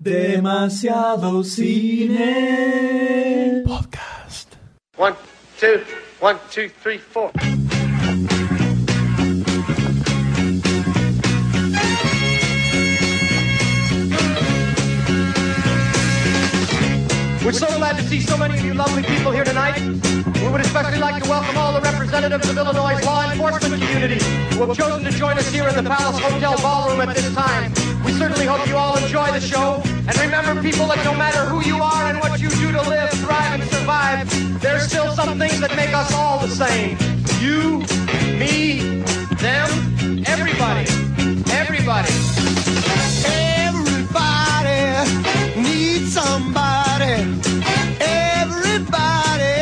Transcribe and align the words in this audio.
Demasiado 0.00 1.42
cine. 1.42 2.14
Podcast. 3.66 4.56
One, 4.96 5.16
two, 5.58 5.82
one, 6.20 6.38
two, 6.52 6.68
three, 6.68 6.98
four. 6.98 7.32
We're 17.48 17.54
so 17.54 17.78
glad 17.78 17.96
to 17.96 18.02
see 18.02 18.20
so 18.20 18.36
many 18.36 18.58
of 18.58 18.62
you 18.62 18.74
lovely 18.74 19.02
people 19.02 19.32
here 19.32 19.42
tonight. 19.42 19.80
We 19.80 20.48
would 20.48 20.60
especially 20.60 20.98
like 20.98 21.22
to 21.22 21.30
welcome 21.30 21.56
all 21.56 21.72
the 21.72 21.80
representatives 21.80 22.46
of 22.46 22.58
Illinois' 22.58 23.02
law 23.06 23.32
enforcement 23.32 23.82
community 23.82 24.22
who 24.54 24.66
have 24.66 24.76
chosen 24.76 25.02
to 25.02 25.10
join 25.10 25.38
us 25.38 25.50
here 25.50 25.66
in 25.66 25.74
the 25.74 25.82
Palace 25.82 26.20
Hotel 26.20 26.58
Ballroom 26.58 27.00
at 27.00 27.16
this 27.16 27.34
time. 27.34 27.72
We 28.04 28.12
certainly 28.12 28.44
hope 28.44 28.68
you 28.68 28.76
all 28.76 28.98
enjoy 28.98 29.32
the 29.32 29.40
show. 29.40 29.80
And 29.86 30.14
remember, 30.18 30.60
people, 30.60 30.88
that 30.88 31.02
no 31.06 31.14
matter 31.14 31.46
who 31.46 31.64
you 31.64 31.82
are 31.82 32.10
and 32.10 32.20
what 32.20 32.38
you 32.38 32.50
do 32.50 32.70
to 32.70 32.82
live, 32.82 33.08
thrive, 33.12 33.58
and 33.58 33.70
survive, 33.70 34.60
there's 34.60 34.82
still 34.82 35.10
some 35.14 35.38
things 35.38 35.58
that 35.60 35.74
make 35.74 35.94
us 35.94 36.12
all 36.12 36.38
the 36.38 36.48
same. 36.48 36.98
You, 37.40 37.78
me, 38.36 39.00
them, 39.40 40.24
everybody. 40.26 40.84
Everybody. 41.50 42.27
Somebody. 46.38 47.14
Everybody 48.00 49.56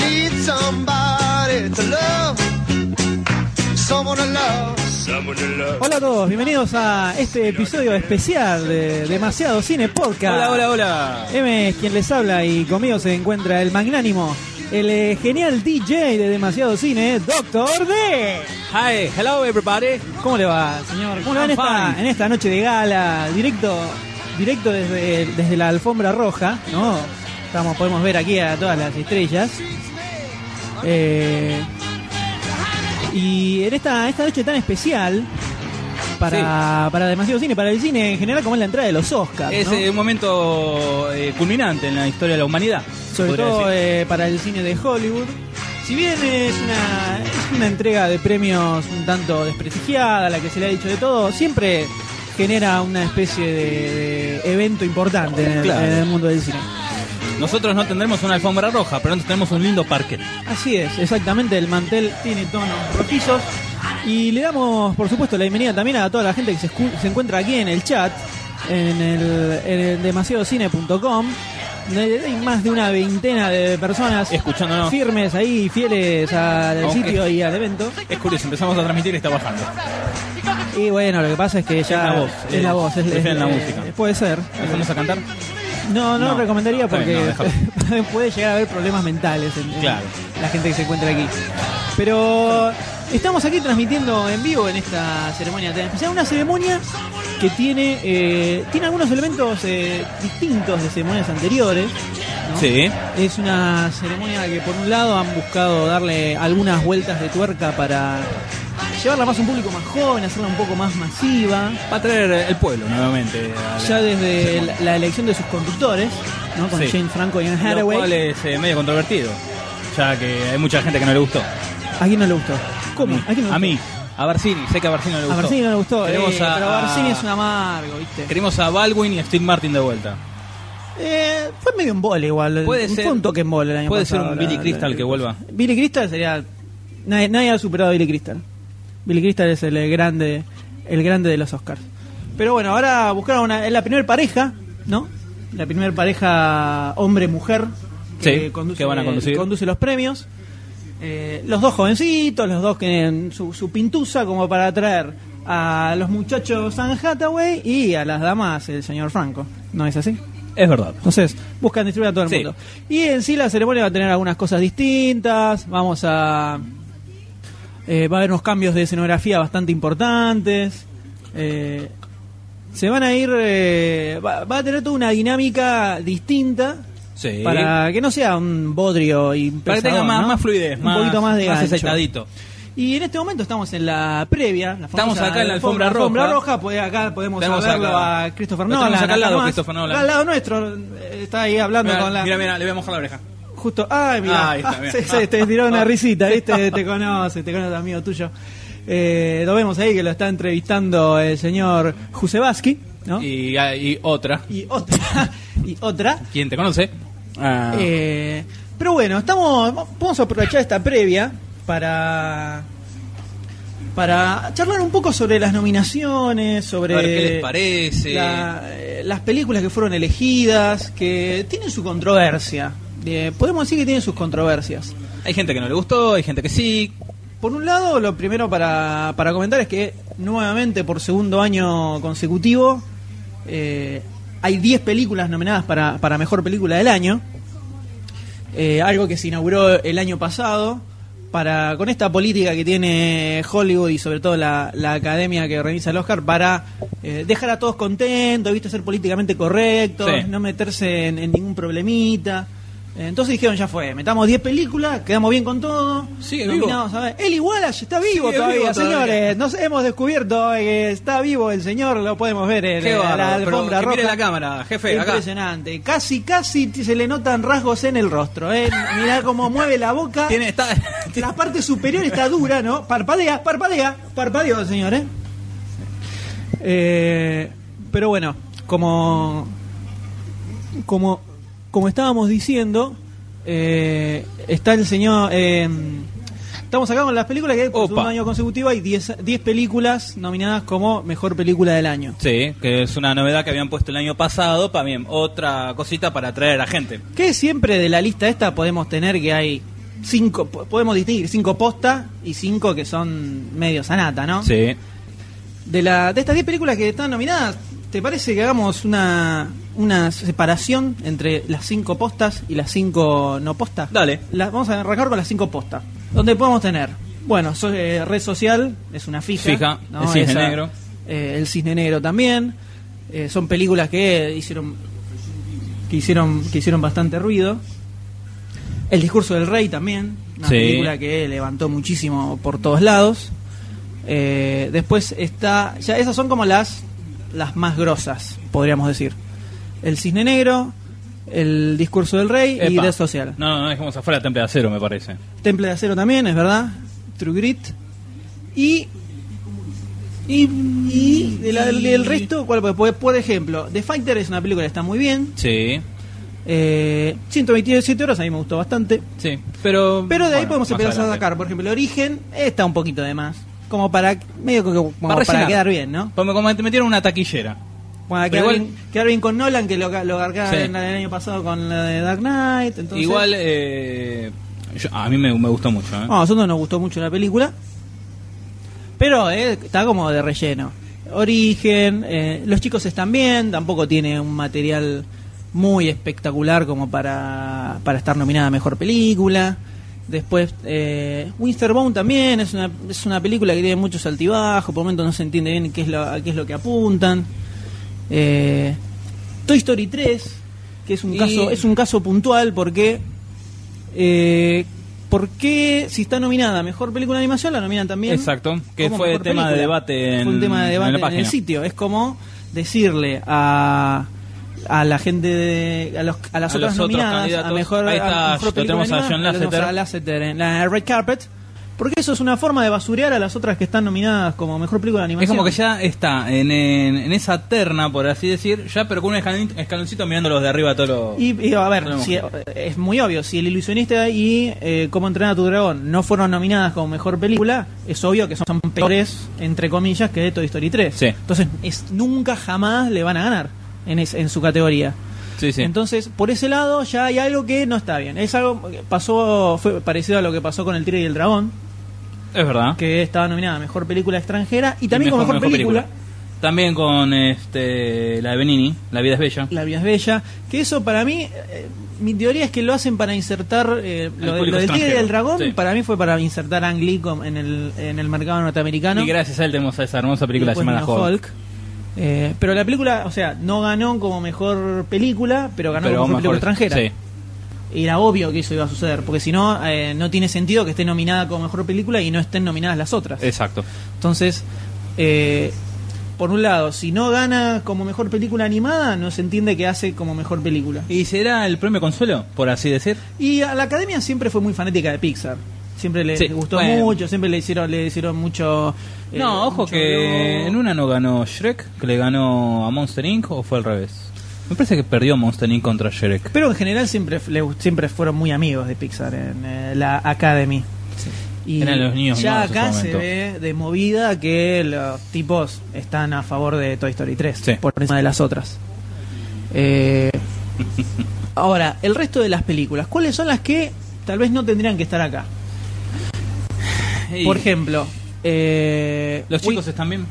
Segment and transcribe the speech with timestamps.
[0.00, 2.36] needs somebody to love.
[3.76, 4.78] Someone to love.
[4.80, 5.78] Someone to love.
[5.80, 10.34] Hola a todos, bienvenidos a este episodio especial de Demasiado Cine Podcast.
[10.34, 11.26] Hola, hola, hola.
[11.32, 14.34] M es quien les habla y conmigo se encuentra el magnánimo,
[14.72, 18.40] el eh, genial DJ de Demasiado Cine, Doctor D.
[18.72, 20.00] Hi, hello everybody.
[20.22, 21.22] ¿Cómo le va, señor?
[21.22, 23.78] ¿Cómo le va esta, en esta noche de gala, directo,
[24.38, 26.96] directo desde, desde la alfombra roja, ¿no?
[27.46, 29.50] Estamos, podemos ver aquí a todas las estrellas.
[30.82, 31.60] Eh,
[33.14, 35.24] y en esta, esta noche tan especial
[36.18, 39.10] para, para demasiado cine, para el cine en general, como es la entrada de los
[39.12, 39.52] Oscars.
[39.52, 39.74] Es ¿no?
[39.74, 42.82] eh, un momento eh, culminante en la historia de la humanidad.
[43.14, 45.26] sobre todo eh, para el cine de Hollywood.
[45.84, 50.58] Si bien es una, es una entrega de premios un tanto desprestigiada, la que se
[50.58, 51.86] le ha dicho de todo, siempre
[52.36, 55.86] genera una especie de, de evento importante en el, Claro.
[55.86, 56.58] en el mundo del cine.
[57.38, 60.18] Nosotros no tendremos una alfombra roja, pero tenemos un lindo parque.
[60.46, 63.42] Así es, exactamente, el mantel tiene tonos rojizos.
[64.06, 67.38] Y le damos, por supuesto, la bienvenida también a toda la gente que se, encuentra
[67.38, 68.12] aquí en el chat,
[68.68, 71.26] en el, en el demasiadocine.com.
[71.96, 74.88] Hay más de una veintena de personas Escuchándonos.
[74.90, 77.90] firmes ahí, fieles al sitio y al evento.
[78.08, 79.62] Es curioso, empezamos a transmitir y está bajando.
[80.76, 83.06] Y bueno, lo que pasa es que ya la voz, es eh, la voz, es,
[83.06, 83.82] es- la eh, música.
[83.96, 84.38] Puede ser.
[84.58, 85.18] ¿Empezamos a cantar?
[85.92, 86.32] No, no, No.
[86.32, 87.32] lo recomendaría porque
[87.90, 90.02] no, puede llegar a haber problemas mentales en, en Claro.
[90.40, 91.26] la gente que se encuentra aquí.
[91.96, 92.72] Pero
[93.16, 96.80] estamos aquí transmitiendo en vivo en esta ceremonia tan especial, una ceremonia
[97.40, 101.86] que tiene eh, tiene algunos elementos eh, distintos de ceremonias anteriores.
[102.52, 102.60] ¿no?
[102.60, 102.88] Sí.
[103.16, 108.18] Es una ceremonia que por un lado han buscado darle algunas vueltas de tuerca para
[109.02, 111.70] llevarla más a un público más joven, hacerla un poco más masiva.
[111.92, 113.50] Va a traer el pueblo nuevamente.
[113.54, 116.08] la- Ya desde la, la elección de sus conductores,
[116.58, 116.68] ¿no?
[116.68, 116.88] con Sí.
[116.90, 117.98] Jane Franco y Anne Lo Hathaway.
[117.98, 119.30] cual es eh, medio controvertido.
[119.96, 121.40] Ya que hay mucha gente que no le gustó.
[122.00, 122.52] ¿A quién no le gustó?
[122.96, 123.16] ¿Cómo?
[123.16, 123.78] A quién no le A mí.
[124.16, 124.60] A Barcini.
[124.70, 125.42] Sé que a Barcini no le A gustó.
[125.42, 126.04] Barcini no le gustó.
[126.06, 128.24] Queremos eh, a- pero a- Barcini es un amargo, ¿viste?
[128.24, 130.16] Queremos a Baldwin y a Steve Martin de vuelta.
[130.98, 132.62] Eh, fue medio en vole igual.
[132.64, 134.60] Puede un ser- fue un toque en vole el año puede ser un Billy la-
[134.62, 135.36] Crystal la- que vuelva.
[135.52, 136.44] Billy Crystal sería.
[137.06, 138.38] Nadie, nadie ha superado a Billy Crystal.
[139.04, 140.44] Billy Crystal es el grande,
[140.86, 141.80] el grande de los Oscars.
[142.38, 144.52] Pero bueno, ahora buscaron una, es la primera pareja,
[144.86, 145.08] ¿no?
[145.52, 147.64] La primera pareja hombre-mujer
[148.20, 149.36] que, Sí, conduce, que van a conducir.
[149.36, 150.26] conduce los premios.
[151.00, 155.12] Eh, los dos jovencitos, los dos que tienen su, su pintusa como para atraer
[155.46, 159.46] a los muchachos Anne Hathaway y a las damas el señor Franco.
[159.72, 160.16] ¿No es así?
[160.56, 160.94] Es verdad.
[160.96, 162.36] Entonces, buscan distribuir a todo el Sí.
[162.36, 162.54] mundo.
[162.88, 165.68] Y en sí la ceremonia va a tener algunas cosas distintas.
[165.68, 166.58] Vamos a...
[167.86, 170.86] eh, va a haber unos cambios de escenografía bastante importantes.
[171.34, 171.88] Eh,
[172.72, 173.30] se van a ir...
[173.36, 176.76] eh, va, va a tener toda una dinámica distinta.
[177.14, 177.40] Sí.
[177.44, 180.28] Para que no sea un bodrio y Para que tenga más, ¿no?
[180.28, 181.64] más fluidez, un más, poquito más de gancho.
[181.66, 182.26] aceitadito.
[182.76, 184.76] Y en este momento estamos en la previa.
[184.80, 186.34] la Estamos acá en la alfombra alfombra roja.
[186.34, 186.60] roja.
[186.60, 188.80] pues acá podemos verlo acá- a Christopher Nolan.
[188.88, 189.42] tenemos acá al lado.
[189.44, 189.90] Christopher Nolan.
[189.92, 190.74] Acá al lado nuestro.
[190.76, 192.24] eh, Está ahí hablando con la...
[192.24, 193.20] mira, mira, le voy a mojar la oreja.
[193.54, 194.92] Justo, ay, mira, Ah, mira.
[194.92, 196.72] sí, sí, te tiró una risita, ¿viste?
[196.72, 198.30] te conoce, te conoce, amigo tuyo.
[198.88, 203.22] Eh, lo vemos ahí que lo está entrevistando el señor Jusevaski, ¿no?
[203.22, 204.42] Y, Y, ah, y otra.
[204.68, 205.30] otra,
[205.64, 206.20] y otra.
[206.32, 206.90] ¿Quién te conoce?
[207.38, 208.44] Ah, Eh,
[208.78, 211.32] pero bueno, estamos, vamos a aprovechar esta previa
[211.66, 212.62] para
[213.94, 218.14] para charlar un poco sobre las nominaciones, sobre A ver qué les parece.
[218.14, 222.72] la- eh, las películas que fueron elegidas, que tienen su controversia.
[223.06, 224.92] Eh, podemos decir que tienen sus controversias.
[225.24, 226.92] hay gente que no le gustó, hay gente que sí.
[227.40, 232.82] Por un lado, lo primero para, para comentar es que nuevamente por segundo año consecutivo
[233.46, 234.02] eh,
[234.42, 237.20] hay 10 películas nominadas para, para Mejor Película del Año.
[238.56, 240.80] Eh, algo que se inauguró el año pasado
[241.32, 245.90] para con esta política que tiene Hollywood y sobre todo la, la academia que organiza
[245.90, 246.64] el Oscar para
[247.02, 250.28] eh, dejar a todos contentos, viste, ser políticamente correctos, Sí.
[250.28, 252.46] no meterse en, en ningún problemita.
[252.96, 256.06] Eh, Entonces dijeron, ya fue, metamos 10 películas, quedamos bien con todo.
[256.20, 257.16] Sigue nominados a ver.
[257.18, 258.96] Eli Wallace está vivo Sigue todavía, vivo todavía.
[258.98, 259.36] señores.
[259.36, 263.34] Nos hemos descubierto que está vivo el señor, lo podemos ver en, Qué en la
[263.34, 263.96] alfombra roja.
[263.96, 265.10] mire la cámara, jefe, acá.
[265.10, 265.80] Impresionante.
[265.80, 268.52] Casi, casi se le notan rasgos en el rostro.
[268.52, 268.70] ¿eh?
[269.00, 270.26] Mirá cómo mueve la boca.
[270.28, 270.68] Tiene, está,
[271.16, 272.86] La parte superior está dura, ¿no?
[272.86, 275.04] Parpadea, parpadea, parpadeó el señor, ¿eh?
[276.60, 277.50] Eh,
[277.90, 278.36] pero bueno,
[278.66, 279.46] como,
[280.86, 281.20] como,
[281.74, 282.94] como estábamos diciendo,
[283.44, 285.30] eh, está el señor...
[285.32, 285.68] eh,
[286.62, 287.88] estamos acá con las películas que por Opa.
[287.88, 292.14] segundo año consecutivo hay 10 10 películas nominadas como Mejor Película del Año.
[292.18, 296.12] Sí, que es una novedad que habían puesto el año pasado, para bien, otra cosita
[296.12, 297.00] para atraer a gente.
[297.16, 299.62] Que siempre de la lista esta podemos tener que hay
[300.04, 304.44] cinco, po- podemos distinguir cinco postas y cinco que son medio sanata, ¿no?
[304.44, 304.76] Sí.
[305.66, 307.56] De, la, de estas 10 películas que están nominadas,
[307.94, 313.54] ¿te parece que hagamos una, una separación entre las cinco postas y las cinco no
[313.54, 313.92] postas?
[313.92, 314.18] Dale.
[314.32, 315.84] La- vamos a arrancar con las cinco postas.
[316.12, 316.90] Donde podemos tener,
[317.24, 319.44] bueno, so- eh, red social, es una fija.
[319.48, 320.02] Fija, ¿no?
[320.02, 320.70] El Cisne Esa- Negro.
[321.06, 322.54] eh, el Cisne Negro también.
[323.12, 324.74] Eh, son películas que hicieron,
[325.88, 327.58] que hicieron, que hicieron bastante ruido.
[328.90, 330.54] El discurso del rey también, una Sí.
[330.54, 333.30] película que levantó muchísimo por todos lados.
[334.04, 336.82] Después está, ya esas son como las
[337.34, 339.12] las más grosas, podríamos decir.
[339.82, 340.72] El Cisne Negro,
[341.30, 342.78] el discurso del rey y.
[342.78, 343.34] Red Social.
[343.38, 345.16] No, no, dejemos afuera Temple de Acero, me parece.
[345.42, 346.68] Temple de Acero también, es verdad.
[347.18, 347.58] True Grit.
[348.56, 348.88] Y.
[350.26, 350.48] Y,
[350.90, 354.62] y de la- del resto, ¿cuál puede- puede- por ejemplo, The Fighter es una película
[354.62, 355.32] que está muy bien.
[355.36, 355.80] Sí,
[356.46, 359.00] Eh, 127 horas a mí me gustó bastante.
[359.16, 359.38] sí.
[359.62, 361.16] Pero, Pero de ahí bueno, podemos empezar a adelante.
[361.16, 363.36] sacar, por ejemplo, el origen está un poquito de más.
[363.68, 366.12] Como para medio que- como para, quedar bien, ¿no?
[366.14, 367.56] Como, como te metieron una taquillera.
[368.08, 370.18] Pero quedar, igual- bien, quedar bien con Nolan, que lo, lo
[370.50, 370.56] Sí.
[370.56, 372.78] en del año pasado con la de Dark Knight.
[372.78, 374.30] Entonces, Igual, eh,
[374.76, 375.88] yo- a mí me, me gustó mucho.
[375.96, 376.06] ¿eh?
[376.06, 377.52] No, a nosotros nos gustó mucho la película.
[378.98, 380.70] Pero eh, está como de relleno.
[381.12, 385.04] Origen, eh, los chicos están bien, tampoco tiene un material
[385.52, 389.56] muy espectacular como para, para estar nominada a Mejor Película.
[390.06, 395.06] Después, eh, Winterbone también es una, es una película que tiene muchos altibajos, por momentos
[395.06, 397.24] no se entiende bien qué es lo, a qué es lo que apuntan.
[398.10, 398.74] Eh,
[399.46, 400.36] Toy Story 3,
[400.86, 403.00] que es un Y- caso es un caso puntual porque
[403.94, 404.66] eh,
[405.08, 408.14] ¿por qué si está nominada mejor película de animación la nominan también?
[408.14, 411.64] Exacto, que fue tema de debate en- Fue un tema de debate en, el sitio,
[411.64, 412.16] es como
[412.52, 414.06] decirle a
[414.68, 417.88] a la gente de, a, los, a las A otras los otros nominadas a mejor,
[417.88, 419.62] Ahí a está, mejor lo película tenemos a John Lasseter.
[419.62, 421.28] a Lasseter en la Red Carpet
[421.76, 424.78] porque eso es una forma de basurear a las otras que están nominadas como mejor
[424.80, 428.28] película de Es animación como que ya está en, en, en esa terna, por así
[428.28, 431.18] decir, ya pero con un escalon- escaloncito mirándolos de arriba a todos los...
[431.20, 432.16] Y, y, a ver, si-
[432.54, 436.30] es muy obvio, si El Ilusionista y eh, Cómo entrenar a tu dragón no fueron
[436.30, 440.70] nominadas como mejor película, es obvio que son, son peores, entre comillas, que Toy Story
[440.70, 440.94] 3.
[440.94, 441.06] Sí.
[441.06, 443.48] Entonces, es, nunca jamás le van a ganar
[443.86, 444.94] en, es- en su categoría.
[445.38, 445.62] Sí, sí.
[445.62, 448.16] Entonces, por ese lado ya hay algo que no está bien.
[448.18, 451.14] Es algo que pasó, fue parecido a lo que pasó con El Tigre y el
[451.14, 451.50] Dragón,
[452.34, 452.76] es verdad.
[452.76, 455.86] que estaba nominada a mejor película extranjera y también como mejor, película.
[456.40, 459.48] También con este la de Benini, La vida es bella.
[459.50, 460.22] La vida es bella.
[460.50, 461.66] Que eso para mí, eh,
[462.00, 464.98] mi teoría es que lo hacen para insertar eh, lo, de- lo del tigre y
[464.98, 465.38] el dragón.
[465.38, 465.52] sí.
[465.52, 469.00] Para mí fue para insertar a Ang Lee com- en el, en el mercado norteamericano.
[469.02, 471.00] Y gracias a él tenemos esa hermosa película llamada Hulk.
[471.12, 471.30] Hulk.
[471.96, 476.08] Eh, pero la película, o sea, no ganó como mejor película, pero ganó Pero como
[476.18, 476.76] mejor película extranjera.
[476.76, 476.92] Sí.
[477.78, 480.64] Y era obvio que eso iba a suceder, porque si no, eh, no tiene sentido
[480.64, 483.22] que esté nominada como mejor película y no estén nominadas las otras.
[483.22, 483.64] Exacto.
[483.96, 484.44] Entonces,
[484.96, 485.52] eh,
[486.18, 489.94] por un lado, si no gana como mejor película animada, no se entiende que hace
[489.94, 490.82] como mejor película.
[490.88, 492.96] ¿Y será el premio consuelo, por así decir?
[493.18, 495.36] Y a la academia siempre fue muy fanática de Pixar.
[495.76, 496.84] Siempre le Sí, gustó bueno.
[496.84, 498.72] mucho, siempre le hicieron, le hicieron mucho.
[499.14, 503.30] Eh, no, ojo que en una no ganó Shrek, que le ganó a Monster Inc.
[503.30, 503.92] o fue al revés.
[504.50, 505.62] Me parece que perdió Monster Inc.
[505.62, 506.30] contra Shrek.
[506.30, 510.62] Pero en general siempre, le- siempre fueron muy amigos de Pixar en eh, la Academy.
[511.46, 516.14] Y Eran los niños ya en acá se ve de movida que los tipos están
[516.14, 517.52] a favor de Toy Story 3 Sí.
[517.60, 518.56] por encima de las otras.
[519.52, 520.10] Eh,
[521.34, 523.72] ahora, el resto de las películas, ¿cuáles son las que
[524.06, 525.26] tal vez no tendrían que estar acá?
[527.24, 527.86] Por ejemplo,
[528.24, 530.06] eh, ¿Los chicos están bien?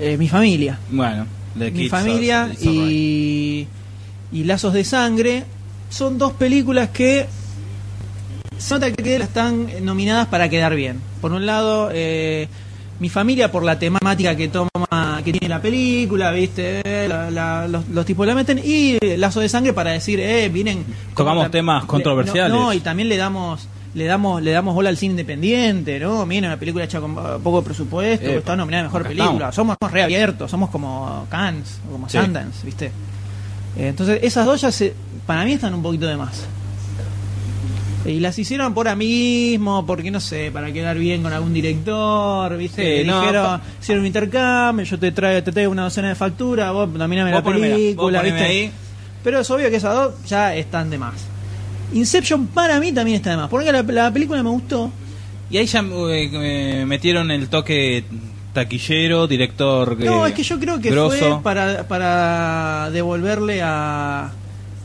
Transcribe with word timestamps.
eh, 0.00 0.16
mi 0.16 0.28
familia. 0.28 0.78
Bueno, 0.90 1.26
de 1.54 1.70
mi 1.70 1.88
familia 1.88 2.44
Are- 2.44 2.56
y, 2.60 3.66
y 4.32 4.44
Lazos 4.44 4.72
de 4.72 4.84
Sangre 4.84 5.44
son 5.90 6.18
dos 6.18 6.32
películas 6.32 6.88
que 6.90 7.26
se 8.58 8.74
nota 8.74 8.90
que 8.92 9.16
están 9.16 9.66
nominadas 9.82 10.26
para 10.28 10.48
quedar 10.48 10.74
bien. 10.74 11.00
Por 11.20 11.32
un 11.32 11.44
lado, 11.46 11.90
eh, 11.92 12.48
mi 13.00 13.08
familia 13.08 13.50
por 13.52 13.64
la 13.64 13.78
temática 13.78 14.36
que 14.36 14.48
toma, 14.48 14.68
que 15.24 15.32
tiene 15.32 15.48
la 15.48 15.60
película, 15.60 16.30
viste, 16.32 16.80
La- 17.08 17.30
la- 17.30 17.68
los, 17.68 17.88
los 17.88 18.06
tipos 18.06 18.26
la 18.26 18.34
meten 18.34 18.60
y 18.64 18.98
Lazo 19.16 19.40
de 19.40 19.48
Sangre 19.48 19.72
para 19.72 19.90
decir, 19.92 20.20
eh, 20.20 20.48
vienen. 20.48 20.84
Tocamos 21.16 21.50
temas 21.50 21.82
le- 21.82 21.88
controversiales. 21.88 22.52
No, 22.52 22.66
no, 22.66 22.72
y 22.72 22.80
también 22.80 23.08
le 23.08 23.16
damos 23.16 23.68
le 23.94 24.04
damos 24.06 24.40
le 24.42 24.50
damos 24.52 24.74
bola 24.74 24.88
al 24.88 24.96
cine 24.96 25.12
independiente, 25.12 26.00
¿no? 26.00 26.24
Miren, 26.26 26.46
una 26.50 26.58
película 26.58 26.84
hecha 26.84 27.00
con 27.00 27.12
uh, 27.12 27.40
poco 27.42 27.62
presupuesto, 27.62 28.26
Eh, 28.26 28.36
está 28.38 28.56
nominada 28.56 28.84
a 28.84 28.86
mejor 28.86 29.02
película. 29.02 29.24
estamos. 29.50 29.54
Somos, 29.54 29.76
somos 29.80 29.92
reabiertos, 29.92 30.50
somos 30.50 30.70
como 30.70 31.26
Cannes, 31.28 31.80
o 31.88 31.92
como 31.92 32.08
Sí. 32.08 32.18
Sundance, 32.18 32.64
¿viste? 32.64 32.86
Eh, 33.76 33.88
Entonces, 33.88 34.20
esas 34.22 34.46
dos 34.46 34.60
ya 34.60 34.70
se, 34.72 34.94
para 35.26 35.44
mí 35.44 35.52
están 35.52 35.74
un 35.74 35.82
poquito 35.82 36.06
de 36.06 36.16
más. 36.16 36.44
Y 38.04 38.18
las 38.18 38.36
hicieron 38.36 38.74
por 38.74 38.88
amiguismo, 38.88 39.86
porque 39.86 40.10
no 40.10 40.18
sé, 40.18 40.50
para 40.50 40.72
quedar 40.72 40.98
bien 40.98 41.22
con 41.22 41.32
algún 41.32 41.52
director, 41.52 42.56
¿viste? 42.56 43.02
Sí, 43.02 43.06
no, 43.06 43.20
Dijeron, 43.20 43.60
hicieron 43.80 44.00
un 44.00 44.06
intercambio, 44.08 44.84
yo 44.84 44.98
te 44.98 45.12
traigo, 45.12 45.40
te 45.44 45.52
traigo 45.52 45.70
una 45.70 45.84
docena 45.84 46.08
de 46.08 46.16
facturas, 46.16 46.72
vos 46.72 46.88
nominame 46.88 47.30
la 47.30 47.40
Vos 47.40 47.52
vos 47.52 47.62
película, 47.62 48.22
¿viste? 48.22 48.42
ahí. 48.42 48.72
Pero 49.22 49.38
es 49.38 49.48
obvio 49.52 49.70
que 49.70 49.76
esas 49.76 49.94
dos 49.94 50.14
ya 50.26 50.52
están 50.56 50.90
de 50.90 50.98
más. 50.98 51.14
Inception 51.92 52.46
para 52.48 52.80
mí 52.80 52.92
también 52.92 53.16
está 53.16 53.30
de 53.30 53.36
más, 53.36 53.48
porque 53.48 53.70
la, 53.70 53.82
la 53.82 54.12
película 54.12 54.42
me 54.42 54.50
gustó. 54.50 54.90
Y 55.50 55.58
ahí 55.58 55.66
ya 55.66 55.84
eh, 55.84 56.84
metieron 56.86 57.30
el 57.30 57.48
toque 57.48 58.04
taquillero, 58.52 59.26
director. 59.26 59.98
No, 59.98 60.26
eh, 60.26 60.30
es 60.30 60.34
que 60.34 60.42
yo 60.42 60.58
creo 60.58 60.80
que 60.80 60.90
grosso. 60.90 61.18
fue 61.18 61.42
para, 61.42 61.86
para 61.86 62.90
devolverle 62.90 63.60
a, 63.62 64.32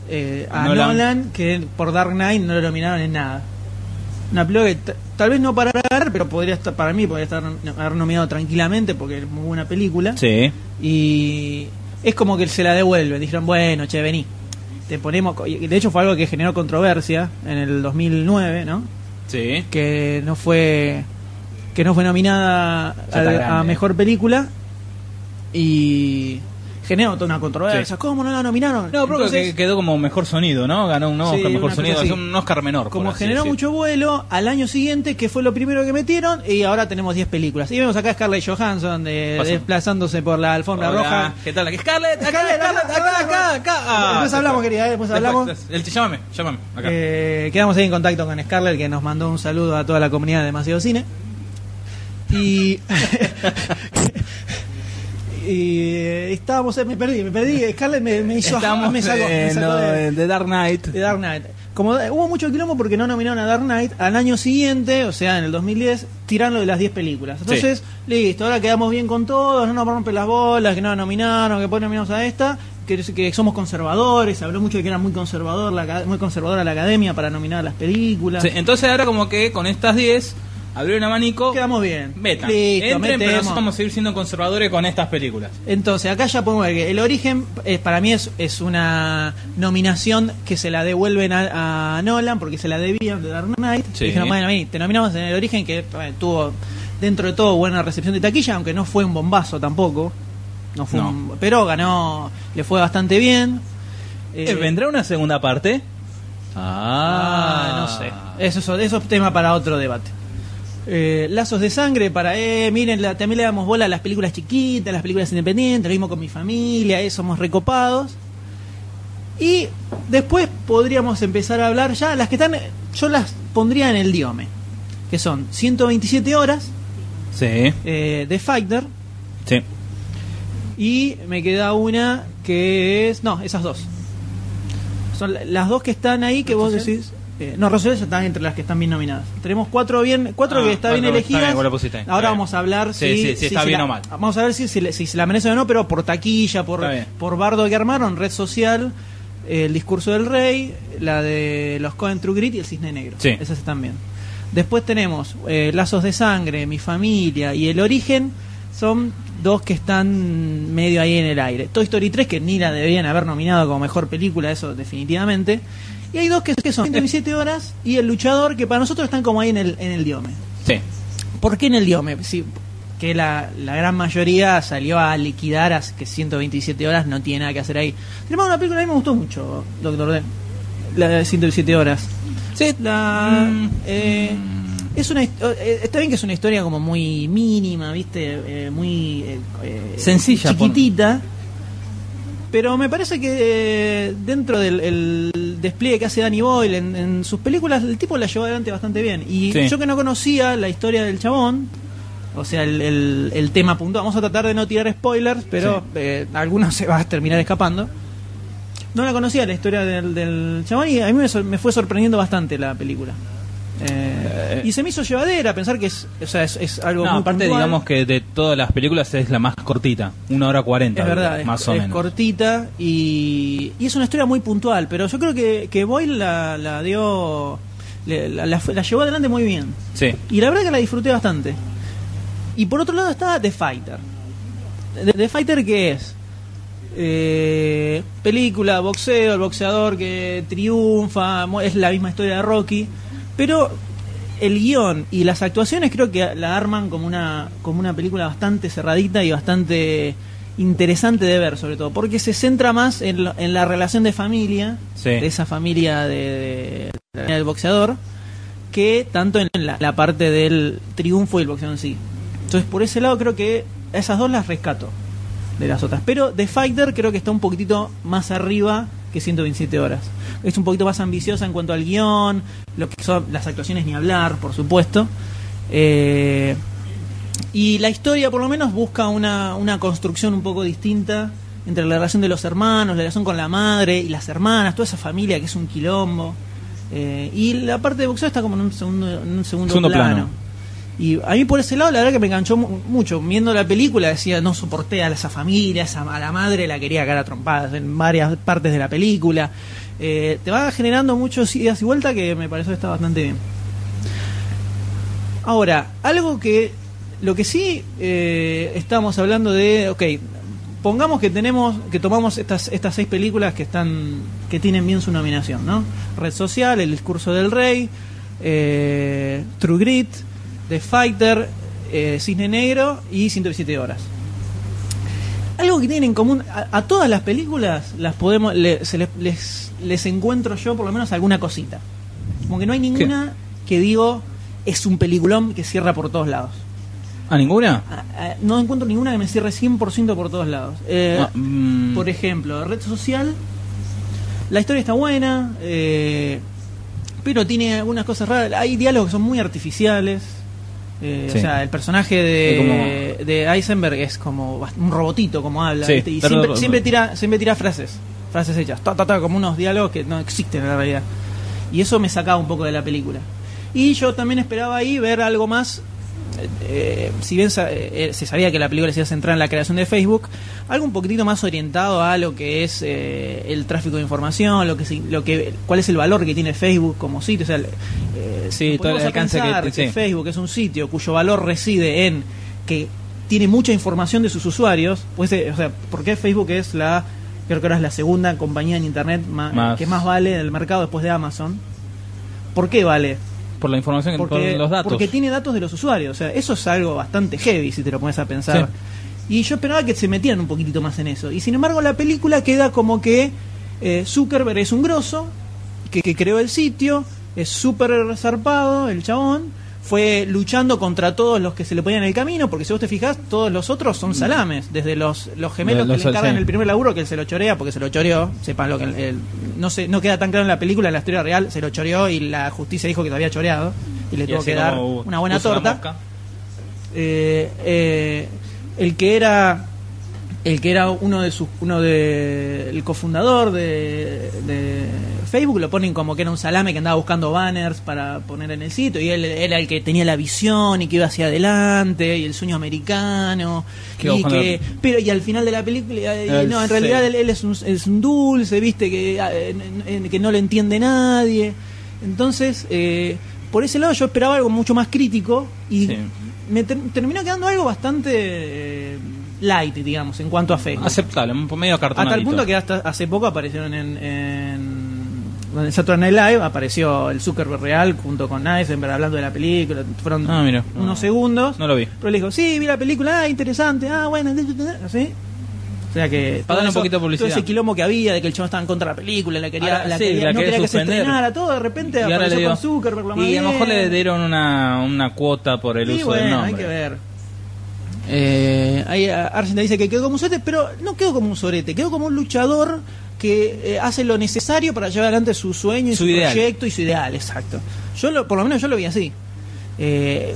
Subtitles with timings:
[0.08, 0.88] eh, a Nolan.
[0.88, 1.30] Nolan.
[1.32, 3.42] que por Dark Knight no lo nominaron en nada.
[4.30, 7.42] Una película que tal vez no para ganar, pero podría estar, para mí podría estar
[7.78, 10.16] haber nominado tranquilamente porque es muy buena película.
[10.16, 10.52] Sí.
[10.82, 11.66] Y
[12.02, 13.20] es como que se la devuelven.
[13.20, 14.26] Dijeron, bueno, che, vení.
[14.88, 15.36] Te ponemos.
[15.44, 18.82] De hecho, fue algo que generó controversia en el 2009, ¿no?
[19.26, 19.64] Sí.
[19.70, 21.04] que no fue
[21.74, 24.48] que no fue nominada a, mejor película
[25.52, 26.40] y
[26.88, 28.00] generó toda una controversia Sí.
[28.00, 30.88] cómo no la nominaron No, pero Entonces, que quedó como mejor sonido, ¿no?
[30.88, 32.10] Ganó un Oscar, mejor sonido, así.
[32.10, 32.88] un Oscar menor.
[32.88, 33.52] como generó decir.
[33.52, 37.28] mucho vuelo al año siguiente que fue lo primero que metieron y ahora tenemos 10
[37.28, 41.52] películas y vemos acá a Scarlett Johansson de- desplazándose por la alfombra Hola, roja ¿Qué
[41.52, 41.66] tal?
[41.78, 43.54] Scarlett, acá, Scarlett, Scarlett, acá, acá, acá, acá.
[43.54, 43.74] acá.
[43.86, 45.50] Ah, Después hablamos, querida, eh, después hablamos.
[45.70, 46.58] El, llámame, llámame.
[46.76, 46.88] Acá.
[46.90, 50.08] Eh, quedamos ahí en contacto con Scarlett que nos mandó un saludo a toda la
[50.10, 51.04] comunidad de Demasiado Cine.
[52.30, 52.78] Y.
[55.48, 57.72] y eh, estábamos, eh, me perdí, me perdí.
[57.72, 58.56] Scarlett me, me hizo.
[58.56, 60.88] Estamos me sacó, me en sacó lo de, de Dark Knight.
[60.88, 61.44] de Dark Knight.
[61.72, 65.12] Como eh, hubo mucho quilombo porque no nominaron a Dark Knight, al año siguiente, o
[65.12, 67.40] sea, en el 2010, tirando de las 10 películas.
[67.40, 71.62] Entonces, listo, ahora quedamos bien con todos, no nos rompen las bolas, que no nominaron,
[71.62, 74.98] que pues nominamos a esta, que, que somos conservadores, se habló mucho de que era
[74.98, 78.42] muy conservador, la, muy conservadora la academia para nominar las películas.
[78.42, 80.34] Sí, entonces ahora como que con estas 10
[80.74, 81.52] abrieron abanico.
[81.52, 82.12] Quedamos bien.
[82.16, 82.48] Metan.
[82.50, 85.50] Listo, Entren, pero nosotros vamos a seguir siendo conservadores con estas películas.
[85.66, 90.32] Entonces, acá ya podemos ver que el origen eh, para mí es, es una nominación
[90.46, 93.86] que se la devuelven a, a Nolan porque se la debían de Dark Knight.
[93.94, 94.06] Sí.
[94.06, 96.52] Dijeron, bueno, vení, te nominamos en el origen que eh, tuvo
[97.00, 100.12] dentro de todo buena recepción de taquilla, aunque no fue un bombazo tampoco.
[100.76, 101.08] No fue No.
[101.08, 103.60] un- pero ganó, le fue bastante bien.
[104.34, 105.80] Eh, Eh, ¿Vendrá una segunda parte?
[106.54, 108.12] Ah, no sé.
[108.38, 110.10] Eso, es- eso es tema para otro debate.
[110.90, 114.32] Eh, lazos de sangre para, eh, miren, la- también le damos bola a las películas
[114.32, 118.12] chiquitas, las películas independientes, lo mismo con mi familia, eh, somos recopados.
[119.38, 119.68] Y
[120.08, 122.52] después podríamos empezar a hablar ya, las que están,
[122.94, 124.46] yo las pondría en el diome,
[125.10, 126.68] que son 127 horas
[127.34, 127.46] Sí,
[127.84, 128.84] eh, de Fighter
[129.46, 129.60] sí.
[130.78, 133.84] y me queda una que es, no, esas dos.
[135.18, 137.12] Son la- las dos que están ahí que vos decís.
[137.40, 139.24] Eh, no, Rosales están entre las que están bien nominadas.
[139.42, 141.54] Tenemos cuatro bien, cuatro Ah, que están bien cuatro, está elegidas.
[141.56, 142.38] bien, pusiste está Ahora bien.
[142.38, 144.02] vamos a hablar Sí, si, sí, está bien la- o mal.
[144.10, 147.06] Vamos a ver si, si, se la merece o no, pero por taquilla, por, Está
[147.18, 148.92] por bardo que armaron, red social,
[149.48, 153.16] eh, el discurso del rey, la de los Cohen True Grit y el cisne negro.
[153.22, 153.92] Esas están bien.
[154.50, 158.32] Después tenemos eh, Lazos de Sangre, Mi Familia y El Origen.
[158.76, 161.68] Son dos que están medio ahí en el aire.
[161.70, 165.60] Toy Story 3, que ni la debían haber nominado como mejor película, eso definitivamente.
[166.12, 169.22] Y hay dos que, que son 127 horas y El Luchador, que para nosotros están
[169.22, 170.30] como ahí en el, en el diome.
[170.66, 170.74] Sí.
[171.40, 172.16] ¿Por qué en el diome?
[172.24, 172.44] Sí,
[172.98, 177.52] que la, la gran mayoría salió a liquidar a que 127 horas no tiene nada
[177.52, 177.94] que hacer ahí.
[178.24, 180.22] Tenemos una película a mí me gustó mucho, Doctor D.
[180.96, 182.02] La de 127 horas.
[182.54, 182.74] Sí.
[182.82, 183.70] La, Mm.
[183.86, 184.36] eh,
[184.96, 188.66] es una hist- eh, está bien que es una historia como muy mínima, ¿viste?
[188.66, 191.20] Eh, muy eh, eh, Sencilla, chiquitita.
[192.50, 193.36] Pero me parece que
[194.08, 198.16] eh, dentro del el despliegue que hace Danny Boyle en, en sus películas, el tipo
[198.16, 199.22] la llevó adelante bastante bien.
[199.28, 199.68] Y Sí.
[199.68, 201.68] yo que no conocía la historia del chabón,
[202.34, 205.82] o sea, el, el- el tema puntual, vamos a tratar de no tirar spoilers, pero
[205.94, 207.88] eh, algunos se va a terminar escapando.
[208.94, 212.16] No la conocía la historia del, del chabón y a mí me, me fue sorprendiendo
[212.16, 213.12] bastante la película.
[213.80, 217.12] Eh, y se me hizo llevadera pensar que es, o sea, es, es algo No,
[217.12, 217.60] muy aparte puntual.
[217.60, 221.44] digamos que de todas las películas es la más cortita, una hora cuarenta, Es verdad,
[221.44, 221.94] más es, o es menos.
[221.94, 226.58] cortita y, y es una historia muy puntual, pero yo creo que, que Boyle la,
[226.58, 227.58] la dio,
[228.06, 229.66] le- la, la- la llevó adelante muy bien.
[229.94, 230.12] Sí.
[230.30, 231.54] Y la verdad que la disfruté bastante.
[232.56, 233.98] Y por otro lado está The Fighter.
[235.04, 236.14] The, The Fighter, ¿qué es?
[236.96, 242.88] Eh, película, boxeo, el boxeador que triunfa, es la misma historia de Rocky,
[243.38, 243.70] Pero
[244.40, 248.68] el guion y las actuaciones creo que la arman como una, como una película bastante
[248.68, 250.14] cerradita y bastante
[250.58, 254.12] interesante de ver, sobre todo, porque se centra más en, lo- en la relación de
[254.12, 255.10] familia, Sí.
[255.10, 257.96] de esa familia de, de- del boxeador,
[258.72, 261.96] que tanto en la, la parte del triunfo y el boxeo en sí.
[262.44, 264.88] Entonces, por ese lado, creo que esas dos las rescato
[265.58, 266.02] de las otras.
[266.04, 270.00] Pero The Fighter creo que está un poquitito más arriba que 127 horas.
[270.42, 272.42] Es un poquito más ambiciosa en cuanto al guion,
[272.76, 275.06] lo que son las actuaciones ni hablar, por supuesto.
[275.70, 276.56] Eh,
[277.52, 281.30] y la historia, por lo menos, busca una, una construcción un poco distinta
[281.66, 284.84] entre la relación de los hermanos, la relación con la madre y las hermanas, toda
[284.84, 286.34] esa familia que es un quilombo.
[286.90, 289.88] Eh, y la parte de boxeo está como en un segundo, en un segundo, Segundo
[289.90, 290.14] plano.
[290.14, 290.28] plano.
[290.98, 293.20] Y a mí por ese lado la verdad que me enganchó mu- mucho.
[293.20, 297.18] Viendo la película decía, no soporté a esa familia, a la madre la quería cagar
[297.18, 299.50] a trompadas en varias partes de la película.
[300.00, 303.36] Eh, te va generando muchos idas y vueltas que me pareció que está bastante bien.
[305.44, 306.72] Ahora, algo que...
[307.20, 309.88] Lo que sí eh, estamos hablando de...
[309.88, 310.02] Ok,
[310.82, 315.10] pongamos que tenemos que tomamos estas estas seis películas que están que tienen bien su
[315.10, 315.82] nominación no
[316.16, 317.88] red social el discurso del rey
[318.40, 320.06] eh, True Grit
[320.68, 321.48] The Fighter
[321.92, 323.98] eh, Cisne Negro y 107 horas
[325.56, 329.08] algo que tienen en común a, a todas las películas las podemos le- se les,
[329.18, 331.80] les les encuentro yo por lo menos alguna cosita
[332.46, 333.32] como que no hay ninguna
[333.66, 334.22] que digo
[334.66, 336.50] es un peliculón que cierra por todos lados
[337.30, 337.82] ¿A ninguna?
[338.40, 340.76] No encuentro ninguna que me cierre 100% por todos lados.
[340.88, 341.94] Eh, Ah, mm.
[341.94, 343.34] Por ejemplo, red social,
[344.48, 346.40] la historia está buena, eh,
[347.24, 348.52] pero tiene algunas cosas raras.
[348.58, 350.22] Hay diálogos que son muy artificiales.
[351.00, 351.38] Eh, Sí.
[351.38, 355.86] O sea, el personaje de, de Eisenberg es como un robotito, como habla.
[355.98, 357.92] Y pero- siempre, siempre tira siempre tira frases,
[358.32, 361.02] frases hechas, ta, ta, ta, como unos diálogos que no existen en la realidad.
[361.72, 363.20] Y eso me sacaba un poco de la película.
[363.74, 365.82] Y yo también esperaba ahí ver algo más
[366.62, 369.38] eh, si bien sa- eh, se sabía que la película se iba a centrar en
[369.38, 370.28] la creación de Facebook,
[370.68, 374.76] algo un poquitito más orientado a lo que es eh, el tráfico de información, lo
[374.76, 377.44] que, lo que cuál es el valor que tiene Facebook como sitio.
[377.44, 379.92] O sea, eh, Sí, todo el alcance que- sí.
[379.92, 382.22] Facebook es un sitio cuyo valor reside en
[382.66, 382.86] que
[383.28, 385.04] tiene mucha información de sus usuarios.
[385.16, 387.04] Pues, eh, o sea, porque Facebook es la
[387.46, 389.78] creo que ahora es la segunda compañía en internet Más.
[389.78, 391.58] que más vale del mercado después de Amazon.
[392.54, 393.16] ¿Por qué vale?
[393.58, 394.92] Por la información, por porque, los datos.
[394.92, 396.12] porque tiene datos de los usuarios.
[396.12, 398.68] O sea, eso es algo bastante heavy si te lo pones a pensar.
[399.28, 401.30] Y yo esperaba que se metieran un poquitito más en eso.
[401.30, 403.30] Y sin embargo, la película queda como que
[403.80, 405.26] eh, Zuckerberg es un grosso,
[405.90, 407.04] que, que creó el sitio,
[407.36, 409.52] es súper zarpado el chabón.
[409.88, 412.80] Fue luchando contra todos los que se le ponían en el camino, porque si vos
[412.80, 414.70] te fijas, todos los otros son salames.
[414.72, 416.38] Desde los, los gemelos Los- que le encargan sí.
[416.38, 418.30] el primer laburo, que él se lo chorea, porque se lo choreó.
[418.42, 418.84] Sepan lo que.
[418.84, 419.18] el- el-
[419.56, 421.70] no, se, no queda tan claro en la película, en la historia real, se lo
[421.70, 423.72] choreó y la justicia dijo que lo había choreado.
[424.12, 425.80] Y le Y tuvo que dar una buena torta
[426.94, 428.28] eh, eh,
[428.78, 429.66] el que era
[430.44, 434.84] el que era uno de sus uno de el cofundador de, de
[435.30, 438.62] Facebook lo ponen como que era un salame que andaba buscando banners para poner en
[438.62, 442.16] el sitio y él era el que tenía la visión y que iba hacia adelante
[442.16, 443.64] y el sueño americano
[444.00, 447.06] y que pero y al final de la película eh, El- no en realidad sí.
[447.08, 450.38] él, él es, un, es un dulce viste que eh, en- en- que no le
[450.38, 451.52] entiende nadie
[452.02, 453.16] entonces eh,
[453.50, 455.96] por ese lado yo esperaba algo mucho más crítico y Sí.
[456.50, 458.98] me ter- terminó quedando algo bastante eh,
[459.40, 460.78] light, digamos, en cuanto a fe.
[460.82, 462.18] Aceptable, un medio Hasta cartonadito.
[462.18, 467.60] el punto que hasta hace poco aparecieron en, en, Saturday Night Live, apareció el Zuckerberg
[467.62, 469.82] real junto con Eisenberg hablando de la película.
[470.02, 470.62] Fueron Ah, mira.
[470.74, 470.96] unos No.
[470.96, 471.58] segundos.
[471.58, 471.86] No lo vi.
[471.86, 474.32] Pero le dijo, sí, vi la película, ah, interesante, ah, bueno,
[474.84, 475.08] así.
[475.90, 476.44] O sea que.
[476.46, 477.28] Para darle un poquito de publicidad.
[477.30, 479.40] Todo ese quilombo que había de que el chabón estaba en contra de la película,
[479.40, 481.58] la quería, Ahora, la sí, quería- la no quería quería que se estrenara, todo de
[481.60, 485.14] repente Y apareció dio- con Zuckerberg, lo y a lo mejor le dieron una, una
[485.14, 486.50] cuota por el Y uso bueno, del nombre.
[486.50, 486.98] hay que ver.
[488.08, 491.74] Eh, ahí Argentina dice que quedó como un sorete, pero no quedó como un sorete,
[491.74, 492.80] quedó como un luchador
[493.18, 496.82] que eh, hace lo necesario para llevar adelante su sueño y Su proyecto y su
[496.82, 497.60] ideal, exacto.
[498.00, 499.12] Yo lo, por lo menos yo lo vi así.
[499.78, 500.34] Eh,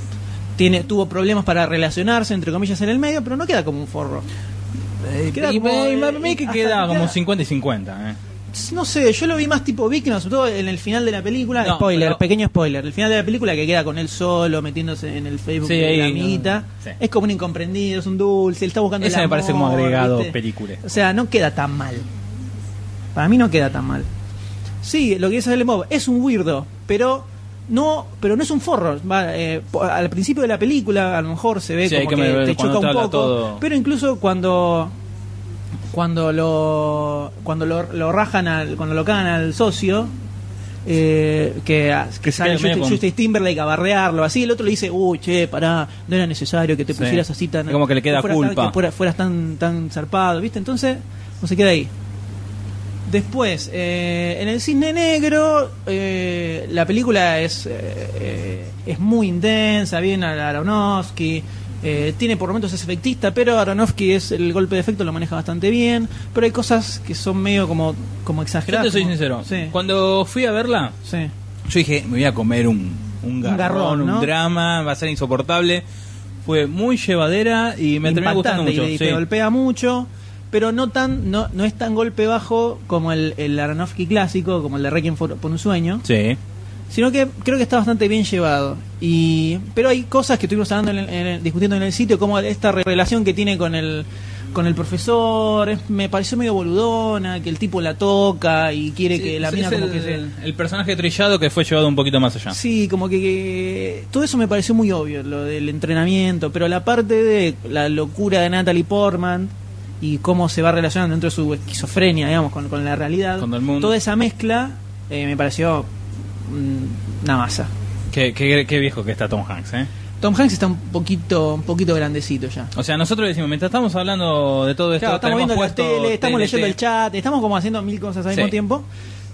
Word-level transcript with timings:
tiene, 0.57 0.83
tuvo 0.83 1.07
problemas 1.07 1.45
para 1.45 1.65
relacionarse, 1.65 2.33
entre 2.33 2.51
comillas, 2.51 2.79
en 2.81 2.89
el 2.89 2.99
medio, 2.99 3.23
pero 3.23 3.35
no 3.37 3.47
queda 3.47 3.63
como 3.65 3.79
un 3.81 3.87
forro. 3.87 4.21
Eh, 5.13 5.31
queda 5.33 5.51
y 5.51 5.59
como, 5.59 5.69
y 6.27 6.35
que 6.35 6.47
queda 6.47 6.81
que 6.83 6.87
como 6.87 6.99
queda- 7.01 7.07
50 7.09 7.43
y 7.43 7.45
50. 7.45 8.11
Eh. 8.11 8.15
No 8.71 8.85
sé, 8.85 9.11
yo 9.13 9.27
lo 9.27 9.35
vi 9.35 9.47
más 9.47 9.63
tipo 9.63 9.89
víctima, 9.89 10.19
sobre 10.19 10.35
todo 10.35 10.47
en 10.47 10.67
el 10.67 10.77
final 10.77 11.05
de 11.05 11.11
la 11.11 11.21
película. 11.21 11.63
No, 11.63 11.75
spoiler, 11.75 12.09
pero- 12.09 12.17
pequeño 12.17 12.47
spoiler. 12.47 12.85
El 12.85 12.93
final 12.93 13.09
de 13.09 13.17
la 13.17 13.23
película 13.25 13.55
que 13.55 13.65
queda 13.65 13.83
con 13.83 13.97
él 13.97 14.07
solo, 14.09 14.61
metiéndose 14.61 15.17
en 15.17 15.25
el 15.27 15.39
Facebook 15.39 15.67
Sí, 15.69 15.75
de 15.77 15.85
ahí, 15.87 15.97
la 15.97 16.03
no, 16.05 16.09
amiguita. 16.11 16.63
sí. 16.83 16.89
Es 16.99 17.09
como 17.09 17.25
un 17.25 17.31
incomprendido, 17.31 17.99
es 17.99 18.05
un 18.05 18.17
dulce, 18.17 18.65
él 18.65 18.69
está 18.69 18.81
buscando 18.81 19.07
Ese 19.07 19.17
el 19.17 19.23
me 19.23 19.29
parece 19.29 19.51
como 19.53 19.67
agregado 19.67 20.17
¿viste? 20.17 20.31
película. 20.31 20.73
O 20.85 20.89
sea, 20.89 21.13
no 21.13 21.29
queda 21.29 21.51
tan 21.51 21.75
mal. 21.77 21.95
Para 23.13 23.27
mí 23.29 23.37
no 23.37 23.49
queda 23.49 23.69
tan 23.69 23.85
mal. 23.85 24.03
Sí, 24.81 25.17
lo 25.17 25.29
que 25.29 25.35
dice 25.37 25.53
el 25.53 25.65
Mob 25.65 25.85
es 25.89 26.07
un 26.07 26.21
weirdo, 26.21 26.65
pero 26.87 27.25
no 27.69 28.05
pero 28.19 28.35
no 28.35 28.43
es 28.43 28.51
un 28.51 28.59
forro. 28.59 28.99
Va, 29.09 29.35
eh, 29.35 29.61
po- 29.71 29.83
al 29.83 30.09
principio 30.09 30.41
de 30.41 30.47
la 30.49 30.59
película 30.59 31.17
a 31.17 31.21
lo 31.21 31.29
mejor 31.29 31.61
se 31.61 31.75
ve 31.75 31.87
Sí, 31.87 31.95
como 32.03 32.17
que, 32.17 32.43
te 32.45 32.55
choca 32.55 32.79
un 32.79 32.93
poco, 32.93 33.09
todo. 33.09 33.57
pero 33.59 33.75
incluso 33.75 34.17
cuando 34.19 34.89
cuando 35.93 36.33
lo 36.33 37.31
cuando 37.45 37.65
lo, 37.65 37.93
lo 37.93 38.11
rajan 38.11 38.47
al, 38.49 38.75
cuando 38.75 38.93
lo 38.95 39.05
cagan 39.05 39.27
al 39.27 39.53
socio 39.53 40.07
eh, 40.85 41.53
que, 41.63 41.95
que 42.21 42.31
sale 42.33 42.55
Justin, 42.55 42.79
Justin 42.83 43.11
Timberlake 43.13 43.57
a 43.59 43.63
barrearlo 43.63 44.21
así, 44.25 44.43
el 44.43 44.51
otro 44.51 44.65
le 44.65 44.71
dice, 44.71 44.91
uy, 44.91 45.17
che, 45.19 45.47
pará, 45.47 45.87
no 46.09 46.15
era 46.15 46.27
necesario 46.27 46.75
que 46.75 46.83
te 46.83 46.93
Sí. 46.93 46.99
pusieras 46.99 47.29
así 47.29 47.47
tan... 47.47 47.71
Como 47.71 47.87
que 47.87 47.95
le 47.95 48.01
queda 48.01 48.19
fueras 48.19 48.37
tan- 48.37 48.47
culpa. 48.47 48.67
que 48.67 48.73
fuera- 48.73 48.91
fueras 48.91 49.15
tan, 49.15 49.55
tan 49.57 49.89
zarpado, 49.91 50.41
¿viste? 50.41 50.59
Entonces, 50.59 50.97
no 51.41 51.47
se 51.47 51.55
queda 51.55 51.69
ahí. 51.69 51.87
Después, 53.11 53.69
eh, 53.71 54.39
en 54.41 54.47
el 54.47 54.59
Cisne 54.59 54.91
Negro, 54.91 55.69
eh, 55.85 56.67
la 56.71 56.85
película 56.85 57.39
es, 57.39 57.65
eh, 57.67 57.71
eh, 58.15 58.65
es 58.87 58.99
muy 58.99 59.27
intensa, 59.27 59.99
bien 59.99 60.23
a 60.23 60.49
Aronofsky, 60.49 61.43
eh, 61.83 62.13
tiene 62.17 62.37
por 62.37 62.49
momentos 62.49 62.71
es 62.73 62.81
efectista, 62.83 63.33
pero 63.33 63.57
Aronofsky 63.59 64.11
es 64.11 64.31
el 64.31 64.53
golpe 64.53 64.75
de 64.75 64.81
efecto 64.81 65.03
lo 65.03 65.11
maneja 65.13 65.35
bastante 65.35 65.69
bien, 65.69 66.07
pero 66.33 66.45
hay 66.45 66.51
cosas 66.51 66.99
que 67.05 67.13
son 67.15 67.37
medio 67.37 67.67
como, 67.67 67.95
como 68.23 68.41
Yo 68.41 68.43
exageradas. 68.43 68.85
te 68.87 68.91
soy 68.91 69.01
como- 69.01 69.11
sincero. 69.13 69.43
Sí, 69.47 69.67
Cuando 69.71 70.25
fui 70.25 70.45
a 70.45 70.51
verla, 70.51 70.91
sí. 71.03 71.17
yo 71.69 71.79
dije, 71.79 72.03
me 72.05 72.11
voy 72.11 72.23
a 72.25 72.33
comer 72.33 72.67
un, 72.67 72.91
un 73.23 73.41
garrón, 73.41 73.57
garrón, 73.57 74.01
un 74.09 74.21
drama, 74.21 74.81
va 74.83 74.91
a 74.93 74.95
ser 74.95 75.09
insoportable. 75.09 75.83
Fue 76.45 76.67
muy 76.67 76.97
llevadera 76.97 77.75
y 77.79 77.99
me 77.99 78.11
terminó 78.11 78.33
gustando 78.35 78.63
impactante 78.63 78.81
mucho. 78.81 78.91
y, 78.91 78.95
y 78.95 78.97
sí. 78.97 79.05
te 79.05 79.13
golpea 79.13 79.49
mucho 79.49 80.07
pero 80.51 80.71
no 80.71 80.89
tan 80.89 81.31
no, 81.31 81.47
no 81.51 81.63
es 81.65 81.73
tan 81.73 81.95
golpe 81.95 82.27
bajo 82.27 82.79
como 82.85 83.11
el, 83.11 83.33
el 83.37 83.59
Aronofsky 83.59 84.05
clásico 84.05 84.61
como 84.61 84.77
el 84.77 84.83
de 84.83 84.91
Requiem 84.91 85.15
for- 85.15 85.35
por 85.37 85.49
un 85.49 85.57
sueño 85.57 85.99
Sí. 86.03 86.37
Sino 86.89 87.11
que 87.11 87.27
creo 87.43 87.57
que 87.57 87.63
está 87.63 87.77
bastante 87.77 88.07
bien 88.07 88.23
llevado 88.23 88.77
y 89.01 89.57
pero 89.73 89.89
hay 89.89 90.03
cosas 90.03 90.37
que 90.39 90.45
estuvimos 90.45 90.71
hablando 90.71 90.91
en 90.91 90.97
el- 90.99 91.09
en 91.09 91.27
el- 91.27 91.43
discutiendo 91.43 91.75
en 91.75 91.83
el 91.83 91.91
sitio 91.93 92.19
como 92.19 92.37
esta 92.39 92.71
re- 92.71 92.83
relación 92.83 93.23
que 93.25 93.33
tiene 93.33 93.57
con 93.57 93.73
el 93.75 94.05
con 94.53 94.67
el 94.67 94.75
profesor 94.75 95.67
es- 95.69 95.89
me 95.89 96.09
pareció 96.09 96.37
medio 96.37 96.53
boludona 96.53 97.41
que 97.41 97.49
el 97.49 97.57
tipo 97.57 97.81
la 97.81 97.95
toca 97.95 98.71
y 98.71 98.91
quiere 98.91 99.17
Sí, 99.17 99.23
que 99.23 99.39
la 99.39 99.49
mina 99.49 99.71
como 99.71 99.85
el, 99.85 99.91
que 99.91 100.01
se 100.01 100.21
el 100.45 100.53
personaje 100.53 100.95
trillado 100.95 101.39
que 101.39 101.49
fue 101.49 101.63
llevado 101.63 101.87
un 101.87 101.95
poquito 101.95 102.19
más 102.19 102.35
allá. 102.35 102.53
Sí, 102.53 102.87
como 102.87 103.09
que, 103.09 103.19
que- 103.19 104.03
todo 104.11 104.23
eso 104.23 104.37
me 104.37 104.47
pareció 104.47 104.75
muy 104.75 104.91
obvio, 104.91 105.23
lo 105.23 105.43
del 105.43 105.69
entrenamiento, 105.69 106.51
pero 106.51 106.67
la 106.67 106.85
parte 106.85 107.15
de 107.23 107.55
la 107.67 107.89
locura 107.89 108.41
de 108.41 108.49
Natalie 108.51 108.83
Portman 108.83 109.49
y 110.01 110.17
cómo 110.19 110.47
se 110.49 110.61
va 110.61 110.71
relacionando 110.71 111.15
dentro 111.15 111.31
de 111.31 111.35
su 111.35 111.51
esquizofrenia, 111.55 112.27
digamos, 112.27 112.51
con, 112.51 112.69
con 112.69 112.85
la 112.85 112.95
realidad, 112.95 113.39
Con 113.39 113.55
el 113.55 113.61
mundo. 113.61 113.81
toda 113.87 113.97
esa 113.97 114.15
mezcla 114.15 114.69
eh, 115.09 115.25
me 115.25 115.35
pareció 115.35 115.83
una 116.51 117.37
masa. 117.37 117.67
Qué, 118.11 118.33
qué- 118.33 118.65
qué 118.67 118.79
viejo 118.79 119.03
que 119.03 119.11
está 119.11 119.27
Tom 119.27 119.43
Hanks, 119.47 119.73
¿eh? 119.73 119.87
Tom 120.21 120.33
Hanks 120.39 120.53
está 120.53 120.67
un 120.67 120.77
poquito, 120.77 121.55
un 121.55 121.63
poquito 121.63 121.93
grandecito 121.95 122.47
ya. 122.47 122.67
O 122.77 122.83
sea, 122.83 122.95
nosotros 122.95 123.27
decimos, 123.27 123.49
mientras 123.49 123.69
estamos 123.69 123.93
hablando 123.95 124.65
de 124.65 124.73
todo 124.75 124.93
esto, 124.93 125.05
Claro, 125.05 125.15
estamos 125.15 125.37
viendo 125.37 125.55
la 125.55 125.75
tele, 125.75 126.13
estamos 126.13 126.37
TNT. 126.39 126.39
leyendo 126.45 126.67
el 126.67 126.75
chat, 126.75 127.15
estamos 127.15 127.41
como 127.41 127.57
haciendo 127.57 127.81
mil 127.81 127.99
cosas 127.99 128.25
al 128.25 128.33
Sí. 128.33 128.37
mismo 128.37 128.49
tiempo. 128.51 128.83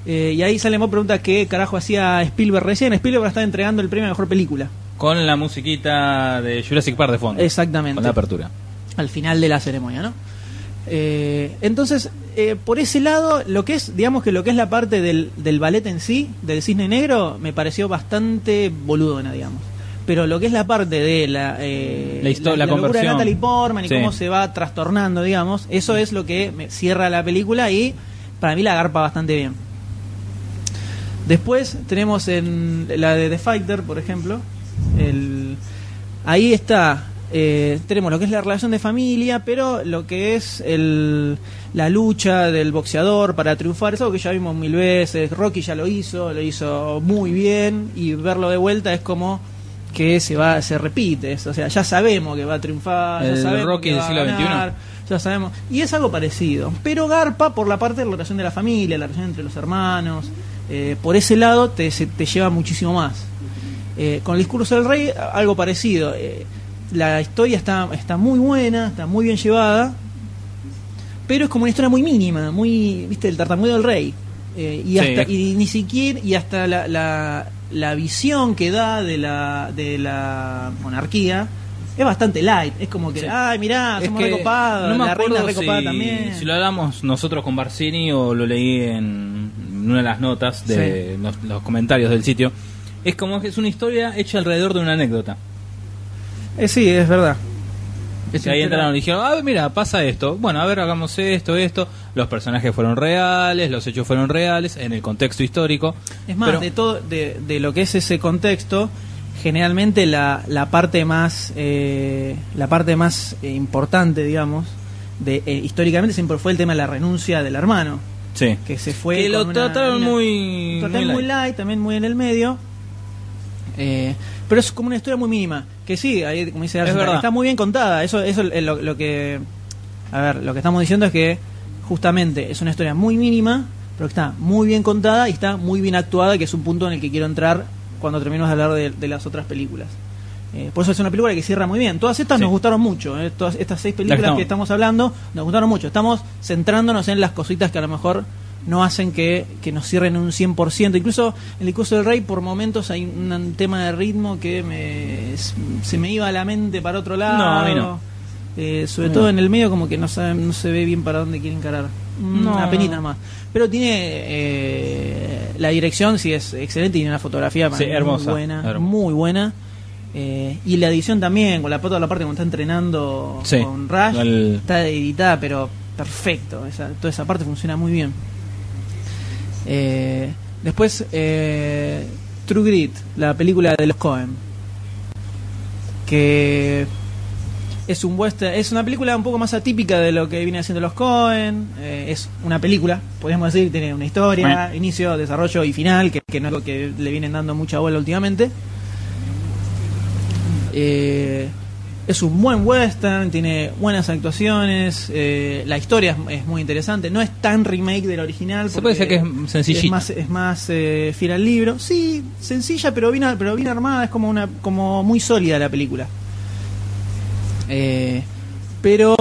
Eh, 0.05 0.33
y 0.35 0.41
ahí 0.41 0.57
Salemo 0.57 0.89
pregunta 0.89 1.21
qué 1.21 1.45
carajo 1.47 1.77
hacía 1.77 2.21
Spielberg 2.23 2.65
recién. 2.65 2.93
Spielberg 2.93 3.27
está 3.27 3.43
entregando 3.43 3.81
el 3.81 3.89
premio 3.89 4.07
a 4.07 4.09
mejor 4.09 4.27
película. 4.27 4.69
Con 4.97 5.25
la 5.27 5.35
musiquita 5.35 6.41
de 6.41 6.63
Jurassic 6.67 6.95
Park 6.95 7.11
de 7.11 7.19
fondo. 7.19 7.41
Exactamente. 7.43 7.95
Con 7.95 8.03
la 8.03 8.09
apertura. 8.09 8.49
al 8.97 9.07
final 9.09 9.39
de 9.39 9.47
la 9.47 9.59
ceremonia, 9.61 10.01
¿no? 10.01 10.13
Eh, 10.91 11.55
entonces, 11.61 12.09
eh, 12.35 12.55
por 12.63 12.79
ese 12.79 12.99
lado, 12.99 13.43
lo 13.47 13.63
que 13.65 13.75
es, 13.75 13.95
digamos 13.95 14.23
que 14.23 14.31
lo 14.31 14.43
que 14.43 14.49
es 14.49 14.55
la 14.55 14.69
parte 14.69 15.01
del, 15.01 15.31
del 15.37 15.59
ballet 15.59 15.85
en 15.85 15.99
sí, 15.99 16.29
del 16.41 16.61
cisne 16.61 16.87
negro, 16.87 17.37
me 17.39 17.53
pareció 17.53 17.87
bastante 17.87 18.71
boludona, 18.85 19.31
digamos. 19.31 19.61
Pero 20.05 20.25
lo 20.25 20.39
que 20.39 20.47
es 20.47 20.51
la 20.51 20.65
parte 20.65 20.99
de 20.99 21.27
la, 21.27 21.57
eh, 21.59 22.21
La 22.23 22.29
histo- 22.31 22.55
la 22.55 22.65
locura 22.65 22.99
de. 23.01 23.05
Natalie 23.07 23.35
Portman 23.35 23.85
y 23.85 23.89
Sí. 23.89 23.95
cómo 23.95 24.11
se 24.11 24.27
va 24.29 24.51
trastornando, 24.53 25.21
digamos, 25.21 25.67
eso 25.69 25.95
es 25.97 26.11
lo 26.11 26.25
que 26.25 26.51
me 26.51 26.71
cierra 26.71 27.09
la 27.11 27.23
película 27.23 27.69
y 27.69 27.93
para 28.39 28.55
mí 28.55 28.63
la 28.63 28.71
agarpa 28.71 29.01
bastante 29.01 29.35
bien. 29.35 29.53
Después 31.27 31.77
tenemos 31.87 32.27
en 32.27 32.87
la 32.97 33.13
de 33.13 33.29
The 33.29 33.37
Fighter, 33.37 33.83
por 33.83 33.99
ejemplo. 33.99 34.39
El, 34.97 35.57
ahí 36.25 36.53
está. 36.53 37.03
Eh, 37.31 37.79
tenemos 37.87 38.11
lo 38.11 38.17
que 38.19 38.25
es 38.25 38.31
la 38.31 38.41
relación 38.41 38.71
de 38.71 38.79
familia, 38.79 39.43
pero 39.45 39.83
lo 39.83 40.07
que 40.07 40.35
es 40.35 40.61
el, 40.61 41.37
la 41.73 41.89
lucha 41.89 42.51
del 42.51 42.71
boxeador 42.71 43.35
para 43.35 43.55
triunfar, 43.55 43.93
es 43.93 44.01
algo 44.01 44.13
que 44.13 44.19
ya 44.19 44.31
vimos 44.31 44.55
mil 44.55 44.73
veces. 44.75 45.29
Rocky 45.31 45.61
ya 45.61 45.75
lo 45.75 45.85
hizo, 45.87 46.33
lo 46.33 46.41
hizo 46.41 47.01
muy 47.03 47.31
bien, 47.31 47.91
y 47.95 48.13
verlo 48.15 48.49
de 48.49 48.57
vuelta 48.57 48.93
es 48.93 49.01
como 49.01 49.39
que 49.93 50.19
se 50.19 50.35
va 50.35 50.61
se 50.61 50.77
repite. 50.77 51.35
O 51.45 51.53
sea, 51.53 51.67
ya 51.67 51.83
sabemos 51.83 52.35
que 52.35 52.45
va 52.45 52.55
a 52.55 52.61
triunfar, 52.61 53.23
ya 53.25 53.35
sabemos 53.41 53.65
Rocky 53.65 53.89
que 53.89 53.95
del 53.95 53.99
va 53.99 54.05
a 54.05 54.67
XXI. 54.69 54.75
ya 55.09 55.19
sabemos. 55.19 55.51
Y 55.71 55.81
es 55.81 55.93
algo 55.93 56.11
parecido. 56.11 56.71
Pero 56.83 57.07
Garpa 57.07 57.53
por 57.53 57.67
la 57.67 57.77
parte 57.77 58.01
de 58.01 58.05
la 58.05 58.11
relación 58.11 58.37
de 58.37 58.43
la 58.43 58.51
familia, 58.51 58.97
la 58.97 59.05
relación 59.07 59.29
entre 59.29 59.43
los 59.43 59.55
hermanos. 59.55 60.25
eh, 60.71 60.95
por 61.01 61.15
ese 61.15 61.35
lado 61.35 61.71
te, 61.71 61.89
se- 61.89 62.05
te 62.05 62.25
lleva 62.27 62.49
muchísimo 62.51 62.93
más. 62.93 63.25
Eh, 63.97 64.21
con 64.23 64.35
el 64.35 64.39
discurso 64.41 64.75
del 64.75 64.85
rey, 64.85 65.09
algo 65.33 65.55
parecido. 65.55 66.13
Eh, 66.15 66.45
la 66.93 67.21
historia 67.21 67.57
está, 67.57 67.87
está 67.93 68.17
muy 68.17 68.39
buena, 68.39 68.87
está 68.87 69.05
muy 69.05 69.25
bien 69.25 69.37
llevada. 69.37 69.93
Pero 71.27 71.45
es 71.45 71.49
como 71.49 71.63
una 71.63 71.69
historia 71.69 71.89
muy 71.89 72.01
mínima, 72.01 72.51
muy, 72.51 73.05
viste, 73.07 73.29
el 73.29 73.37
tartamudo 73.37 73.73
del 73.73 73.83
rey. 73.83 74.13
Eh, 74.57 74.83
y, 74.85 74.93
Sí. 74.93 74.99
hasta, 74.99 75.31
y 75.31 75.53
ni 75.55 75.67
siquiera, 75.67 76.19
y 76.23 76.33
hasta 76.33 76.65
la, 76.67 76.87
la, 76.87 77.47
la 77.71 77.93
visión 77.95 78.55
que 78.55 78.71
da 78.71 79.03
de 79.03 79.17
la, 79.19 79.71
de 79.75 79.99
la 79.99 80.71
monarquía 80.81 81.47
es 81.95 82.03
bastante 82.03 82.41
light. 82.41 82.73
Es 82.79 82.87
como 82.89 83.13
que, 83.13 83.19
Sí. 83.21 83.25
ay, 83.29 83.59
mirá, 83.59 83.99
Es 83.99 84.05
somos 84.05 84.21
que 84.23 84.29
recopados, 84.31 84.97
no 84.97 85.05
la 85.05 85.13
reina 85.13 85.41
recopada 85.43 85.79
si, 85.79 85.85
también. 85.85 86.33
si 86.37 86.45
lo 86.45 86.53
hablamos 86.55 87.03
nosotros 87.03 87.43
con 87.43 87.55
Barcini 87.55 88.11
o 88.11 88.33
lo 88.33 88.45
leí 88.47 88.81
en 88.81 89.51
una 89.85 89.97
de 89.97 90.03
las 90.03 90.19
notas 90.19 90.65
de 90.67 91.17
los, 91.21 91.41
los 91.43 91.61
comentarios 91.61 92.09
del 92.09 92.23
sitio. 92.23 92.51
Es 93.05 93.15
como 93.15 93.39
que 93.39 93.49
es 93.49 93.57
una 93.59 93.67
historia 93.67 94.17
hecha 94.17 94.39
alrededor 94.39 94.73
de 94.73 94.79
una 94.79 94.93
anécdota. 94.93 95.37
Eh, 96.59 96.67
sí, 96.67 96.87
es 96.89 97.07
verdad. 97.07 97.35
Es 98.31 98.43
Que 98.43 98.51
ahí 98.51 98.61
entraron 98.61 98.91
y 98.91 98.99
dijeron, 98.99 99.25
a 99.25 99.31
ver, 99.31 99.43
mira, 99.43 99.69
pasa 99.69 100.03
esto. 100.03 100.37
Bueno, 100.37 100.61
a 100.61 100.65
ver, 100.67 100.79
hagamos 100.79 101.17
esto, 101.17 101.55
esto. 101.57 101.87
Los 102.13 102.27
personajes 102.27 102.75
fueron 102.75 102.95
reales, 102.95 103.71
los 103.71 103.87
hechos 103.87 104.05
fueron 104.05 104.29
reales, 104.29 104.77
en 104.77 104.93
el 104.93 105.01
contexto 105.01 105.41
histórico. 105.41 105.95
Es 106.27 106.37
más, 106.37 106.49
Pero- 106.49 106.59
de 106.59 106.69
todo, 106.71 106.99
de, 107.01 107.39
de 107.47 107.59
lo 107.59 107.73
que 107.73 107.81
es 107.81 107.95
ese 107.95 108.19
contexto, 108.19 108.91
generalmente 109.41 110.05
la, 110.05 110.43
la 110.47 110.69
parte 110.69 111.05
más, 111.05 111.53
eh, 111.55 112.35
la 112.55 112.67
parte 112.67 112.95
más 112.95 113.35
importante, 113.41 114.23
digamos, 114.23 114.67
de 115.19 115.41
eh, 115.47 115.53
históricamente 115.53 116.13
siempre 116.13 116.37
fue 116.37 116.51
el 116.51 116.57
tema 116.59 116.73
de 116.73 116.77
la 116.77 116.87
renuncia 116.87 117.41
del 117.41 117.55
hermano, 117.55 117.99
Sí. 118.35 118.57
que 118.67 118.77
se 118.77 118.93
fue. 118.93 119.23
Que 119.23 119.29
lo 119.29 119.47
trataron 119.47 119.97
una- 119.97 120.05
muy, 120.05 120.77
trataron 120.81 121.07
muy 121.07 121.13
muy 121.15 121.23
light. 121.23 121.45
light, 121.45 121.55
también 121.57 121.79
muy 121.79 121.95
en 121.95 122.05
el 122.05 122.13
medio. 122.13 122.57
Eh, 123.77 124.13
pero 124.49 124.59
es 124.59 124.71
como 124.73 124.87
una 124.87 124.97
historia 124.97 125.15
muy 125.15 125.29
mínima. 125.29 125.63
Que 125.85 125.95
sí, 125.95 126.23
ahí, 126.23 126.51
como 126.51 126.63
dice 126.63 126.81
está 126.83 127.31
muy 127.31 127.45
bien 127.45 127.55
contada. 127.55 128.03
Eso, 128.03 128.21
eso 128.21 128.41
es 128.41 128.63
lo, 128.63 128.81
lo 128.81 128.97
que. 128.97 129.39
A 130.11 130.19
ver, 130.21 130.43
lo 130.43 130.51
que 130.53 130.59
estamos 130.59 130.81
diciendo 130.81 131.05
es 131.05 131.11
que 131.13 131.37
justamente 131.87 132.51
es 132.51 132.61
una 132.61 132.71
historia 132.71 132.93
muy 132.93 133.15
mínima, 133.15 133.65
pero 133.97 134.07
que 134.07 134.11
está 134.11 134.33
muy 134.37 134.67
bien 134.67 134.83
contada 134.83 135.29
y 135.29 135.31
está 135.33 135.55
muy 135.57 135.81
bien 135.81 135.95
actuada, 135.95 136.37
que 136.37 136.43
es 136.43 136.53
un 136.53 136.61
punto 136.63 136.87
en 136.87 136.93
el 136.93 137.01
que 137.01 137.09
quiero 137.11 137.25
entrar 137.25 137.65
cuando 138.01 138.19
terminemos 138.19 138.49
de 138.49 138.51
hablar 138.53 138.71
de, 138.73 138.89
de 138.91 139.07
las 139.07 139.25
otras 139.25 139.45
películas. 139.45 139.87
Eh, 140.55 140.71
por 140.73 140.81
eso 140.81 140.91
es 140.93 140.99
una 140.99 141.11
película 141.11 141.33
que 141.35 141.43
cierra 141.43 141.67
muy 141.67 141.77
bien. 141.77 141.99
Todas 141.99 142.19
estas 142.19 142.37
Sí. 142.39 142.41
nos 142.41 142.49
gustaron 142.49 142.81
mucho. 142.81 143.19
eh, 143.21 143.29
Todas 143.29 143.55
estas 143.55 143.79
seis 143.81 143.93
películas 143.93 144.35
que 144.35 144.41
estamos 144.41 144.71
hablando 144.71 145.13
nos 145.35 145.43
gustaron 145.43 145.69
mucho. 145.69 145.85
Estamos 145.87 146.21
centrándonos 146.41 147.07
en 147.07 147.19
las 147.19 147.31
cositas 147.31 147.69
que 147.71 147.77
a 147.77 147.81
lo 147.81 147.87
mejor 147.87 148.25
no 148.67 148.83
hacen 148.83 149.11
que, 149.11 149.45
que 149.61 149.71
nos 149.71 149.87
cierren 149.87 150.15
un 150.17 150.29
100%. 150.31 150.95
Incluso 150.97 151.29
en 151.55 151.61
el 151.61 151.65
discurso 151.67 151.95
del 151.95 152.05
rey, 152.05 152.21
por 152.21 152.41
momentos 152.41 152.91
hay 152.91 153.05
un, 153.05 153.31
un 153.31 153.53
tema 153.53 153.83
de 153.85 153.91
ritmo 153.93 154.39
que 154.39 154.61
me, 154.63 155.35
se 155.83 155.97
me 155.97 156.11
iba 156.11 156.27
a 156.27 156.31
la 156.31 156.45
mente 156.45 156.81
para 156.81 156.99
otro 156.99 157.15
lado. 157.17 157.37
No, 157.37 157.59
a 157.59 157.65
mí 157.67 157.75
no. 157.75 157.99
Eh, 158.57 158.85
sobre 158.87 159.07
No. 159.09 159.13
todo 159.13 159.29
en 159.29 159.39
el 159.39 159.49
medio, 159.49 159.69
como 159.69 159.87
que 159.87 159.97
no, 159.97 160.07
sabe- 160.07 160.33
no 160.35 160.51
se 160.53 160.71
ve 160.71 160.83
bien 160.85 161.03
para 161.03 161.19
dónde 161.19 161.39
quiere 161.39 161.55
encarar. 161.55 161.87
No. 162.21 162.53
Una 162.55 162.69
penita 162.69 162.99
más. 162.99 163.15
Pero 163.53 163.69
tiene. 163.69 163.89
eh, 163.93 165.51
la 165.57 165.69
dirección 165.69 166.19
sí 166.19 166.33
es 166.33 166.53
excelente. 166.53 166.93
Tiene 166.97 167.09
una 167.09 167.19
fotografía 167.19 167.69
Sí, 167.71 167.83
hermosa, 167.85 168.25
muy 168.25 168.33
buena. 168.33 168.59
hermosa. 168.69 168.79
Muy 168.79 169.13
buena. 169.13 169.53
Eh, 170.13 170.57
y 170.65 170.77
la 170.77 170.89
edición 170.89 171.19
también, 171.19 171.61
con 171.61 171.69
la 171.71 171.79
toda 171.79 171.99
la 171.99 172.07
parte 172.07 172.23
cuando 172.25 172.33
está 172.33 172.43
entrenando 172.43 173.41
Sí, 173.43 173.59
con 173.61 173.87
Rush, 173.87 174.17
el- 174.19 174.55
está 174.55 174.85
editada, 174.87 175.39
pero 175.39 175.69
perfecto. 175.95 176.65
Esa, 176.65 176.89
toda 176.99 177.09
esa 177.11 177.25
parte 177.25 177.45
funciona 177.45 177.77
muy 177.77 177.91
bien. 177.91 178.11
Eh, 179.71 180.31
después, 180.63 181.05
eh, 181.11 182.05
True 182.47 182.63
Grit, 182.63 182.91
la 183.17 183.35
película 183.35 183.75
de 183.75 183.85
los 183.85 183.95
Cohen. 183.97 184.29
Que 186.07 186.87
es 187.87 188.03
un 188.03 188.19
western, 188.19 188.53
es 188.55 188.71
una 188.71 188.83
película 188.83 189.15
un 189.15 189.21
poco 189.23 189.37
más 189.37 189.53
atípica 189.53 189.99
de 189.99 190.11
lo 190.11 190.27
que 190.27 190.43
viene 190.43 190.57
haciendo 190.59 190.81
los 190.81 190.93
Cohen. 190.93 191.67
Eh, 191.79 192.07
es 192.09 192.29
una 192.43 192.59
película, 192.59 192.99
podríamos 193.21 193.53
decir, 193.53 193.71
tiene 193.71 193.93
una 193.93 194.05
historia, 194.05 194.47
Bueno. 194.47 194.75
inicio, 194.75 195.15
desarrollo 195.17 195.63
y 195.63 195.71
final, 195.71 196.11
que, 196.11 196.21
que 196.21 196.39
no 196.39 196.47
es 196.47 196.53
lo 196.53 196.63
que 196.63 196.91
le 196.97 197.11
vienen 197.11 197.31
dando 197.33 197.53
mucha 197.53 197.77
bola 197.77 197.99
últimamente. 197.99 198.49
Eh, 200.73 201.47
es 202.09 202.23
un 202.23 202.41
buen 202.41 202.65
western, 202.65 203.29
tiene 203.29 203.69
buenas 203.79 204.09
actuaciones, 204.09 205.11
eh, 205.13 205.63
la 205.67 205.77
historia 205.77 206.17
es, 206.27 206.39
es 206.39 206.45
muy 206.47 206.59
interesante, 206.61 207.11
no 207.11 207.21
es 207.21 207.29
tan 207.39 207.63
remake 207.65 208.07
del 208.07 208.19
original. 208.19 208.69
Se 208.71 208.81
puede 208.81 208.95
decir 208.95 209.07
que 209.07 209.15
es 209.17 209.51
sencillita. 209.51 209.85
Es 209.85 209.91
más, 209.91 210.09
es 210.09 210.27
más 210.29 210.65
eh, 210.69 211.13
fiel 211.15 211.33
al 211.33 211.45
libro. 211.45 211.77
Sí, 211.77 212.23
sencilla, 212.41 212.93
pero 212.93 213.11
bien, 213.11 213.23
pero 213.37 213.55
bien 213.55 213.67
armada, 213.67 214.05
es 214.05 214.09
como, 214.09 214.27
una, 214.27 214.47
como 214.61 215.03
muy 215.03 215.19
sólida 215.19 215.59
la 215.59 215.69
película. 215.69 216.07
Eh, 217.69 218.23
pero 218.81 219.15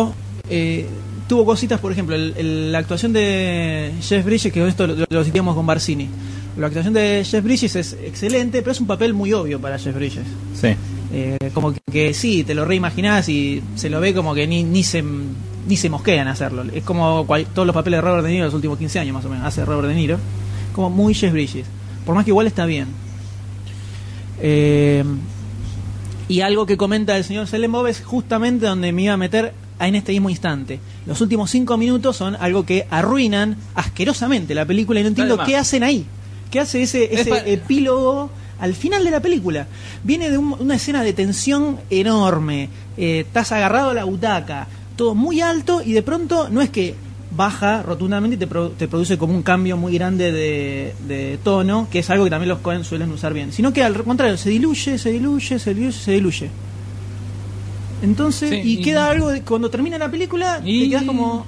eh, 0.48 0.86
tuvo 1.28 1.44
cositas, 1.44 1.80
por 1.80 1.92
ejemplo, 1.92 2.14
el- 2.16 2.32
el- 2.38 2.72
la 2.72 2.78
actuación 2.78 3.12
de 3.12 3.92
Jeff 4.00 4.24
Bridges, 4.24 4.52
que 4.52 4.66
esto 4.66 4.86
lo, 4.86 5.04
lo 5.08 5.24
citamos 5.24 5.54
con 5.54 5.66
Barcini. 5.66 6.08
La 6.56 6.68
actuación 6.68 6.94
de 6.94 7.22
Jeff 7.24 7.44
Bridges 7.44 7.76
es 7.76 7.92
excelente, 8.02 8.60
pero 8.62 8.72
es 8.72 8.80
un 8.80 8.86
papel 8.86 9.12
muy 9.14 9.32
obvio 9.32 9.60
para 9.60 9.78
Jeff 9.78 9.94
Bridges. 9.94 10.24
Sí. 10.58 10.68
Eh, 11.12 11.38
como 11.54 11.72
que, 11.72 11.80
que 11.90 12.12
sí, 12.14 12.44
te 12.44 12.54
lo 12.54 12.64
reimaginás 12.64 13.28
y 13.28 13.62
se 13.76 13.88
lo 13.88 14.00
ve 14.00 14.12
como 14.14 14.34
que 14.34 14.46
ni, 14.46 14.62
ni 14.64 14.82
se 14.82 15.02
ni 15.66 15.76
se 15.76 15.90
mosquean 15.90 16.28
hacerlo. 16.28 16.64
Es 16.72 16.82
como 16.82 17.26
cual- 17.26 17.46
todos 17.54 17.66
los 17.66 17.74
papeles 17.74 17.98
de 17.98 18.00
Robert 18.02 18.24
De 18.24 18.30
Niro 18.30 18.44
de 18.44 18.48
los 18.48 18.54
últimos 18.54 18.78
15 18.78 18.98
años 19.00 19.14
más 19.14 19.24
o 19.24 19.28
menos, 19.28 19.44
hace 19.46 19.64
Robert 19.64 19.88
De 19.88 19.94
Niro. 19.94 20.18
Como 20.74 20.88
muy 20.90 21.12
Jeff 21.14 21.32
Bridges. 21.32 21.66
Por 22.06 22.14
más 22.14 22.24
que 22.24 22.30
igual 22.30 22.46
está 22.46 22.64
bien. 22.64 22.86
Eh, 24.40 25.04
y 26.28 26.40
algo 26.42 26.66
que 26.66 26.76
comenta 26.76 27.16
el 27.16 27.24
señor 27.24 27.46
Selenbov 27.46 27.86
es 27.86 28.02
justamente 28.02 28.66
donde 28.66 28.92
me 28.92 29.02
iba 29.02 29.14
a 29.14 29.16
meter 29.16 29.52
en 29.80 29.94
este 29.94 30.12
mismo 30.12 30.30
instante. 30.30 30.80
Los 31.06 31.20
últimos 31.20 31.50
cinco 31.50 31.76
minutos 31.76 32.16
son 32.16 32.36
algo 32.36 32.64
que 32.66 32.86
arruinan 32.90 33.56
asquerosamente 33.74 34.54
la 34.54 34.64
película 34.66 35.00
y 35.00 35.02
no 35.04 35.08
entiendo 35.08 35.38
qué 35.44 35.56
hacen 35.56 35.82
ahí. 35.82 36.04
¿Qué 36.50 36.60
hace 36.60 36.82
ese, 36.82 37.12
Es 37.14 37.20
ese 37.26 37.52
epílogo 37.52 38.30
al 38.60 38.74
final 38.74 39.04
de 39.04 39.10
la 39.10 39.20
película? 39.20 39.66
Viene 40.04 40.30
de 40.30 40.38
un- 40.38 40.56
una 40.58 40.74
escena 40.76 41.02
de 41.02 41.12
tensión 41.12 41.78
enorme. 41.90 42.68
eh, 43.00 43.20
estás 43.20 43.52
agarrado 43.52 43.90
a 43.90 43.94
la 43.94 44.02
butaca, 44.04 44.66
todo 44.96 45.14
muy 45.14 45.40
alto 45.40 45.80
y 45.84 45.92
de 45.92 46.02
pronto 46.02 46.48
no 46.48 46.60
es 46.60 46.68
que 46.70 46.96
baja 47.30 47.82
rotundamente 47.82 48.34
y 48.34 48.38
te, 48.38 48.46
pro- 48.48 48.70
te 48.70 48.88
produce 48.88 49.16
como 49.16 49.34
un 49.34 49.42
cambio 49.44 49.76
muy 49.76 49.92
grande 49.94 50.32
de, 50.32 50.94
de 51.06 51.38
tono, 51.44 51.86
que 51.92 52.00
es 52.00 52.10
algo 52.10 52.24
que 52.24 52.30
también 52.30 52.48
los 52.48 52.58
Coen 52.58 52.82
suelen 52.82 53.12
usar 53.12 53.32
bien, 53.34 53.52
sino 53.52 53.72
que 53.72 53.84
al 53.84 54.02
contrario, 54.02 54.36
se 54.36 54.50
diluye, 54.50 54.98
se 54.98 55.12
diluye, 55.12 55.58
se 55.60 55.74
diluye, 55.74 55.92
se 55.92 56.10
diluye. 56.12 56.50
Entonces, 58.02 58.50
Sí, 58.50 58.56
y, 58.64 58.72
y- 58.78 58.82
queda 58.82 59.08
algo, 59.10 59.28
de- 59.28 59.42
cuando 59.42 59.70
termina 59.70 59.98
la 59.98 60.10
película, 60.10 60.60
Y- 60.64 60.84
te 60.84 60.90
quedas 60.90 61.02
como... 61.04 61.46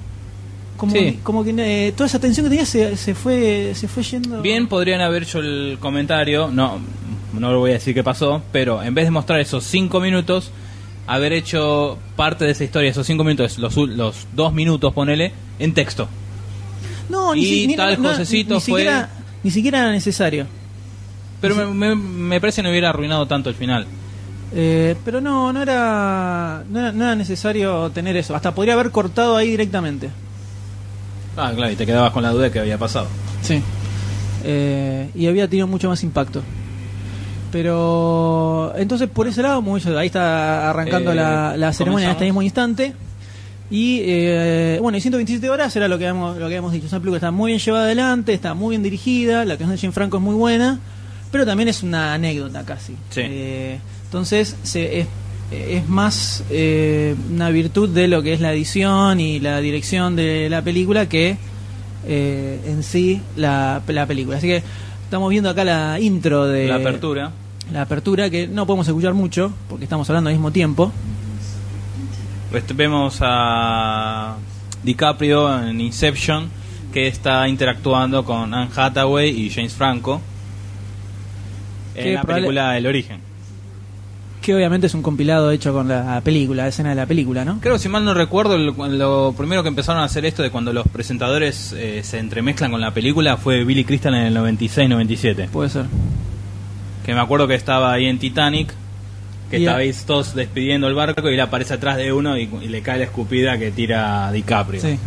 Como, 0.77 0.93
Sí. 0.93 1.19
como 1.21 1.43
que 1.43 1.53
eh, 1.59 1.91
toda 1.91 2.07
esa 2.07 2.17
tensión 2.19 2.45
que 2.45 2.49
tenías 2.49 2.67
se, 2.67 2.97
se 2.97 3.13
fue 3.13 3.73
se 3.75 3.87
fue 3.87 4.01
yendo 4.01 4.41
Bien 4.41 4.67
podrían 4.67 4.99
haber 5.01 5.21
hecho 5.23 5.37
el 5.37 5.77
comentario, 5.79 6.49
no, 6.49 6.79
no 7.33 7.51
lo 7.51 7.59
voy 7.59 7.71
a 7.71 7.73
decir 7.73 7.93
qué 7.93 8.03
pasó, 8.03 8.41
pero 8.51 8.81
en 8.83 8.93
vez 8.93 9.05
de 9.05 9.11
mostrar 9.11 9.39
esos 9.39 9.63
cinco 9.63 9.99
minutos, 9.99 10.51
haber 11.07 11.33
hecho 11.33 11.97
parte 12.15 12.45
de 12.45 12.51
esa 12.51 12.63
historia, 12.63 12.89
esos 12.91 13.07
cinco 13.07 13.23
minutos, 13.23 13.57
los, 13.57 13.75
los 13.75 14.27
dos 14.33 14.53
minutos, 14.53 14.93
ponele, 14.93 15.31
en 15.59 15.73
texto. 15.73 16.07
no 17.09 17.33
ni, 17.35 17.41
y 17.41 17.45
si- 17.45 17.67
ni- 17.67 17.75
tal 17.75 18.01
no, 18.01 18.09
Josecito 18.09 18.55
ni 18.55 18.59
fue- 18.61 18.81
siquiera 18.81 19.09
ni 19.43 19.49
siquiera 19.51 19.79
era 19.79 19.91
necesario 19.91 20.45
Pero 21.41 21.55
me, 21.55 21.65
me, 21.65 21.95
me 21.95 22.39
parece 22.39 22.57
que 22.57 22.63
no 22.63 22.69
hubiera 22.69 22.89
arruinado 22.89 23.25
tanto 23.27 23.49
el 23.49 23.55
final. 23.55 23.85
Eh, 24.53 24.95
pero 25.05 25.21
no 25.21 25.51
no 25.53 25.61
era, 25.61 26.63
no 26.69 26.79
era 26.79 26.91
no 26.91 27.03
era 27.05 27.15
necesario 27.15 27.89
tener 27.91 28.15
eso 28.17 28.35
hasta 28.35 28.53
podría 28.53 28.73
haber 28.75 28.91
cortado 28.91 29.35
ahí 29.37 29.49
directamente 29.49 30.09
Ah, 31.37 31.51
claro, 31.55 31.71
y 31.71 31.75
te 31.77 31.85
quedabas 31.85 32.11
con 32.11 32.21
la 32.23 32.29
duda 32.31 32.43
de 32.43 32.51
que 32.51 32.59
había 32.59 32.77
pasado. 32.77 33.07
Sí. 33.41 33.61
Eh, 34.43 35.09
y 35.15 35.27
había 35.27 35.47
tenido 35.47 35.65
mucho 35.67 35.87
más 35.87 36.03
impacto. 36.03 36.41
Pero 37.51 38.73
entonces 38.77 39.09
por 39.09 39.27
ese 39.27 39.41
lado, 39.41 39.61
muy- 39.61 39.81
ahí 39.97 40.07
está 40.07 40.69
arrancando 40.69 41.11
Eh, 41.11 41.15
la, 41.15 41.55
la 41.57 41.73
ceremonia 41.73 42.05
en 42.07 42.11
este 42.13 42.25
mismo 42.25 42.41
instante. 42.41 42.93
Y 43.69 44.01
eh, 44.03 44.79
bueno, 44.81 44.97
y 44.97 45.01
127 45.01 45.49
horas 45.49 45.73
era 45.77 45.87
lo 45.87 45.97
que 45.97 46.05
habíamos, 46.07 46.33
lo 46.33 46.39
que 46.39 46.45
habíamos 46.45 46.73
dicho. 46.73 46.87
Esa 46.87 46.97
película 46.99 47.17
está 47.17 47.31
muy 47.31 47.51
bien 47.51 47.59
llevada 47.59 47.85
adelante, 47.85 48.33
está 48.33 48.53
muy 48.53 48.71
bien 48.71 48.83
dirigida, 48.83 49.45
la 49.45 49.53
canción 49.55 49.71
de 49.71 49.77
Jim 49.77 49.91
Franco 49.93 50.17
es 50.17 50.23
muy 50.23 50.35
buena, 50.35 50.79
pero 51.31 51.45
también 51.45 51.69
es 51.69 51.81
una 51.81 52.13
anécdota 52.13 52.63
casi. 52.65 52.93
Sí. 53.11 53.21
Eh, 53.23 53.79
entonces 54.05 54.57
se, 54.63 54.99
es, 54.99 55.07
es 55.51 55.87
más 55.87 56.43
eh, 56.49 57.15
una 57.33 57.49
virtud 57.49 57.87
de 57.89 58.09
lo 58.09 58.21
que 58.21 58.33
es 58.33 58.41
la 58.41 58.51
edición 58.51 59.21
y 59.21 59.39
la 59.39 59.61
dirección 59.61 60.17
de 60.17 60.49
la 60.49 60.61
película 60.61 61.07
que 61.07 61.37
eh, 62.05 62.59
en 62.67 62.83
sí 62.83 63.21
la, 63.37 63.81
la 63.87 64.05
película. 64.05 64.35
Así 64.37 64.47
que 64.47 64.63
estamos 65.05 65.29
viendo 65.29 65.49
acá 65.49 65.63
la 65.63 65.97
intro 66.01 66.45
de 66.45 66.67
la 66.67 66.75
apertura. 66.75 67.31
La 67.71 67.83
apertura 67.83 68.29
que 68.29 68.47
no 68.47 68.65
podemos 68.65 68.87
escuchar 68.87 69.13
mucho 69.13 69.53
porque 69.69 69.85
estamos 69.85 70.09
hablando 70.09 70.29
al 70.29 70.35
mismo 70.35 70.51
tiempo. 70.51 70.91
Este, 72.53 72.73
Vemos 72.73 73.19
a 73.21 74.35
DiCaprio 74.83 75.63
en 75.63 75.79
Inception, 75.79 76.49
que 76.91 77.07
está 77.07 77.47
interactuando 77.47 78.25
con 78.25 78.53
Anne 78.53 78.69
Hathaway 78.75 79.29
y 79.29 79.49
James 79.49 79.73
Franco 79.73 80.21
en 81.95 82.03
Que 82.03 82.13
la 82.13 82.23
película 82.23 82.77
El 82.77 82.87
Origen. 82.87 83.19
Que 84.41 84.55
obviamente 84.55 84.87
es 84.87 84.95
un 84.95 85.03
compilado 85.03 85.51
hecho 85.51 85.71
con 85.71 85.87
la 85.87 86.19
película, 86.21 86.63
la 86.63 86.69
escena 86.69 86.89
de 86.89 86.95
la 86.95 87.05
película, 87.05 87.45
¿no? 87.45 87.59
Creo, 87.61 87.77
si 87.77 87.89
mal 87.89 88.03
no 88.03 88.13
recuerdo, 88.15 88.57
lo, 88.57 88.73
lo 88.87 89.35
primero 89.37 89.61
que 89.61 89.69
empezaron 89.69 90.01
a 90.01 90.05
hacer 90.05 90.25
esto 90.25 90.41
de 90.41 90.49
cuando 90.49 90.73
los 90.73 90.87
presentadores 90.87 91.73
eh, 91.73 92.01
se 92.03 92.17
entremezclan 92.17 92.71
con 92.71 92.81
la 92.81 92.91
película 92.91 93.37
fue 93.37 93.63
Billy 93.63 93.85
Crystal 93.85 94.15
en 94.15 94.25
el 94.25 94.35
96-97. 94.35 95.47
Puede 95.49 95.69
ser. 95.69 95.85
Que 97.05 97.13
me 97.13 97.19
acuerdo 97.21 97.47
que 97.47 97.55
estaba 97.55 97.91
ahí 97.93 98.05
en 98.05 98.19
Titanic, 98.19 98.73
que 99.49 99.59
Y 99.59 99.63
estabais 99.63 100.03
todos 100.05 100.33
despidiendo 100.35 100.87
el 100.87 100.93
barco 100.95 101.29
y 101.29 101.33
él 101.33 101.39
aparece 101.41 101.73
atrás 101.73 101.97
de 101.97 102.13
uno 102.13 102.37
y, 102.37 102.49
y 102.61 102.67
le 102.67 102.81
cae 102.81 102.99
la 102.99 103.05
escupida 103.05 103.57
que 103.57 103.71
tira 103.71 104.31
DiCaprio. 104.31 104.81
Sí. 104.81 104.97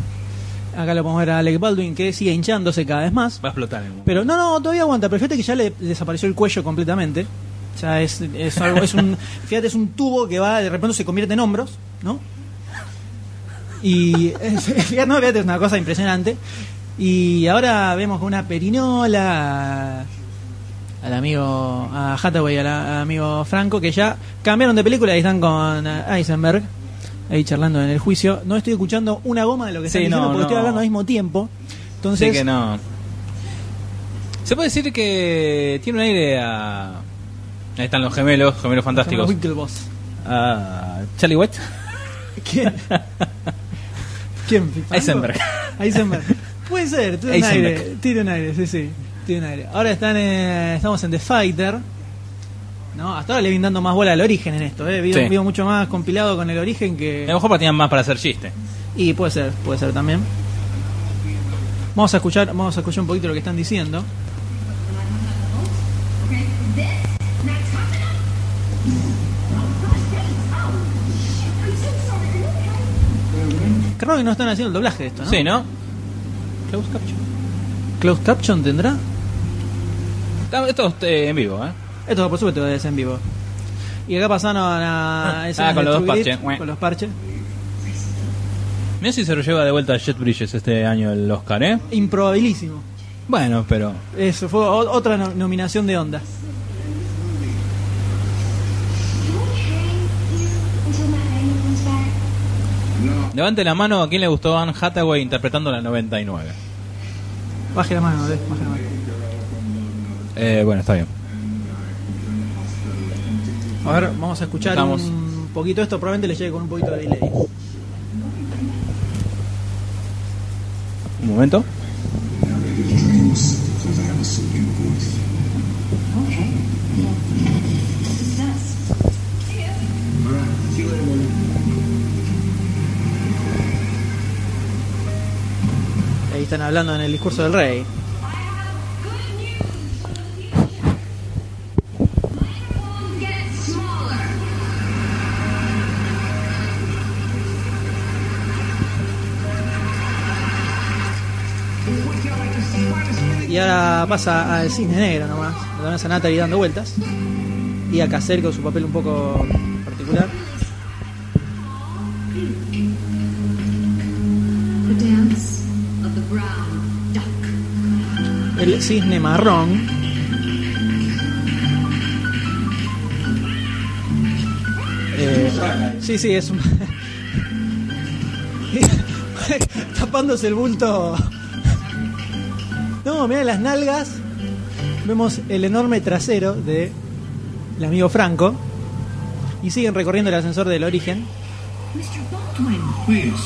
Acá 0.76 0.92
lo 0.92 1.02
podemos 1.04 1.20
ver 1.20 1.30
a 1.30 1.38
Alec 1.38 1.60
Baldwin 1.60 1.94
que 1.94 2.12
sigue 2.12 2.32
hinchándose 2.32 2.84
cada 2.84 3.02
vez 3.02 3.12
más. 3.12 3.38
Va 3.42 3.48
a 3.48 3.52
explotar 3.52 3.80
en 3.80 3.86
el 3.86 3.90
momento. 3.92 4.06
Pero 4.06 4.24
no, 4.24 4.36
no, 4.36 4.60
todavía 4.60 4.82
aguanta. 4.82 5.08
Pero 5.08 5.20
fíjate 5.20 5.36
que 5.36 5.42
ya 5.44 5.54
le 5.54 5.72
desapareció 5.78 6.28
el 6.28 6.34
cuello 6.34 6.64
completamente. 6.64 7.26
Ya 7.80 8.00
es, 8.02 8.20
es 8.20 8.58
algo, 8.60 8.82
es 8.82 8.92
un, 8.94 9.16
fíjate, 9.46 9.68
es 9.68 9.74
un 9.74 9.88
tubo 9.88 10.26
que 10.28 10.38
va, 10.40 10.60
de 10.60 10.68
repente 10.70 10.94
se 10.96 11.04
convierte 11.04 11.34
en 11.34 11.40
hombros, 11.40 11.78
¿no? 12.02 12.18
Y 13.82 14.28
es- 14.40 14.64
fíjate, 14.64 15.06
no, 15.06 15.16
fíjate, 15.18 15.38
es 15.38 15.44
una 15.44 15.58
cosa 15.58 15.78
impresionante. 15.78 16.36
Y 16.98 17.46
ahora 17.46 17.94
vemos 17.94 18.18
con 18.18 18.26
una 18.28 18.46
perinola 18.46 20.04
al 21.04 21.12
amigo, 21.12 21.42
a 21.92 22.16
Hathaway, 22.20 22.56
al, 22.58 22.66
al 22.66 23.02
amigo 23.02 23.44
Franco, 23.44 23.80
que 23.80 23.92
ya 23.92 24.16
cambiaron 24.42 24.74
de 24.74 24.82
película 24.82 25.14
y 25.14 25.18
están 25.18 25.40
con 25.40 25.86
eh, 25.86 26.02
Eisenberg, 26.08 26.62
ahí 27.30 27.44
charlando 27.44 27.82
en 27.82 27.90
el 27.90 27.98
juicio. 27.98 28.40
No 28.46 28.56
estoy 28.56 28.72
escuchando 28.72 29.20
una 29.24 29.44
goma 29.44 29.66
de 29.66 29.74
lo 29.74 29.80
que 29.80 29.88
están 29.88 30.00
Sí, 30.00 30.06
diciendo 30.06 30.26
no, 30.26 30.28
porque 30.32 30.42
estoy 30.42 30.56
hablando 30.56 30.80
al 30.80 30.86
mismo 30.86 31.04
tiempo. 31.04 31.48
Entonces, 31.96 32.30
Así 32.30 32.38
que 32.38 32.44
no. 32.44 32.78
Se 34.44 34.56
puede 34.56 34.68
decir 34.68 34.92
que 34.92 35.80
tiene 35.82 35.98
un 35.98 36.04
aire 36.04 36.38
a. 36.40 37.00
Ahí 37.76 37.84
están 37.86 38.02
los 38.02 38.14
gemelos, 38.14 38.54
gemelos 38.60 38.84
fantásticos. 38.84 39.28
Winklevoss. 39.28 39.72
Charlie 41.18 41.36
White. 41.36 41.58
¿Quién? 42.50 42.74
¿Quién? 44.48 44.70
Eisenberg. 44.90 45.38
Eisenberg. 45.78 46.24
Puede 46.68 46.86
ser, 46.86 47.18
tiene 47.18 47.38
un 47.38 47.44
aire, 47.44 47.96
tiene 48.00 48.20
un 48.22 48.28
aire, 48.28 48.54
sí, 48.54 48.66
sí, 48.66 48.90
tiene 49.24 49.46
un 49.46 49.52
aire. 49.52 49.66
Ahora 49.72 49.90
están, 49.90 50.16
eh, 50.16 50.76
estamos 50.76 51.02
en 51.04 51.10
The 51.10 51.18
Fighter. 51.18 51.78
No, 52.96 53.16
hasta 53.16 53.32
ahora 53.32 53.42
le 53.42 53.48
vienen 53.48 53.62
dando 53.62 53.80
más 53.80 53.94
bola 53.94 54.12
al 54.12 54.20
origen 54.20 54.54
en 54.54 54.62
esto, 54.62 54.88
eh. 54.88 55.02
Sí. 55.12 55.28
vio 55.28 55.42
mucho 55.42 55.64
más 55.64 55.88
compilado 55.88 56.36
con 56.36 56.48
el 56.48 56.58
origen 56.58 56.94
A 56.94 56.96
que. 56.96 57.24
lo 57.26 57.34
mejor 57.34 57.50
tenían 57.58 57.74
más 57.74 57.88
para 57.90 58.02
hacer 58.02 58.16
chiste. 58.18 58.52
Y 58.96 59.12
puede 59.14 59.32
ser, 59.32 59.50
puede 59.64 59.78
ser 59.80 59.92
también. 59.92 60.20
Vamos 61.96 62.14
a 62.14 62.18
escuchar, 62.18 62.46
vamos 62.48 62.76
a 62.76 62.80
escuchar 62.80 63.00
un 63.02 63.06
poquito 63.08 63.26
lo 63.28 63.32
que 63.34 63.40
están 63.40 63.56
diciendo. 63.56 64.04
Creo 73.98 74.16
que 74.16 74.24
no 74.24 74.32
están 74.32 74.48
haciendo 74.48 74.68
el 74.68 74.74
doblaje 74.74 75.04
de 75.04 75.08
esto, 75.08 75.24
¿no? 75.24 75.30
Sí, 75.30 75.42
¿no? 75.42 75.64
Close 76.70 76.88
caption. 76.92 77.18
Closed 78.00 78.22
Caption 78.24 78.62
tendrá. 78.62 78.96
Ah, 80.52 80.64
Esto 80.68 80.86
es 80.88 80.94
eh, 81.02 81.28
en 81.28 81.36
vivo, 81.36 81.64
¿eh? 81.64 81.70
Esto 82.06 82.28
por 82.28 82.38
supuesto 82.38 82.66
es 82.66 82.84
en 82.84 82.96
vivo. 82.96 83.18
Y 84.06 84.16
acá 84.16 84.28
pasaron 84.28 84.62
a 84.62 85.46
escenas 85.48 85.72
Ah, 85.72 85.74
con 85.74 85.84
los 85.84 85.94
dos 85.94 86.04
parches. 86.04 86.38
Con 86.38 86.66
los 86.66 86.78
parches. 86.78 87.08
Mira 89.00 89.12
si 89.12 89.24
se 89.24 89.34
lo 89.34 89.42
lleva 89.42 89.64
de 89.64 89.70
vuelta 89.70 89.96
Jet 89.96 90.18
Bridges 90.18 90.54
este 90.54 90.86
año 90.86 91.12
el 91.12 91.30
Oscar, 91.30 91.62
¿eh? 91.62 91.78
Improbabilísimo. 91.90 92.82
Bueno, 93.28 93.64
pero. 93.68 93.92
Eso 94.16 94.48
fue 94.48 94.60
otra 94.66 95.16
no- 95.16 95.32
nominación 95.34 95.86
de 95.86 95.96
onda. 95.98 96.20
Levante 103.34 103.64
la 103.64 103.74
mano 103.74 104.02
a 104.02 104.08
quién 104.08 104.20
le 104.20 104.28
gustó 104.28 104.56
Anne 104.56 104.72
Hathaway 104.80 105.20
interpretando 105.20 105.70
la 105.72 105.80
99. 105.80 106.50
Baje 107.74 107.94
la 107.94 108.00
mano, 108.00 108.28
eh, 108.28 108.38
baje 108.48 108.62
la 108.62 108.68
mano. 108.70 108.82
Eh, 110.36 110.62
bueno, 110.64 110.80
está 110.80 110.94
bien. 110.94 111.06
A 113.86 113.92
ver, 113.92 114.10
vamos 114.18 114.40
a 114.40 114.44
escuchar 114.44 114.82
un 114.82 115.48
poquito 115.52 115.82
esto, 115.82 116.00
probablemente 116.00 116.28
les 116.28 116.38
llegue 116.38 116.52
con 116.52 116.62
un 116.62 116.68
poquito 116.68 116.90
de 116.90 116.96
delay. 116.98 117.20
Un 121.22 121.28
momento. 121.28 121.64
Ahí 136.34 136.42
están 136.42 136.62
hablando 136.62 136.94
en 136.94 137.02
el 137.02 137.12
discurso 137.12 137.42
del 137.44 137.52
rey. 137.52 137.84
Pasa 154.06 154.60
al 154.60 154.70
cisne 154.70 154.96
negro 154.96 155.26
nomás. 155.26 155.54
Lo 155.78 155.84
ven 155.84 155.94
a 155.94 156.08
Natalie 156.08 156.38
dando 156.38 156.58
vueltas. 156.58 156.94
Y 157.90 158.00
a 158.00 158.08
Cacer 158.08 158.42
con 158.42 158.52
su 158.52 158.60
papel 158.60 158.84
un 158.84 158.92
poco 158.92 159.46
particular. 159.84 160.28
El 168.60 168.82
cisne 168.82 169.20
marrón. 169.20 170.04
Eh, 175.16 175.96
sí, 176.00 176.18
sí, 176.18 176.34
es 176.34 176.50
un... 176.50 176.58
Tapándose 179.98 180.48
el 180.48 180.54
bulto. 180.54 181.16
No, 183.24 183.28
mira 183.28 183.42
las 183.42 183.58
nalgas. 183.58 184.16
Vemos 185.06 185.40
el 185.48 185.64
enorme 185.64 186.02
trasero 186.02 186.52
de 186.52 186.92
el 187.78 187.84
amigo 187.86 188.10
Franco. 188.10 188.54
Y 189.62 189.70
siguen 189.70 189.94
recorriendo 189.94 190.28
el 190.28 190.34
ascensor 190.34 190.68
del 190.68 190.84
origen. 190.84 191.24
Mr. 191.94 192.20
Baldwin. 192.30 192.82
Please, 193.06 193.42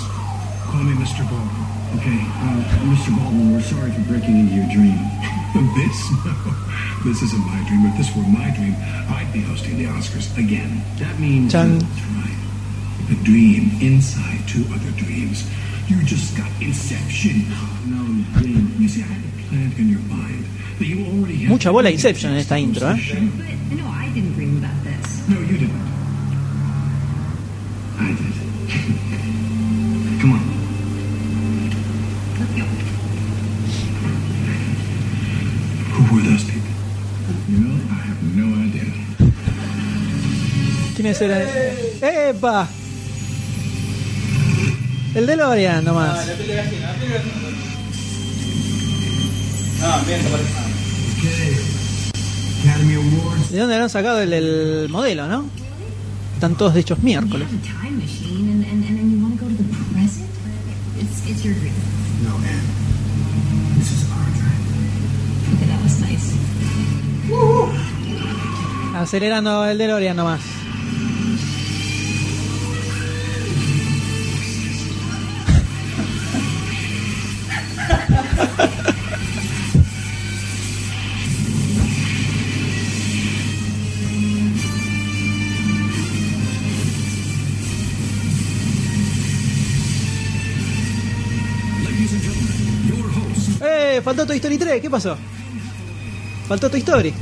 call 0.66 0.82
me 0.82 0.94
Mr. 0.94 1.22
Baldwin. 1.30 1.62
Okay, 1.94 2.18
uh, 2.18 2.90
Mr. 2.90 3.14
Baldwin, 3.22 3.54
we're 3.54 3.62
sorry 3.62 3.92
for 3.92 4.00
breaking 4.10 4.40
into 4.40 4.56
your 4.56 4.66
dream. 4.66 4.98
this? 5.78 6.10
No, 6.26 6.34
this 7.04 7.22
isn't 7.22 7.46
my 7.46 7.62
dream. 7.68 7.86
If 7.86 7.98
this 7.98 8.10
were 8.16 8.26
my 8.26 8.50
dream, 8.50 8.74
I'd 9.14 9.30
be 9.32 9.42
hosting 9.42 9.78
the 9.78 9.84
Oscars 9.84 10.26
again. 10.36 10.82
That 10.98 11.20
means 11.20 11.52
Chan. 11.52 11.78
that's 11.78 12.02
right. 12.18 13.14
A 13.14 13.22
dream 13.22 13.70
inside 13.80 14.42
two 14.48 14.64
other 14.74 14.90
dreams. 14.98 15.48
You 15.86 16.02
just 16.02 16.36
got 16.36 16.50
inception. 16.60 17.46
No, 17.86 18.40
dream. 18.42 18.67
Mucha 21.48 21.70
bola 21.70 21.90
Inception 21.90 22.32
en 22.32 22.38
esta 22.38 22.58
intro, 22.58 22.90
¿eh? 22.90 22.96
No. 37.48 37.68
No, 38.34 38.46
no 38.46 38.64
idea. 38.66 38.84
¿Quiénes 40.94 41.20
eran? 41.20 41.42
¡Epa! 42.02 42.68
El 45.14 45.26
DeLorean 45.26 45.84
nomás. 45.84 46.28
Okay. 46.28 46.38
Academy 46.88 47.14
Awards. 47.14 47.57
¿De 53.50 53.58
dónde 53.58 53.74
habrán 53.74 53.90
sacado 53.90 54.20
el, 54.20 54.32
el 54.32 54.88
modelo, 54.88 55.28
no? 55.28 55.44
Están 56.34 56.56
todos 56.56 56.74
de 56.74 56.80
hechos 56.80 56.98
miércoles. 57.00 57.48
have 57.48 57.60
a 57.60 57.64
time 57.64 57.98
machine 57.98 58.28
Faltó 94.08 94.24
Toy 94.24 94.36
Story 94.36 94.56
3, 94.56 94.80
¿qué 94.80 94.88
pasó? 94.88 95.18
Faltó 96.48 96.70
Toy 96.70 96.80
Story. 96.80 97.12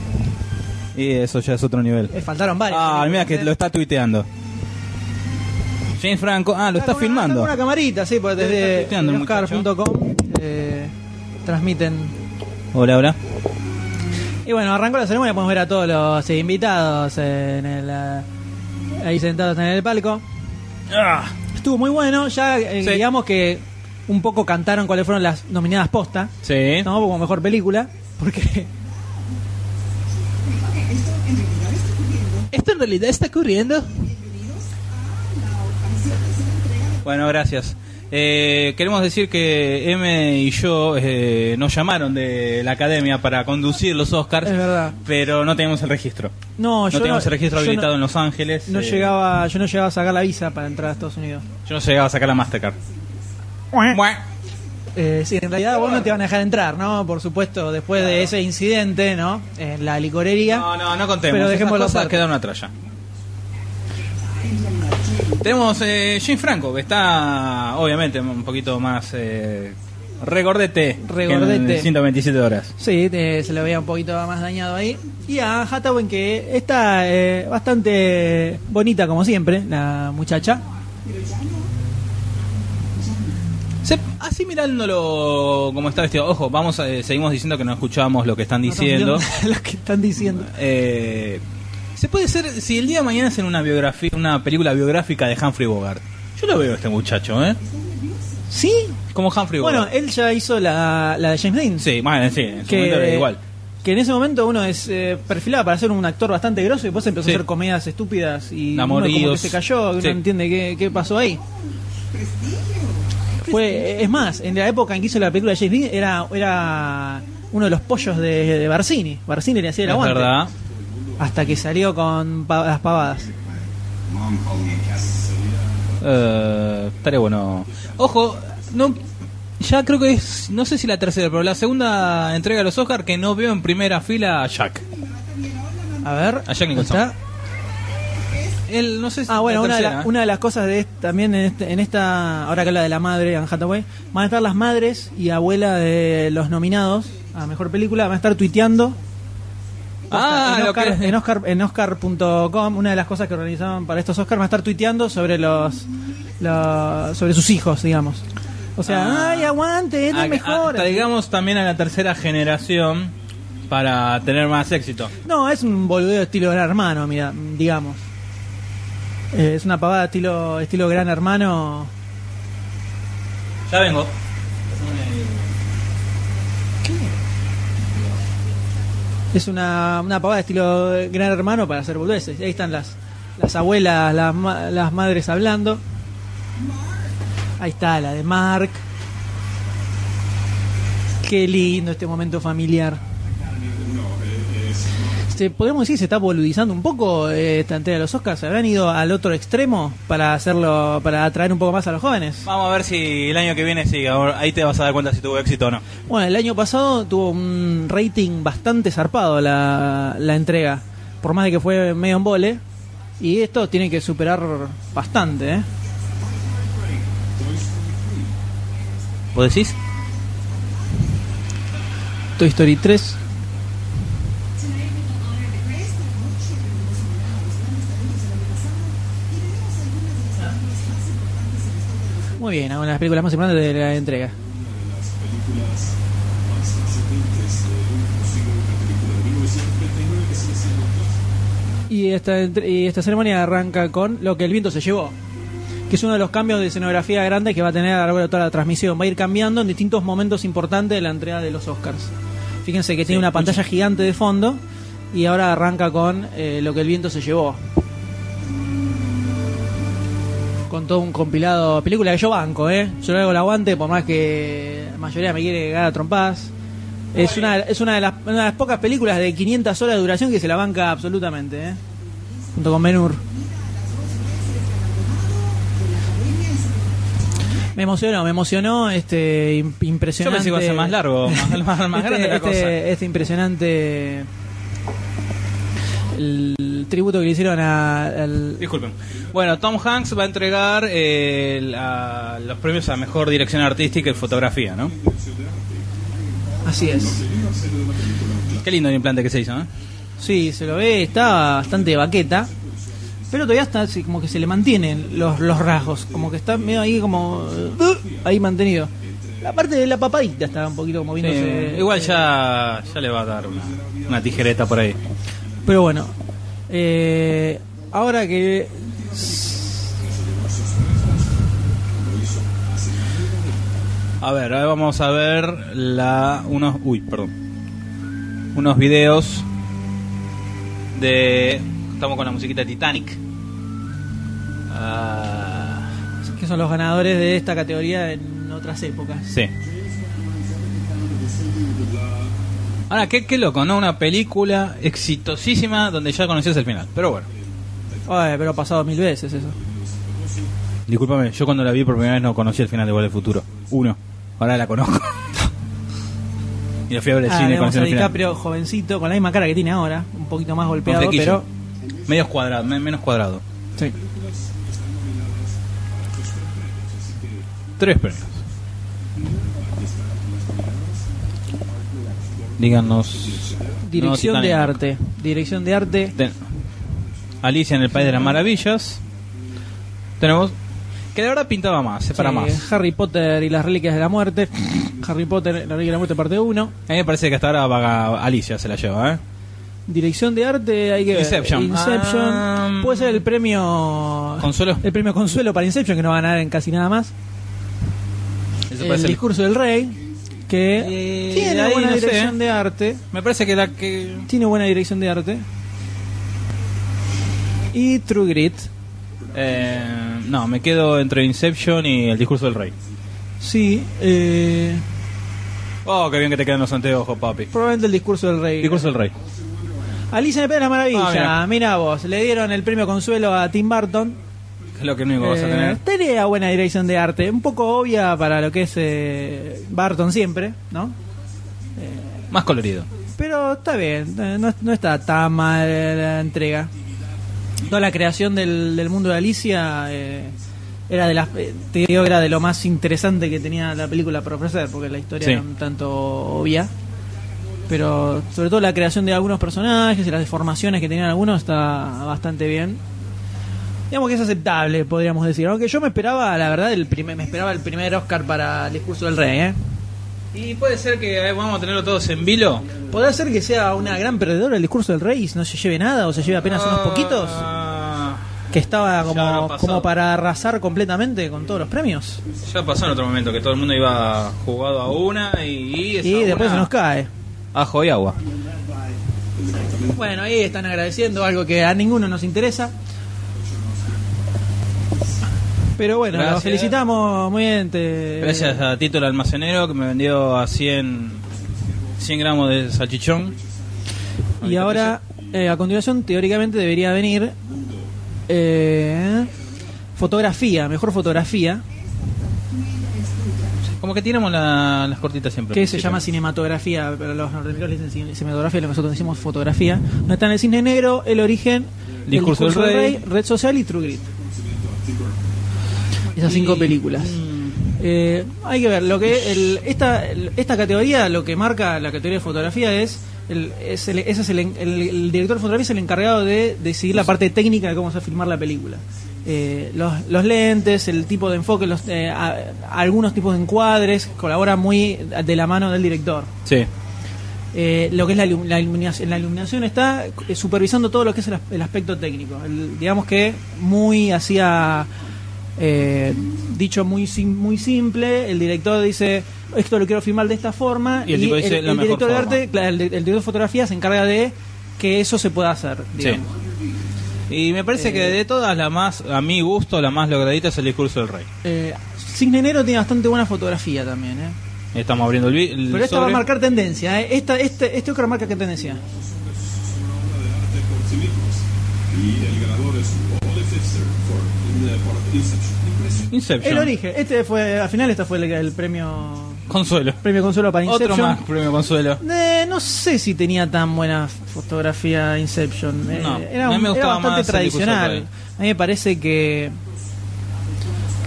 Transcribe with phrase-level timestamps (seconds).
[0.97, 2.09] Y eso ya es otro nivel.
[2.15, 2.79] Eh, faltaron varios.
[2.81, 4.25] Ah, mira que lo está tuiteando.
[6.01, 7.43] James Franco, ah, lo está filmando.
[7.43, 8.87] Una camarita, sí, Está desde
[9.21, 10.87] oscar.com eh,
[11.45, 11.95] transmiten.
[12.73, 13.15] Hola, hola.
[14.47, 18.21] Y bueno, arrancó la ceremonia, podemos ver a todos los eh, invitados en el, eh,
[19.05, 20.21] ahí sentados en el palco.
[20.95, 22.89] Ah, Estuvo muy bueno, ya Sí.
[22.89, 23.59] digamos que
[24.09, 26.83] un poco cantaron cuáles fueron las nominadas posta, sí.
[26.85, 27.01] ¿no?
[27.01, 27.89] Como mejor película,
[28.21, 28.67] porque
[32.53, 33.83] ¿Esto en realidad está ocurriendo?
[37.05, 37.77] Bueno, gracias.
[38.13, 43.97] Eh, queremos decir que M y yo eh, nos llamaron de la academia para conducir
[43.97, 44.93] los Oscars, Es verdad.
[45.07, 46.31] pero no teníamos el registro.
[46.57, 48.69] no, No yo teníamos el registro habilitado no, en Los Ángeles.
[48.69, 51.43] no eh, llegaba, yo no llegaba a sacar la visa para entrar a Estados Unidos.
[51.69, 52.75] Yo no llegaba a sacar la Mastercard.
[54.99, 57.07] Eh, sí, en realidad vos no te van a dejar entrar, ¿no?
[57.07, 59.43] Por supuesto, después de ese incidente, ¿no?
[59.59, 60.57] En la licorería.
[60.59, 61.35] No, no, no contemos.
[61.35, 62.71] Pero Esas dejémoslo cosas quedaron atrás ya.
[65.43, 69.73] Tenemos eh, James Franco, que está obviamente un poquito más eh,
[70.25, 71.67] regordete, Regordete.
[71.67, 72.73] que en 127 horas.
[72.77, 74.97] Sí, te- se lo veía un poquito más dañado ahí.
[75.29, 80.61] Y a Hathaway que está eh, bastante bonita como siempre, la muchacha.
[83.87, 86.27] Se- así mirándolo como está vestido.
[86.27, 89.19] Ojo, vamos eh, seguimos diciendo que no escuchamos lo que están diciendo.
[89.47, 90.45] Lo que están diciendo.
[90.59, 91.41] Eh,
[91.95, 95.37] se puede ser, si el día de mañana hacen una biografía, una película biográfica de
[95.41, 96.03] Humphrey Bogart.
[96.41, 97.55] Yo lo veo este muchacho, ¿eh?
[98.51, 98.73] ¿Sí?
[99.13, 99.95] Como Humphrey Bueno, Bogart.
[99.97, 101.79] él ya hizo la, la de James Dean.
[101.81, 103.39] Sí, bueno, sí, en su momento era que, igual.
[103.85, 106.89] que en ese momento uno es eh, perfilado para ser un actor bastante grosso y
[106.89, 107.33] después empezó Sí.
[107.33, 109.01] a hacer comedias estúpidas y uno como
[109.33, 110.07] que se cayó, que Sí.
[110.09, 111.39] no entiende qué, qué pasó ahí.
[113.51, 116.27] Fue, es más, en la época en que hizo la película de James Dean era,
[116.35, 117.23] era
[117.53, 119.19] uno de los pollos de, de Barcini.
[119.27, 120.15] Barcini le hacía el aguante.
[120.15, 120.49] verdad.
[121.19, 123.23] Hasta que salió con pa- las pavadas.
[126.05, 127.65] Eh, estaría bueno.
[127.97, 128.37] Ojo,
[128.75, 128.95] no,
[129.61, 132.77] ya creo que es, no sé si la tercera, pero la segunda entrega de los
[132.79, 134.81] Oscars que no veo en primera fila a Jack.
[136.05, 136.43] A ver.
[136.47, 136.97] A Jack Nicholson.
[136.97, 137.15] ¿está?
[138.71, 140.85] Él, no sé si Ah, bueno, una de, tercera, la- una de las cosas de
[141.01, 144.27] también en, este- en esta, ahora que habla de la madre, Anne Hathaway, van a
[144.27, 148.93] estar las madres y abuela de los nominados a mejor película, van a estar tuiteando.
[150.11, 153.87] Ah, en lo Oscar, que- en Oscar en Oscar.com, una de las cosas que organizaban
[153.87, 155.85] para estos Oscars, van a estar tuiteando sobre los,
[156.41, 158.23] los- sobre sus hijos, digamos.
[158.77, 159.31] O sea, Ah.
[159.33, 160.77] ay, aguante, es el mejor.
[160.77, 163.11] hasta digamos también a la tercera generación
[163.69, 165.09] para tener más éxito.
[165.27, 167.97] No, es un boludeo estilo Gran Hermano, mira, digamos.
[169.35, 171.87] Eh, es una pavada estilo estilo Gran Hermano.
[173.73, 174.07] Ya vengo.
[179.35, 182.41] Es una, una pavada estilo Gran Hermano para hacer boludeces.
[182.41, 182.97] Ahí están las,
[183.39, 184.35] las abuelas, las,
[184.73, 185.79] las madres hablando.
[187.61, 188.71] Ahí está la de Mark.
[191.29, 192.97] Qué lindo este momento familiar.
[195.37, 198.41] Este, Podemos decir que se está boludizando un poco eh, esta entrega de los Oscars.
[198.41, 202.01] ¿Se habrán ido al otro extremo para hacerlo, para atraer un poco más a los
[202.01, 202.43] jóvenes?
[202.47, 205.13] Vamos a ver si el año que viene ahora- ahí te vas a dar cuenta
[205.13, 205.81] si tuvo éxito o no.
[206.09, 210.81] Bueno, el año pasado tuvo un rating bastante zarpado la, la entrega,
[211.21, 212.59] por más de que fue medio en vole.
[213.21, 214.41] Y esto tiene que superar
[214.95, 215.63] bastante, ¿eh?
[219.35, 219.75] ¿Vos decís?
[222.39, 223.17] Toy Story 3.
[232.47, 234.31] Muy bien, una de las películas más importantes de la entrega.
[241.91, 245.11] Y esta, y esta ceremonia arranca con lo que el viento se llevó,
[245.91, 248.05] que es uno de los cambios de escenografía grande que va a tener a lo
[248.05, 248.97] largo de toda la transmisión.
[249.01, 252.13] Va a ir cambiando en distintos momentos importantes de la entrega de los Oscars.
[252.65, 254.55] Fíjense que tiene una pantalla gigante de fondo
[255.13, 257.57] y ahora arranca con eh, lo que el viento se llevó.
[260.77, 262.91] Con todo un compilado, película que yo banco, ¿eh?
[263.03, 266.51] Yo le hago el aguante, por más que la mayoría me quiere ganar a trompadas.
[267.15, 270.01] Es una, es una de, las, una de las pocas películas de 500 horas de
[270.03, 271.75] duración que se la banca absolutamente, ¿eh?
[272.57, 273.15] Junto con Ben Hur.
[277.75, 280.37] Me emocionó, me emocionó este im- Yo impresionante.
[280.37, 282.71] pensé que iba a ser más largo, más, más- más este, grande la este- cosa.
[282.73, 284.25] este impresionante
[286.17, 288.91] el tributo que le hicieron a- al Disculpen.
[289.33, 294.15] Bueno, Tom Hanks va a entregar eh, la- los premios a mejor dirección artística y
[294.15, 294.91] fotografía, ¿no?
[296.67, 297.23] así es
[298.65, 299.65] Qué lindo el implante que se hizo, ¿eh?
[300.19, 302.49] sí se lo ve está bastante baqueta
[303.31, 306.57] pero todavía está así, como que se le mantienen los, los rasgos como que está
[306.57, 307.95] medio ahí como uh,
[308.25, 308.89] ahí mantenido
[309.43, 313.09] la parte de la papadita está un poquito como viéndose Sí, igual ya, ya le
[313.11, 313.63] va a dar una,
[314.09, 314.95] una tijereta por ahí.
[315.67, 316.07] Pero bueno,
[316.71, 317.61] eh,
[317.91, 318.69] ahora que
[324.23, 327.31] A ver, ahora vamos a ver la unos uy, perdón.
[328.57, 329.45] Unos videos
[331.01, 331.61] de
[331.95, 333.17] estamos con la musiquita Titanic.
[334.73, 335.91] Ah,
[336.41, 339.25] que son los ganadores de esta categoría en otras épocas.
[339.27, 339.49] sí.
[342.89, 343.77] Ahora, qué, qué loco, ¿no?
[343.79, 346.87] Una película exitosísima donde ya conocías el final.
[346.95, 347.27] Pero bueno,
[348.09, 349.49] Ay, pero ha pasado mil veces eso.
[350.87, 353.13] discúlpame, yo cuando la vi por primera vez no conocía el final de Volver al
[353.13, 353.43] Futuro.
[353.71, 353.97] Uno.
[354.39, 355.01] Ahora la conozco.
[356.91, 358.05] y la fui a ver al Ah, cine conociendo el final.
[358.05, 361.43] DiCaprio jovencito, con la misma cara que tiene ahora, un poquito más golpeado, Con pero
[362.07, 363.41] Medio cuadrado, me- menos cuadrado.
[363.77, 363.91] sí.
[367.79, 368.23] Tres premios.
[372.59, 373.55] Díganos.
[373.91, 374.99] Dirección No, de arte.
[375.23, 376.13] Dirección de arte.
[376.17, 376.33] Ten-
[377.43, 379.01] Alicia en el País de las Maravillas.
[380.21, 380.51] Tenemos.
[381.15, 382.73] Que de verdad pintaba más, eh, para Sí, más.
[382.73, 384.49] Harry Potter y las Reliquias de la Muerte.
[385.09, 386.63] Harry Potter, la Reliquia de la Muerte, parte 1.
[386.63, 389.19] A mí me parece que hasta ahora vaga- Alicia se la lleva, ¿eh?
[389.87, 391.21] Dirección de arte, hay que ver.
[391.21, 391.63] Inception.
[391.63, 392.23] Inception.
[392.25, 394.37] Ah, Puede ser el premio.
[394.41, 394.77] ¿Consuelo?
[394.83, 397.13] El premio Consuelo para Inception, que no va a ganar en casi nada más.
[398.71, 400.06] El discurso del rey,
[400.49, 402.97] que Eh, tiene ahí buena no dirección de arte.
[403.13, 404.17] Me parece que la que.
[404.27, 405.39] Tiene buena dirección de arte.
[407.73, 408.55] Y True Grit.
[409.35, 409.85] eh,
[410.29, 412.73] no, me quedo entre Inception y el discurso del rey.
[413.41, 414.75] Sí, eh,
[415.85, 417.47] Oh, qué bien que te quedan los anteojos, papi.
[417.47, 418.61] probablemente el discurso del rey.
[418.61, 419.11] Discurso del rey.
[420.11, 423.33] Alicia en el País de la Maravilla, Ah, mira vos, le dieron el premio consuelo
[423.35, 424.15] a Tim Burton.
[424.83, 425.77] Lo que único vas a Eh, tener.
[425.79, 430.53] tenía buena dirección de arte, un poco obvia para lo que es eh, Burton siempre,
[430.71, 430.91] ¿no?
[432.31, 432.85] Más colorido.
[433.17, 436.69] Pero está bien, eh, no, no está tan mal la entrega.
[437.71, 440.25] Toda la creación del, del mundo de Alicia eh,
[440.91, 444.21] era de las, eh, te digo era de lo más interesante que tenía la película
[444.21, 445.33] para ofrecer, porque la historia Sí.
[445.33, 446.69] era un tanto obvia.
[447.69, 452.05] Pero sobre todo la creación de algunos personajes y las deformaciones que tenían algunos está
[452.05, 452.77] bastante bien.
[453.91, 455.47] Digamos que es aceptable, podríamos decir.
[455.47, 458.73] Aunque yo me esperaba, la verdad, el primer, me esperaba el primer Oscar para el
[458.73, 459.55] discurso del rey, ¿eh?
[460.35, 462.61] Y puede ser que eh, vamos a tenerlo todos en vilo.
[462.93, 465.79] ¿Podrá ser que sea una gran perdedora el discurso del rey y no se lleve
[465.79, 467.31] nada o se lleve apenas unos poquitos?
[467.33, 468.17] Ah,
[468.53, 472.21] Que estaba como, para arrasar completamente con todos los premios.
[472.53, 475.99] Ya pasó en otro momento que todo el mundo iba jugado a una y, y
[475.99, 477.07] Y después se nos cae.
[477.55, 478.15] Ajo y agua.
[479.97, 482.71] Bueno, ahí están agradeciendo algo que a ninguno nos interesa.
[485.77, 486.43] Pero bueno, Gracias.
[486.43, 487.71] felicitamos muy bien.
[487.71, 491.11] te- Gracias a Tito el almacenero que me vendió a 100,
[491.99, 493.35] 100 gramos de salchichón.
[494.49, 495.01] Y ahora,
[495.33, 497.31] eh, a continuación, teóricamente debería venir
[498.29, 499.27] eh,
[499.97, 501.63] fotografía, mejor fotografía,
[503.81, 505.55] Como que tiramos la- las cortitas siempre.
[505.55, 509.79] que se llama cinematografía, pero los norteamericanos dicen cine- cinematografía, lo que nosotros decimos fotografía.
[510.07, 511.67] No está en el cine negro, el origen,
[512.07, 512.99] el Discurso del Rey.
[513.07, 514.01] Red Social y True Grit.
[516.17, 517.03] Esas cinco películas.
[517.83, 520.05] Eh, hay que ver, lo que el- esta,
[520.37, 522.99] esta categoría, lo que marca la categoría de fotografía es,
[523.29, 527.05] el, es el, ese es el, director de fotografía es el encargado de decidir la
[527.05, 528.79] parte técnica de cómo se va a filmar la película.
[529.29, 532.37] Eh, los, los lentes, el tipo de enfoque, los, eh, a-
[532.71, 536.25] algunos tipos de encuadres, colabora muy de la mano del director.
[536.45, 536.65] Sí.
[537.55, 541.21] Eh, lo que es la, la iluminación, la iluminación está eh, supervisando todo lo que
[541.21, 542.39] es el, as- el aspecto técnico.
[542.79, 544.87] Digamos que muy hacía
[545.59, 546.13] eh,
[546.57, 549.23] dicho muy sim- muy simple, el director dice
[549.57, 551.99] esto lo quiero filmar de esta forma Y el tipo dice, el, "La el mejor
[551.99, 552.31] director de forma".
[552.35, 554.33] arte, claro, el, director de fotografía se encarga de
[554.79, 555.79] que eso se pueda hacer.
[555.97, 556.27] digamos.
[557.31, 560.59] Y me parece que de todas, la más, a mi gusto, la más logradita es
[560.59, 561.25] el discurso del rey.
[561.45, 561.75] Eh,
[562.15, 564.31] Cisne Negro tiene bastante buena fotografía también, ¿eh?
[564.81, 567.09] Estamos abriendo el, el Pero esta va a marcar tendencia, ¿eh?
[567.13, 568.77] Esta, este, este Oscar marca qué tendencia.
[576.11, 576.53] Inception.
[576.53, 576.93] El origen.
[576.97, 579.93] Este fue, al final, este fue el, el premio Consuelo.
[580.03, 580.93] premio consuelo para Inception.
[580.93, 581.99] Otro más premio consuelo.
[582.11, 585.87] Eh, no sé si tenía tan buena fotografía Inception.
[585.91, 588.07] Eh, No, era, me era bastante más tradicional.
[588.39, 589.51] A mí me parece que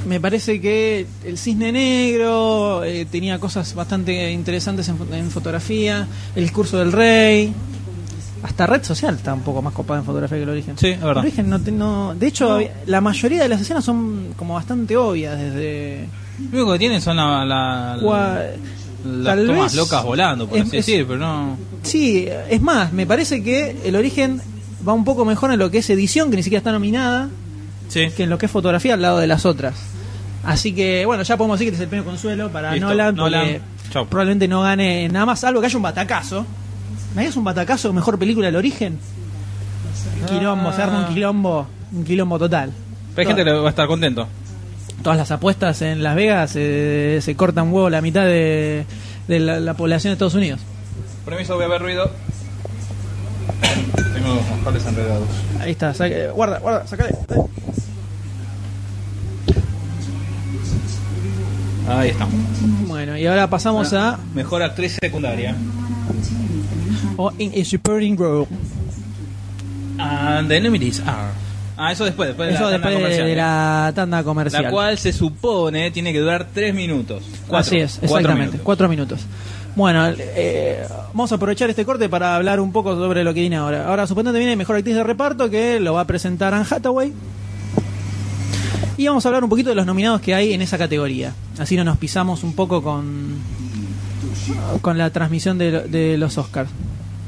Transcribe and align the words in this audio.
me 0.07 0.19
parece 0.19 0.59
que 0.59 1.05
el 1.25 1.37
cisne 1.37 1.71
negro 1.71 2.83
eh, 2.83 3.05
tenía 3.11 3.37
cosas 3.39 3.75
bastante 3.75 4.31
interesantes 4.31 4.87
en, 4.89 4.97
fo- 4.97 5.13
en 5.13 5.29
fotografía. 5.29 6.07
El 6.35 6.43
discurso 6.43 6.77
del 6.79 6.91
rey. 6.91 7.53
Hasta 8.43 8.65
red 8.67 8.83
social 8.83 9.15
está 9.15 9.33
un 9.33 9.41
poco 9.41 9.61
más 9.61 9.73
copada 9.73 9.99
en 9.99 10.05
fotografía 10.05 10.37
que 10.37 10.43
el 10.43 10.49
origen. 10.49 10.77
Sí, 10.77 10.87
es 10.87 10.99
verdad. 11.01 11.23
El 11.23 11.27
origen 11.27 11.49
no, 11.49 11.59
te- 11.59 11.71
no- 11.71 12.15
de 12.15 12.27
hecho, 12.27 12.59
la 12.85 13.01
mayoría 13.01 13.43
de 13.43 13.49
las 13.49 13.59
escenas 13.61 13.83
son 13.83 14.33
como 14.37 14.53
bastante 14.53 14.95
obvias 14.95 15.37
desde 15.37 16.07
Lo 16.51 16.57
único 16.59 16.71
que 16.73 16.79
tienen 16.79 17.01
son 17.01 17.17
la, 17.17 17.43
la- 17.43 17.97
Gua- 18.01 18.45
las 19.05 19.35
tal 19.35 19.45
tomas 19.47 19.75
locas 19.75 20.03
volando, 20.03 20.47
por 20.47 20.57
es- 20.57 20.67
así 20.67 20.77
es- 20.77 20.85
decir, 20.85 21.05
pero 21.05 21.19
no. 21.19 21.57
Sí, 21.83 22.27
es 22.49 22.61
más, 22.61 22.93
me 22.93 23.05
parece 23.05 23.43
que 23.43 23.75
el 23.83 23.95
origen 23.95 24.41
va 24.87 24.93
un 24.93 25.03
poco 25.03 25.25
mejor 25.25 25.51
en 25.51 25.59
lo 25.59 25.69
que 25.69 25.79
es 25.79 25.89
edición, 25.89 26.29
que 26.29 26.37
ni 26.37 26.43
siquiera 26.43 26.59
está 26.59 26.71
nominada, 26.71 27.27
Sí. 27.89 28.07
que 28.15 28.23
en 28.23 28.29
lo 28.29 28.37
que 28.37 28.45
es 28.45 28.51
fotografía 28.51 28.93
al 28.93 29.01
lado 29.01 29.17
de 29.19 29.27
las 29.27 29.45
otras. 29.45 29.75
Así 30.43 30.71
que, 30.73 31.05
bueno, 31.05 31.23
ya 31.23 31.35
podemos 31.35 31.59
decir 31.59 31.71
que 31.71 31.75
es 31.75 31.81
el 31.81 31.89
premio 31.89 32.05
consuelo 32.05 32.49
para 32.49 32.71
Listo, 32.71 32.87
Nolan, 32.87 33.15
porque 33.15 33.35
Nolan, 33.35 33.61
chau. 33.91 34.07
probablemente 34.07 34.47
no 34.47 34.61
gane 34.61 35.09
nada 35.09 35.25
más, 35.25 35.39
salvo 35.41 35.59
que 35.59 35.65
haya 35.67 35.75
un 35.77 35.83
batacazo. 35.83 36.45
¿Me 37.15 37.21
hagas 37.23 37.35
un 37.37 37.43
batacazo 37.43 37.91
mejor 37.93 38.19
película 38.19 38.47
del 38.47 38.55
origen? 38.55 38.99
Un 40.21 40.27
quilombo, 40.27 40.71
se 40.73 40.81
arma 40.81 41.07
un 41.07 41.13
quilombo, 41.13 41.67
un 41.91 42.03
quilombo 42.03 42.37
total. 42.39 42.71
Pero 43.15 43.29
hay 43.29 43.35
gente 43.35 43.49
que 43.49 43.57
va 43.57 43.67
a 43.67 43.69
estar 43.69 43.87
contento. 43.87 44.27
Todas 45.03 45.17
las 45.17 45.31
apuestas 45.31 45.81
en 45.81 46.03
Las 46.03 46.15
Vegas 46.15 46.51
eh, 46.55 47.19
se 47.21 47.35
cortan 47.35 47.71
huevo 47.73 47.89
la 47.89 48.01
mitad 48.01 48.25
de, 48.25 48.85
de 49.27 49.39
la, 49.39 49.59
la 49.59 49.73
población 49.73 50.11
de 50.11 50.13
Estados 50.13 50.35
Unidos. 50.35 50.59
Permiso, 51.25 51.55
voy 51.55 51.65
a 51.65 51.67
ver 51.69 51.81
ruido. 51.81 52.11
Tengo 54.13 54.35
los 54.35 54.43
cables 54.63 54.85
enredados. 54.85 55.27
Ahí 55.61 55.71
está, 55.71 55.93
saca- 55.93 56.31
guarda, 56.33 56.59
guarda, 56.59 56.85
sacale. 56.87 57.15
Ahí 61.87 62.09
estamos. 62.09 62.33
Bueno, 62.87 63.17
y 63.17 63.25
ahora 63.25 63.49
pasamos 63.49 63.93
a 63.93 64.19
Mejor 64.35 64.61
actriz 64.61 64.97
secundaria. 65.01 65.55
O 67.19 67.33
in 67.37 67.51
a 67.53 67.65
supporting 67.65 68.17
role. 68.17 68.47
And 69.97 70.47
the 70.47 70.61
nominees 70.61 71.01
are. 71.01 71.31
Ah, 71.75 71.91
eso 71.91 72.05
después, 72.05 72.29
después 72.29 72.49
de 72.49 72.55
Eso 72.55 72.63
la 72.63 72.71
tanda 72.71 72.89
después 72.89 72.93
de, 72.93 73.01
comercial. 73.01 73.27
de 73.27 73.35
la 73.35 73.91
tanda 73.93 74.23
comercial. 74.23 74.63
La 74.63 74.71
cual 74.71 74.97
se 74.97 75.11
supone 75.11 75.91
tiene 75.91 76.13
que 76.13 76.19
durar 76.19 76.47
3 76.53 76.73
minutos. 76.73 77.23
Cuatro. 77.47 77.57
Así 77.57 77.77
es, 77.77 77.99
exactamente, 78.01 78.43
minutos. 78.43 78.61
cuatro 78.63 78.89
minutos. 78.89 79.21
Bueno, 79.75 80.07
eh, 80.17 80.85
vamos 81.13 81.31
a 81.31 81.35
aprovechar 81.35 81.69
este 81.69 81.85
corte 81.85 82.09
para 82.09 82.35
hablar 82.35 82.59
un 82.59 82.71
poco 82.71 82.95
sobre 82.95 83.23
lo 83.23 83.33
que 83.33 83.41
viene 83.41 83.57
ahora. 83.57 83.87
Ahora, 83.87 84.07
supuestamente 84.07 84.39
viene 84.39 84.55
Mejor 84.55 84.77
Actriz 84.77 84.95
de 84.95 85.03
Reparto, 85.03 85.49
que 85.49 85.79
lo 85.79 85.93
va 85.93 86.01
a 86.01 86.07
presentar 86.07 86.53
Anne 86.53 86.65
Hathaway. 86.69 87.13
Y 88.97 89.07
vamos 89.07 89.25
a 89.25 89.29
hablar 89.29 89.43
un 89.43 89.49
poquito 89.49 89.69
de 89.69 89.75
los 89.75 89.85
nominados 89.85 90.19
que 90.19 90.35
hay 90.35 90.53
en 90.53 90.61
esa 90.61 90.77
categoría. 90.77 91.33
Así 91.57 91.77
no 91.77 91.85
nos 91.85 91.97
pisamos 91.97 92.43
un 92.43 92.55
poco 92.55 92.81
con, 92.81 93.35
con 94.81 94.97
la 94.97 95.09
transmisión 95.11 95.57
de 95.57 96.17
los 96.17 96.37
Oscars. 96.37 96.69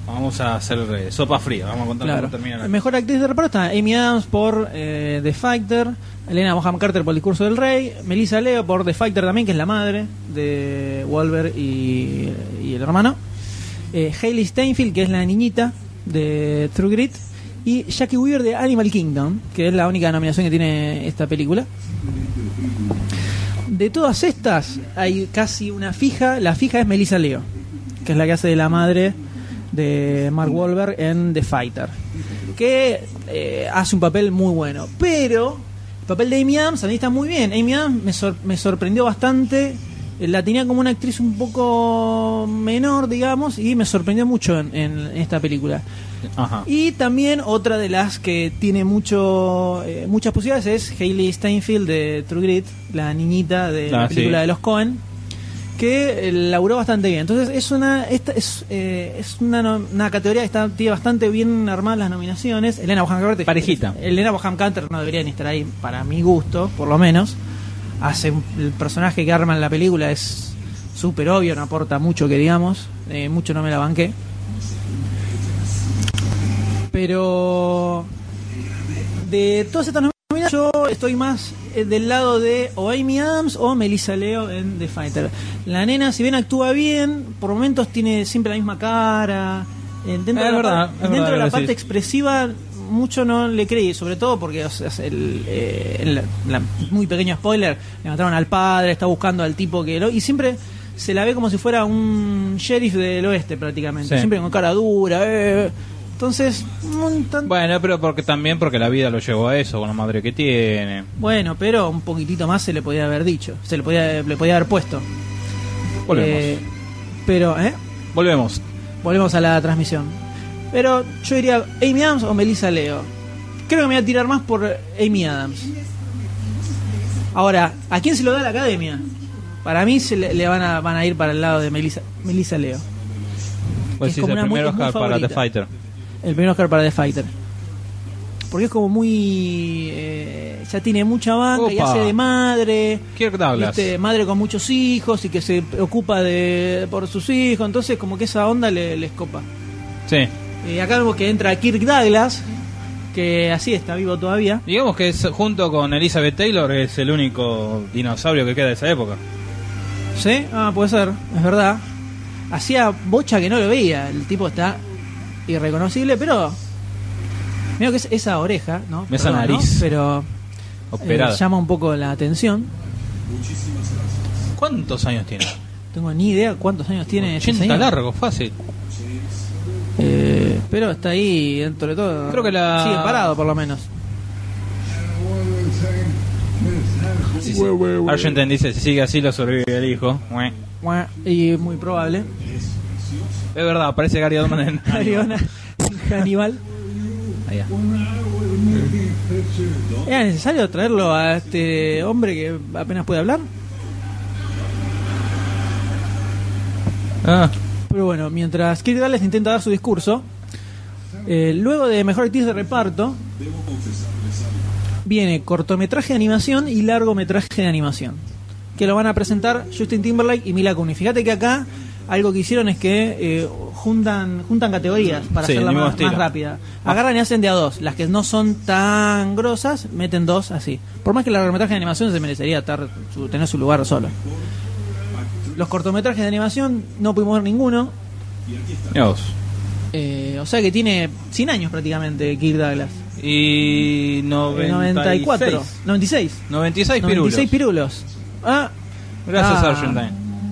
Vamos 0.08 0.42
a 0.42 0.56
hacer 0.56 0.80
eh, 0.96 1.12
sopa 1.12 1.40
fría. 1.40 1.68
Vamos 1.68 1.84
a 1.84 1.88
contar 1.88 2.08
Claro. 2.08 2.22
cómo 2.24 2.32
termina 2.32 2.58
la 2.58 2.68
Mejor 2.68 2.96
actriz 2.96 3.20
de 3.20 3.28
reparto 3.28 3.60
está 3.60 3.78
Amy 3.78 3.94
Adams 3.94 4.26
por 4.26 4.70
eh, 4.74 5.20
The 5.24 5.34
Fighter, 5.34 5.90
Elena 6.30 6.54
Bonham 6.54 6.78
Carter 6.78 7.04
por 7.04 7.12
El 7.14 7.18
discurso 7.18 7.44
del 7.46 7.56
rey, 7.58 7.94
Melissa 8.06 8.42
Leo 8.42 8.66
por 8.66 8.84
The 8.84 8.94
Fighter 8.94 9.24
también, 9.24 9.46
que 9.46 9.52
es 9.52 9.58
la 9.58 9.66
madre 9.66 10.06
de 10.34 11.06
Wolver 11.08 11.54
y, 11.56 12.30
y 12.64 12.74
el 12.76 12.82
hermano, 12.82 13.16
eh, 13.94 14.12
Hailey 14.22 14.46
Steinfeld, 14.46 14.94
que 14.94 15.04
es 15.04 15.10
la 15.10 15.24
niñita 15.26 15.72
de 16.06 16.70
True 16.74 16.90
Grit, 16.92 17.14
y 17.64 17.84
Jackie 17.84 18.18
Weaver 18.18 18.42
de 18.44 18.56
Animal 18.56 18.90
Kingdom, 18.90 19.40
que 19.56 19.68
es 19.68 19.74
la 19.74 19.88
única 19.88 20.12
nominación 20.12 20.46
que 20.46 20.50
tiene 20.50 21.08
esta 21.08 21.28
película. 21.28 21.66
De 23.68 23.90
todas 23.90 24.24
estas, 24.24 24.80
hay 24.96 25.28
casi 25.32 25.72
una 25.72 25.94
fija. 25.94 26.40
La 26.40 26.56
fija 26.56 26.80
es 26.82 26.88
Melissa 26.88 27.18
Leo, 27.20 27.42
que 28.06 28.12
es 28.14 28.18
la 28.18 28.26
que 28.26 28.32
hace 28.34 28.48
de 28.48 28.56
la 28.56 28.68
madre 28.70 29.14
de 29.72 30.30
Mark 30.32 30.54
Wahlberg 30.54 30.96
en 31.00 31.34
The 31.34 31.44
Fighter, 31.44 31.90
que 32.58 33.02
eh, 33.28 33.68
hace 33.74 33.96
un 33.96 34.00
papel 34.00 34.32
muy 34.32 34.54
bueno. 34.54 34.88
Pero 35.00 35.58
el 36.02 36.08
papel 36.08 36.30
de 36.30 36.42
Amy 36.42 36.58
Adams 36.58 36.84
a 36.84 36.88
mí 36.88 36.96
está 36.96 37.10
muy 37.10 37.28
bien. 37.28 37.54
Amy 37.54 37.74
Adams 37.74 38.04
me, 38.04 38.14
sor- 38.14 38.36
me 38.44 38.58
sorprendió 38.58 39.06
bastante. 39.06 39.76
Eh, 40.20 40.28
La 40.28 40.44
tenía 40.44 40.66
como 40.68 40.80
una 40.82 40.90
actriz 40.92 41.20
un 41.20 41.34
poco 41.38 42.48
menor, 42.48 43.08
digamos, 43.08 43.58
y 43.58 43.76
me 43.76 43.86
sorprendió 43.86 44.26
mucho 44.26 44.60
en, 44.60 44.76
en 44.76 45.18
esta 45.18 45.40
película. 45.40 45.82
Ajá. 46.36 46.64
Y 46.68 46.92
también 46.92 47.42
otra 47.44 47.80
de 47.80 47.90
las 47.90 48.20
que 48.20 48.52
tiene 48.60 48.84
mucho 48.84 49.82
eh, 49.86 50.06
muchas 50.08 50.32
posibilidades 50.34 50.68
es 50.92 51.02
Hailey 51.02 51.34
Steinfeld 51.34 51.88
de 51.88 52.24
True 52.30 52.42
Grit, 52.44 52.66
la 52.94 53.12
niñita 53.14 53.72
de 53.72 53.90
la 53.90 54.04
Ah, 54.04 54.08
película 54.08 54.38
sí. 54.38 54.42
de 54.42 54.48
los 54.48 54.60
Cohen, 54.60 55.00
que 55.82 56.28
eh, 56.28 56.32
laburó 56.32 56.76
bastante 56.76 57.08
bien. 57.08 57.22
Entonces 57.22 57.50
es 57.50 57.72
una 57.72 58.04
esta 58.04 58.34
es, 58.34 58.66
eh, 58.70 59.16
es 59.18 59.38
una, 59.42 59.78
una 59.78 60.12
categoría 60.12 60.44
que 60.44 60.46
está, 60.46 60.70
tiene 60.70 60.92
bastante 60.92 61.28
bien 61.30 61.68
armadas 61.70 61.98
las 61.98 62.10
nominaciones. 62.12 62.78
Elena 62.78 63.02
Bonham 63.02 63.20
Carter 63.20 63.46
Parejita. 63.48 63.96
Elena 64.00 64.30
Bonham 64.30 64.58
Carter 64.58 64.92
no 64.92 65.00
debería 65.00 65.24
ni 65.24 65.32
estar 65.32 65.48
ahí 65.48 65.66
para 65.82 66.04
mi 66.04 66.22
gusto, 66.22 66.70
por 66.78 66.88
lo 66.88 67.00
menos. 67.00 67.36
Hace 68.00 68.30
un- 68.30 68.44
el 68.60 68.70
personaje 68.74 69.26
que 69.26 69.34
arma 69.34 69.56
en 69.56 69.62
la 69.62 69.72
película 69.72 70.12
es 70.12 70.54
súper 70.96 71.30
obvio, 71.30 71.56
no 71.56 71.64
aporta 71.64 71.98
mucho 71.98 72.28
que 72.28 72.38
digamos, 72.38 72.88
eh, 73.10 73.28
mucho 73.28 73.56
no 73.56 73.64
me 73.64 73.72
la 73.72 73.80
banqué. 73.80 74.14
Pero 76.92 78.06
de 79.32 79.68
todas 79.72 79.88
estas 79.88 80.11
yo 80.52 80.72
estoy 80.90 81.16
más 81.16 81.54
eh, 81.76 81.86
del 81.86 82.08
lado 82.10 82.40
de 82.40 82.72
o 82.76 82.90
Amy 82.90 83.20
Adams 83.20 83.56
o 83.56 83.76
Melissa 83.76 84.16
Leo 84.16 84.50
en 84.50 84.78
The 84.80 84.88
Fighter. 84.88 85.30
La 85.66 85.86
nena, 85.86 86.12
si 86.12 86.24
bien 86.24 86.36
actúa 86.36 86.72
bien, 86.72 87.26
por 87.40 87.52
momentos 87.52 87.88
tiene 87.90 88.26
siempre 88.26 88.52
la 88.52 88.56
misma 88.58 88.78
cara. 88.78 89.66
eh, 90.08 90.20
dentro 90.24 90.32
Es 90.34 90.36
de 90.36 90.52
la, 90.52 90.52
verdad, 90.58 90.90
dentro 90.90 91.12
verdad 91.12 91.32
de 91.32 91.38
la 91.38 91.44
parte 91.50 91.68
decís. 91.68 91.74
expresiva, 91.82 92.50
mucho 92.90 93.24
no 93.24 93.48
le 93.48 93.68
creí, 93.68 93.94
sobre 93.94 94.16
todo 94.18 94.38
porque 94.40 94.66
o 94.66 94.70
sea, 94.70 94.90
el, 95.06 95.44
eh, 95.48 95.98
el- 96.02 96.22
la- 96.52 96.62
muy 96.92 97.08
pequeño 97.08 97.36
spoiler, 97.36 97.78
le 98.04 98.10
mataron 98.10 98.34
al 98.34 98.48
padre, 98.48 98.92
está 98.92 99.06
buscando 99.06 99.44
al 99.44 99.56
tipo 99.56 99.84
que 99.84 100.00
lo. 100.00 100.10
Y 100.10 100.20
siempre 100.22 100.58
se 100.96 101.14
la 101.14 101.24
ve 101.24 101.34
como 101.34 101.50
si 101.50 101.58
fuera 101.58 101.86
un 101.86 102.56
sheriff 102.58 102.94
del 102.96 103.26
oeste 103.26 103.56
prácticamente, 103.58 104.16
Sí. 104.16 104.20
siempre 104.20 104.40
con 104.40 104.50
cara 104.52 104.72
dura. 104.74 105.22
eh. 105.24 105.72
Entonces, 106.22 106.64
un 106.84 107.24
tan- 107.32 107.48
Bueno, 107.50 107.82
pero 107.82 108.00
porque 108.00 108.22
también 108.22 108.60
porque 108.60 108.78
la 108.78 108.90
vida 108.90 109.10
lo 109.10 109.18
llevó 109.18 109.48
a 109.48 109.58
eso, 109.58 109.80
con 109.80 109.88
la 109.88 109.94
madre 109.96 110.22
que 110.22 110.32
tiene. 110.32 111.04
Bueno, 111.18 111.56
pero 111.58 111.90
un 111.90 112.02
poquitito 112.02 112.46
más 112.48 112.62
se 112.62 112.74
le 112.74 112.84
podía 112.84 113.08
haber 113.08 113.24
dicho, 113.24 113.56
se 113.64 113.76
le 113.76 113.82
podía, 113.82 114.22
le 114.22 114.38
podía 114.38 114.58
haber 114.58 114.68
puesto. 114.68 115.02
Volvemos. 116.06 116.30
Eh, 116.32 116.60
pero, 117.26 117.60
¿eh? 117.60 117.74
Volvemos. 118.14 118.62
Volvemos 119.04 119.34
a 119.34 119.42
la 119.42 119.60
transmisión. 119.64 120.06
Pero 120.72 121.04
yo 121.24 121.36
diría 121.38 121.66
Amy 121.82 122.04
Adams 122.04 122.22
o 122.22 122.36
Melissa 122.36 122.70
Leo. 122.70 123.02
Creo 123.68 123.80
que 123.82 123.88
me 123.88 123.96
voy 123.96 124.04
a 124.04 124.06
tirar 124.06 124.28
más 124.28 124.42
por 124.44 124.78
Amy 125.04 125.26
Adams. 125.26 125.60
Ahora, 127.34 127.74
¿a 127.90 128.00
quién 128.00 128.16
se 128.16 128.22
lo 128.22 128.32
da 128.34 128.44
la 128.44 128.50
academia? 128.50 129.00
Para 129.64 129.86
mí 129.86 130.00
se 130.00 130.16
le, 130.16 130.36
le 130.36 130.48
van, 130.48 130.62
a, 130.62 130.82
van 130.82 130.98
a 130.98 131.04
ir 131.04 131.16
para 131.16 131.32
el 131.32 131.42
lado 131.42 131.62
de 131.62 131.72
Melissa, 131.72 132.02
Melissa 132.24 132.60
Leo. 132.60 132.78
Pues 133.98 134.10
es 134.10 134.16
sí, 134.16 134.22
como 134.22 134.34
el 134.34 134.40
una 134.40 134.48
muy- 134.48 134.60
primer 134.62 134.88
es 134.88 134.94
para 134.94 135.20
The. 135.20 135.30
Fighter. 135.30 135.81
El 136.24 136.36
primer 136.36 136.50
Oscar 136.50 136.70
para 136.70 136.84
The 136.84 136.92
Fighter. 136.92 137.26
Porque 138.50 138.66
es 138.66 138.72
como 138.72 138.90
muy. 138.90 139.90
eh, 139.92 140.64
ya 140.70 140.80
tiene 140.82 141.04
mucha 141.04 141.36
banca 141.36 141.72
y 141.72 141.78
Opa. 141.78 141.90
hace 141.92 142.00
de 142.00 142.14
madre. 142.14 143.00
Kirk 143.18 143.38
Douglas. 143.38 143.76
¿viste? 143.76 143.98
Madre 143.98 144.26
con 144.26 144.38
muchos 144.38 144.70
hijos 144.70 145.24
y 145.26 145.30
que 145.30 145.42
se 145.42 145.64
ocupa 145.80 146.22
de 146.22 146.88
por 146.92 147.08
sus 147.08 147.30
hijos. 147.30 147.66
Entonces, 147.66 147.98
como 147.98 148.18
que 148.18 148.26
esa 148.26 148.48
onda 148.48 148.70
le, 148.70 148.98
les 148.98 149.12
copa. 149.12 149.42
Sí. 150.08 150.28
Y 150.70 150.80
acá 150.80 150.98
vemos 150.98 151.16
que 151.16 151.30
entra 151.30 151.56
Kirk 151.56 151.80
Douglas, 151.82 152.44
que 153.16 153.52
así 153.52 153.74
está 153.74 153.96
vivo 153.96 154.18
todavía. 154.18 154.62
Digamos 154.66 154.96
que 154.98 155.10
es, 155.10 155.26
junto 155.32 155.72
con 155.72 155.94
Elizabeth 155.94 156.36
Taylor 156.36 156.72
es 156.74 156.98
el 156.98 157.10
único 157.10 157.82
dinosaurio 157.94 158.46
que 158.46 158.54
queda 158.54 158.68
de 158.68 158.74
esa 158.74 158.90
época. 158.90 159.16
¿Sí? 160.18 160.46
Ah, 160.54 160.72
puede 160.76 160.90
ser, 160.90 161.10
es 161.36 161.42
verdad. 161.44 161.78
Hacía 162.52 162.92
bocha 163.06 163.40
que 163.40 163.50
no 163.50 163.60
lo 163.60 163.70
veía. 163.70 164.10
El 164.10 164.26
tipo 164.26 164.48
está 164.50 164.76
irreconocible, 165.48 166.18
pero. 166.18 166.52
Mira 167.80 167.92
que 167.92 167.98
es 167.98 168.08
esa 168.12 168.38
oreja, 168.40 168.82
¿no? 168.90 169.04
Esa 169.12 169.30
Perdón, 169.30 169.32
¿no? 169.34 169.38
nariz. 169.56 169.78
Pero. 169.80 170.20
eh, 170.20 170.24
Operada. 170.92 171.36
llama 171.36 171.58
un 171.58 171.68
poco 171.68 171.96
la 171.96 172.12
atención. 172.12 172.66
¿Cuántos 174.58 175.06
años 175.06 175.26
tiene? 175.26 175.46
Tengo 175.94 176.14
ni 176.14 176.30
idea 176.32 176.56
cuántos 176.56 176.90
años 176.90 177.08
tiene 177.08 177.38
ese 177.38 177.52
80 177.52 177.64
señor. 177.64 177.80
largo, 177.80 178.12
fácil. 178.14 178.52
Eh, 179.98 180.60
pero 180.70 180.92
está 180.92 181.10
ahí 181.10 181.60
dentro 181.60 181.88
de 181.90 181.96
todo. 181.96 182.32
Creo 182.32 182.44
que 182.44 182.52
la- 182.52 182.84
Sigue 182.84 182.96
parado, 182.98 183.36
por 183.36 183.46
lo 183.46 183.56
menos. 183.56 183.80
Sí, 187.42 187.54
sí. 187.54 187.62
Argentine 188.08 188.46
dice, 188.48 188.72
si 188.74 188.80
sigue 188.80 189.02
así 189.02 189.20
lo 189.22 189.32
sobrevive 189.32 189.78
el 189.78 189.86
hijo. 189.92 190.20
Y 191.26 191.52
muy 191.58 191.76
probable. 191.78 192.24
Es 193.54 193.64
verdad, 193.64 193.88
aparece 193.88 194.20
Gary 194.20 194.38
Oldman 194.38 194.60
en... 194.62 194.82
Ariona, 194.92 195.38
Hannibal. 196.10 196.58
Allá. 197.50 197.66
¿Era 200.08 200.24
necesario 200.24 200.70
traerlo 200.70 201.14
a 201.14 201.36
este 201.38 202.04
hombre 202.04 202.34
que 202.34 202.58
apenas 202.78 203.06
puede 203.06 203.20
hablar? 203.20 203.40
Ah, 207.26 207.50
Pero 207.90 208.06
bueno, 208.06 208.30
mientras 208.30 208.82
Kirk 208.84 209.00
Douglas 209.00 209.22
intenta 209.22 209.52
dar 209.52 209.62
su 209.62 209.70
discurso, 209.70 210.24
eh, 211.28 211.54
luego 211.56 211.88
de 211.88 212.04
mejor 212.04 212.26
actriz 212.26 212.46
de 212.46 212.54
reparto, 212.54 213.16
viene 215.06 215.42
cortometraje 215.42 216.10
de 216.10 216.16
animación 216.16 216.68
y 216.68 216.82
largometraje 216.82 217.62
de 217.62 217.68
animación. 217.68 218.16
Que 218.78 218.88
lo 218.88 218.96
van 218.96 219.08
a 219.08 219.14
presentar 219.14 219.66
Justin 219.78 220.02
Timberlake 220.02 220.48
y 220.48 220.54
Mila 220.54 220.74
Kunis. 220.74 220.98
Fíjate 220.98 221.24
que 221.24 221.32
acá 221.32 221.68
algo 222.12 222.32
que 222.34 222.40
hicieron 222.40 222.70
es 222.70 222.78
que 222.78 223.18
eh, 223.20 223.48
juntan 223.74 224.44
juntan 224.48 224.72
categorías 224.72 225.24
para 225.34 225.48
Sí, 225.48 225.54
hacerla 225.54 225.72
más, 225.72 226.00
más 226.00 226.16
rápida. 226.16 226.60
Agarran 226.86 227.16
y 227.16 227.20
hacen 227.20 227.42
de 227.42 227.50
a 227.50 227.54
dos. 227.54 227.82
Las 227.82 227.96
que 227.96 228.06
no 228.08 228.24
son 228.24 228.56
tan 228.56 229.36
grosas, 229.36 229.88
meten 229.92 230.26
dos 230.26 230.52
así. 230.52 230.80
Por 231.04 231.14
más 231.14 231.24
que 231.24 231.30
el 231.30 231.34
largometraje 231.34 231.72
de 231.74 231.78
animación 231.78 232.12
se 232.12 232.20
merecería 232.20 232.60
estar, 232.60 232.88
su- 233.14 233.28
tener 233.30 233.48
su 233.48 233.58
lugar 233.58 233.86
solo. 233.86 234.10
Los 235.56 235.68
cortometrajes 235.68 236.22
de 236.22 236.28
animación 236.28 236.84
no 237.00 237.14
pudimos 237.16 237.36
ver 237.36 237.44
ninguno. 237.44 237.90
mirá 238.94 239.06
vos. 239.08 239.22
Eh, 239.94 240.38
o 240.42 240.46
sea 240.46 240.62
que 240.62 240.72
tiene 240.72 241.10
100 241.32 241.50
años 241.50 241.72
prácticamente 241.72 242.38
Kirk 242.38 242.58
Douglas. 242.58 242.90
Y 243.22 244.20
Eh, 244.20 244.24
96. 244.24 244.96
94. 244.96 245.64
96. 245.86 246.32
96 246.50 247.02
pirulos. 247.02 247.18
96 247.18 247.50
pirulos. 247.50 248.06
Ah, 248.44 248.70
Gracias, 249.28 249.64
ah, 249.64 249.70
Argentine. 249.70 250.12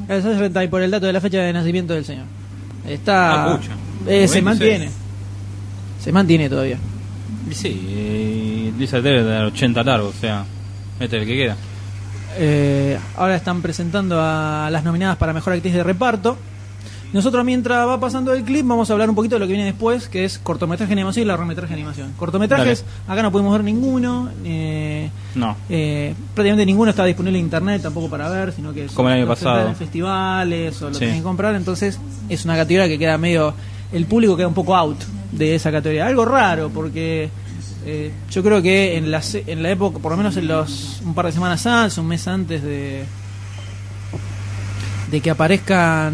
Gracias, 0.10 0.38
Argentine, 0.38 0.68
por 0.70 0.82
el 0.82 0.90
dato 0.90 1.06
de 1.06 1.14
la 1.14 1.22
fecha 1.22 1.38
de 1.38 1.54
nacimiento 1.54 1.94
del 1.94 2.04
señor. 2.04 2.26
Está. 2.88 3.54
Ah, 3.54 3.60
eh, 4.08 4.28
se 4.28 4.42
96. 4.42 4.44
mantiene. 4.44 4.90
Se 6.04 6.12
mantiene 6.12 6.50
todavía. 6.50 6.80
Sí, 7.52 7.88
eh, 7.90 8.74
Lisa 8.76 9.04
Taylor 9.04 9.24
de 9.24 9.38
80 9.46 9.84
largo, 9.84 10.08
o 10.08 10.14
sea, 10.14 10.46
este 11.00 11.18
es 11.18 11.22
el 11.22 11.28
que 11.28 11.36
queda. 11.38 11.56
Eh, 12.40 12.98
ahora 13.18 13.36
están 13.36 13.62
presentando 13.62 14.20
a 14.20 14.70
las 14.72 14.84
nominadas 14.84 15.18
para 15.18 15.32
mejor 15.32 15.54
actriz 15.54 15.76
de 15.76 15.84
reparto. 15.84 16.40
Nosotros, 17.12 17.44
mientras 17.44 17.88
va 17.88 18.00
pasando 18.00 18.34
el 18.34 18.44
clip, 18.44 18.66
vamos 18.68 18.90
a 18.90 18.94
hablar 18.94 19.10
un 19.10 19.16
poquito 19.16 19.36
de 19.36 19.40
lo 19.40 19.48
que 19.48 19.54
viene 19.54 19.66
después, 19.66 20.08
que 20.08 20.26
es 20.26 20.38
cortometraje 20.38 20.90
de 20.94 20.94
animación 21.02 21.24
y 21.24 21.28
largometraje 21.28 21.70
de 21.70 21.80
animación. 21.82 22.14
Cortometrajes, 22.18 22.86
acá 23.08 23.24
no 23.24 23.32
pudimos 23.32 23.52
ver 23.54 23.64
ninguno. 23.64 24.30
eh, 24.46 25.10
No. 25.34 25.56
eh, 25.70 26.14
prácticamente 26.36 26.66
ninguno 26.68 26.92
está 26.92 27.04
disponible 27.06 27.40
en 27.40 27.46
internet 27.46 27.82
tampoco 27.82 28.10
para 28.10 28.30
ver, 28.30 28.52
sino 28.54 28.74
que 28.74 28.86
Como 28.88 29.10
el 29.10 29.16
año 29.16 29.28
pasado. 29.28 29.70
en 29.70 29.76
festivales 29.76 30.80
o 30.84 30.90
lo 30.90 30.94
Sí. 30.94 31.00
tienen 31.00 31.18
que 31.18 31.24
comprar. 31.24 31.56
Entonces, 31.56 32.00
es 32.30 32.46
una 32.46 32.56
categoría 32.56 32.88
que 32.88 33.00
queda 33.00 33.18
medio. 33.18 33.54
El 33.92 34.06
público 34.06 34.38
queda 34.38 34.48
un 34.48 34.54
poco 34.54 34.76
out 34.76 35.00
de 35.32 35.56
esa 35.56 35.72
categoría. 35.72 36.06
Algo 36.06 36.26
raro, 36.26 36.70
porque 36.70 37.30
eh, 37.88 38.12
yo 38.30 38.44
creo 38.44 38.62
que 38.62 38.98
en 38.98 39.10
la, 39.10 39.22
en 39.48 39.64
la 39.64 39.72
época, 39.72 39.98
por 39.98 40.12
lo 40.12 40.18
menos 40.18 40.38
en 40.38 40.48
los 40.48 41.02
un 41.04 41.16
par 41.16 41.26
de 41.26 41.32
semanas 41.32 41.66
antes, 41.66 41.98
un 41.98 42.06
mes 42.08 42.28
antes 42.28 42.62
de 42.62 43.04
de 45.10 45.22
que 45.22 45.32
aparezcan 45.32 46.14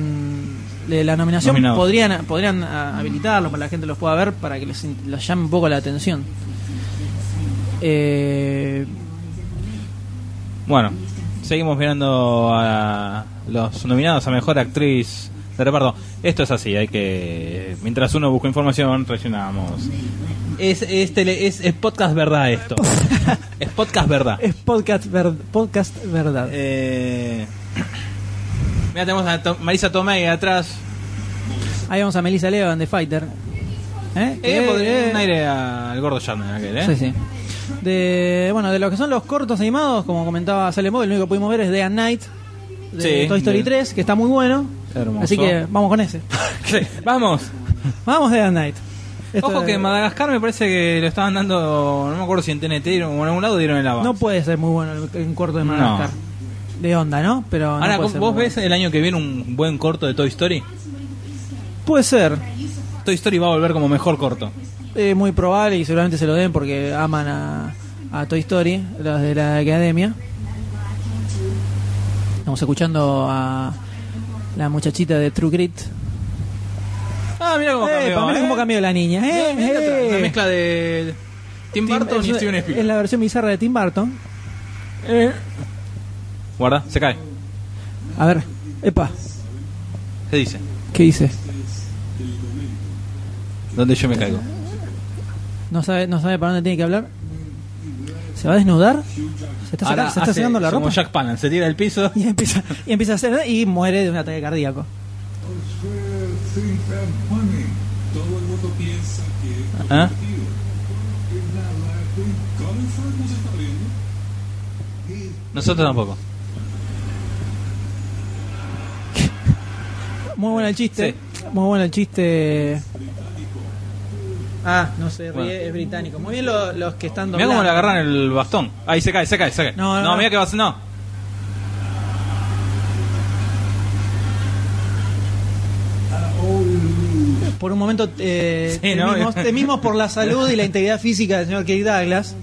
de 0.88 1.04
la 1.04 1.16
nominación, 1.18 1.54
Nominados. 1.54 1.78
podrían 1.78 2.26
podrían 2.26 2.64
ah, 2.64 2.98
habilitarlos 3.00 3.52
para 3.52 3.60
que 3.62 3.66
la 3.66 3.70
gente 3.70 3.86
los 3.88 3.98
pueda 3.98 4.14
ver, 4.16 4.34
para 4.34 4.60
que 4.60 4.66
les, 4.66 4.86
llame 5.28 5.42
un 5.44 5.50
poco 5.50 5.68
la 5.70 5.78
atención. 5.78 6.24
Eh, 7.82 8.86
Bueno, 10.68 10.92
seguimos 11.44 11.78
mirando 11.78 12.50
a 12.54 13.26
los 13.48 13.86
nominados 13.86 14.26
a 14.28 14.32
mejor 14.32 14.58
actriz 14.60 15.30
de 15.58 15.64
reparto. 15.64 15.96
Esto 16.24 16.44
es 16.44 16.52
así, 16.52 16.76
hay 16.76 16.88
que. 16.88 17.76
Mientras 17.84 18.14
uno 18.16 18.32
busca 18.32 18.48
información, 18.48 19.06
rellenamos. 19.06 19.72
Es, 20.58 20.82
es, 20.84 21.14
tele- 21.14 21.46
es, 21.48 21.60
es 21.62 21.74
podcast 21.74 22.16
verdad 22.16 22.52
esto. 22.52 22.76
es 23.60 23.70
podcast 23.70 24.08
verdad. 24.08 24.38
es 24.42 24.56
podcast, 24.56 25.06
ver- 25.12 25.34
podcast 25.52 25.94
verdad. 26.06 26.50
Eh, 26.52 27.46
mira, 28.96 29.06
tenemos 29.06 29.28
a 29.28 29.44
To- 29.44 29.58
Marisa 29.62 29.92
Tomei 29.92 30.26
atrás. 30.26 30.70
Ahí 31.90 32.00
vamos 32.02 32.16
a 32.16 32.22
Melissa 32.24 32.50
Leo 32.50 32.72
en 32.72 32.80
The 32.80 32.88
Fighter. 32.88 33.24
¿Eh? 34.16 34.40
Eh, 34.42 34.66
podría- 34.68 35.10
un 35.12 35.18
aire 35.18 35.46
al 35.46 36.00
gordo 36.02 36.20
Shatner 36.20 36.56
aquel, 36.56 36.78
¿eh? 36.78 36.86
Sí, 36.88 36.96
sí. 36.96 37.14
De, 37.82 38.50
bueno, 38.54 38.72
de 38.72 38.80
lo 38.80 38.90
que 38.90 38.98
son 38.98 39.10
los 39.10 39.24
cortos 39.24 39.60
animados, 39.60 40.06
como 40.06 40.24
comentaba 40.26 40.72
Salem 40.72 40.94
Boy, 40.94 41.04
el 41.06 41.12
único 41.12 41.26
que 41.26 41.30
pudimos 41.30 41.50
ver 41.52 41.60
es 41.62 41.70
Day 41.72 41.82
and 41.82 41.96
Night 41.96 42.22
de 42.94 43.02
Sí, 43.24 43.28
Toy 43.28 43.40
Story 43.40 43.58
de- 43.60 43.64
3, 43.66 43.94
que 43.94 44.02
está 44.02 44.16
muy 44.16 44.30
bueno. 44.30 44.66
Hermoso. 44.96 45.26
Así 45.26 45.38
que 45.38 45.66
vamos 45.70 45.90
con 45.90 46.00
ese. 46.00 46.22
Sí, 46.66 46.78
Vamos. 47.04 47.42
Vamos 48.06 48.32
Day 48.32 48.40
and 48.40 48.54
Night. 48.58 48.76
Esto 49.34 49.48
Ojo 49.48 49.60
de- 49.62 49.66
que 49.68 49.78
Madagascar 49.78 50.32
me 50.32 50.40
parece 50.40 50.66
que 50.68 51.00
lo 51.02 51.08
estaban 51.08 51.34
dando, 51.34 52.08
no 52.10 52.16
me 52.18 52.24
acuerdo 52.24 52.42
si 52.42 52.52
en 52.52 52.60
TNT 52.62 52.88
o 53.04 53.12
en 53.12 53.24
algún 53.24 53.42
lado 53.42 53.58
dieron 53.58 53.78
el 53.78 53.86
avance. 53.88 54.08
no 54.08 54.14
puede 54.16 54.42
ser 54.44 54.58
muy 54.58 54.72
bueno 54.72 54.94
el, 54.94 55.10
el 55.22 55.34
corto 55.36 55.58
de 55.58 55.66
Madagascar. 55.66 56.10
De 56.82 56.96
onda, 56.96 57.22
¿no? 57.24 57.44
Pero 57.50 57.68
no 57.78 57.84
Ahora, 57.84 57.98
puede 57.98 58.10
ser 58.12 58.20
¿vos 58.20 58.34
muy 58.34 58.44
ves 58.44 58.58
el 58.58 58.74
año 58.74 58.92
que 58.92 59.02
viene 59.02 59.18
un 59.18 59.56
buen 59.56 59.78
corto 59.78 60.06
de 60.08 60.14
Toy 60.14 60.28
Story? 60.28 60.62
Puede 61.86 62.04
ser. 62.04 62.38
Toy 63.06 63.16
Story 63.16 63.38
va 63.38 63.48
a 63.48 63.50
volver 63.52 63.72
como 63.74 63.88
mejor 63.88 64.18
corto. 64.18 64.52
Eh, 64.96 65.14
muy 65.16 65.32
probable 65.32 65.78
y 65.78 65.86
seguramente 65.86 66.18
se 66.18 66.26
lo 66.28 66.34
den 66.34 66.52
porque 66.52 66.94
aman 66.94 67.28
a, 67.28 67.74
a 68.12 68.26
Toy 68.26 68.40
Story, 68.42 68.84
los 69.02 69.22
de 69.22 69.36
la 69.36 69.58
academia. 69.58 70.14
Estamos 72.40 72.62
escuchando 72.62 73.28
a 73.30 73.74
la 74.58 74.70
muchachita 74.70 75.18
de 75.18 75.32
True 75.32 75.52
Grit. 75.52 75.74
Ah, 77.40 77.56
mira 77.60 77.74
cómo 77.74 77.88
Eh, 77.88 77.92
cambió. 78.14 78.28
mira 78.28 78.40
¿eh? 78.40 78.42
cómo 78.42 78.56
cambió 78.56 78.82
la 78.82 78.94
niña. 78.94 79.22
Eh, 79.28 79.56
eh. 79.58 80.08
Una 80.10 80.20
mezcla 80.20 80.46
de 80.48 81.14
Tim 81.74 81.88
Burton 81.88 82.22
es, 82.22 82.28
y 82.28 82.34
Steven 82.34 82.56
es 82.56 82.62
Spielberg. 82.62 82.88
la 82.88 82.98
versión 82.98 83.22
bizarra 83.22 83.50
de 83.50 83.58
Tim 83.58 83.74
Burton. 83.74 84.14
Guarda, 86.58 86.84
se 86.90 87.00
cae. 87.00 87.16
A 88.18 88.26
ver, 88.26 88.44
epa, 88.82 89.10
¿Qué 90.32 90.38
dice? 90.38 90.60
¿qué 90.94 91.04
dice? 91.04 91.30
¿Dónde 93.76 93.96
yo 93.96 94.08
me 94.10 94.18
caigo? 94.18 94.40
¿No 95.72 95.84
sabe, 95.84 96.08
no 96.08 96.22
sabe 96.22 96.40
para 96.40 96.54
dónde 96.54 96.64
tiene 96.64 96.78
que 96.78 96.84
hablar? 96.84 97.08
¿Se 98.36 98.48
va 98.48 98.54
a 98.54 98.58
desnudar? 98.58 99.04
¿Se 99.70 99.76
está, 99.76 99.86
saca- 99.86 99.90
Ahora 99.90 100.04
se 100.12 100.20
está 100.20 100.32
hace 100.32 100.34
sacando 100.42 100.60
la 100.60 100.70
como 100.72 100.86
ropa? 100.86 100.96
Jack 100.96 101.10
Palance, 101.10 101.42
se 101.42 101.50
tira 101.50 101.66
del 101.66 101.76
piso. 101.76 102.12
Y 102.16 102.24
empieza, 102.24 102.64
y 102.86 102.92
empieza 102.94 103.14
a 103.14 103.16
hacer 103.16 103.48
y 103.50 103.66
muere 103.66 104.04
de 104.04 104.10
un 104.10 104.16
ataque 104.16 104.40
cardíaco. 104.42 104.86
think 106.54 106.80
that 106.88 107.08
funny. 107.30 107.66
Todo 108.14 108.38
el 108.40 108.46
mundo 108.46 108.70
piensa 108.78 109.24
que 109.42 109.50
es 109.52 109.92
¿Ah? 109.92 110.10
divertido. 110.10 110.46
Es 111.36 111.54
nada, 111.54 112.00
que 112.16 112.64
Colin 112.64 112.88
Firth 112.88 113.16
no 113.20 113.28
se 113.28 113.34
está 113.34 113.52
riendo. 113.58 115.34
Nosotros 115.54 115.86
tampoco. 115.88 116.18
Muy 120.38 120.52
bueno 120.52 120.68
el 120.68 120.76
chiste. 120.76 121.16
Muy 121.54 121.66
bueno 121.66 121.84
el 121.86 121.92
chiste. 121.92 122.82
Ah, 124.66 124.90
no 124.98 125.10
se 125.12 125.24
ríe, 125.26 125.32
Bueno. 125.32 125.52
es 125.52 125.74
británico. 125.74 126.20
Muy 126.20 126.34
bien 126.34 126.46
lo- 126.48 126.74
los 126.74 126.96
que 126.96 127.08
están 127.08 127.28
Mira 127.28 127.46
doblando. 127.46 127.54
cómo 127.54 127.64
le 127.64 127.70
agarran 127.70 127.98
el 127.98 128.32
bastón. 128.32 128.72
Ahí 128.88 129.00
se 129.00 129.12
cae, 129.12 129.26
se 129.26 129.38
cae, 129.38 129.52
se 129.52 129.64
cae. 129.64 129.74
No, 129.74 129.96
no, 129.96 130.02
no, 130.02 130.12
no. 130.12 130.18
mira 130.18 130.30
que 130.30 130.38
va 130.38 130.44
a. 130.44 130.56
No. 130.56 130.76
Por 137.60 137.72
un 137.72 137.80
momento 137.80 138.10
eh, 138.20 138.78
Sí, 138.82 138.96
¿no? 138.96 139.12
temimos, 139.14 139.36
temimos 139.36 139.80
por 139.80 139.96
la 139.96 140.10
salud 140.10 140.50
y 140.50 140.56
la 140.56 140.64
integridad 140.64 141.00
física 141.00 141.38
del 141.38 141.48
señor 141.48 141.66
Kirk 141.66 141.86
Douglas. 141.86 142.36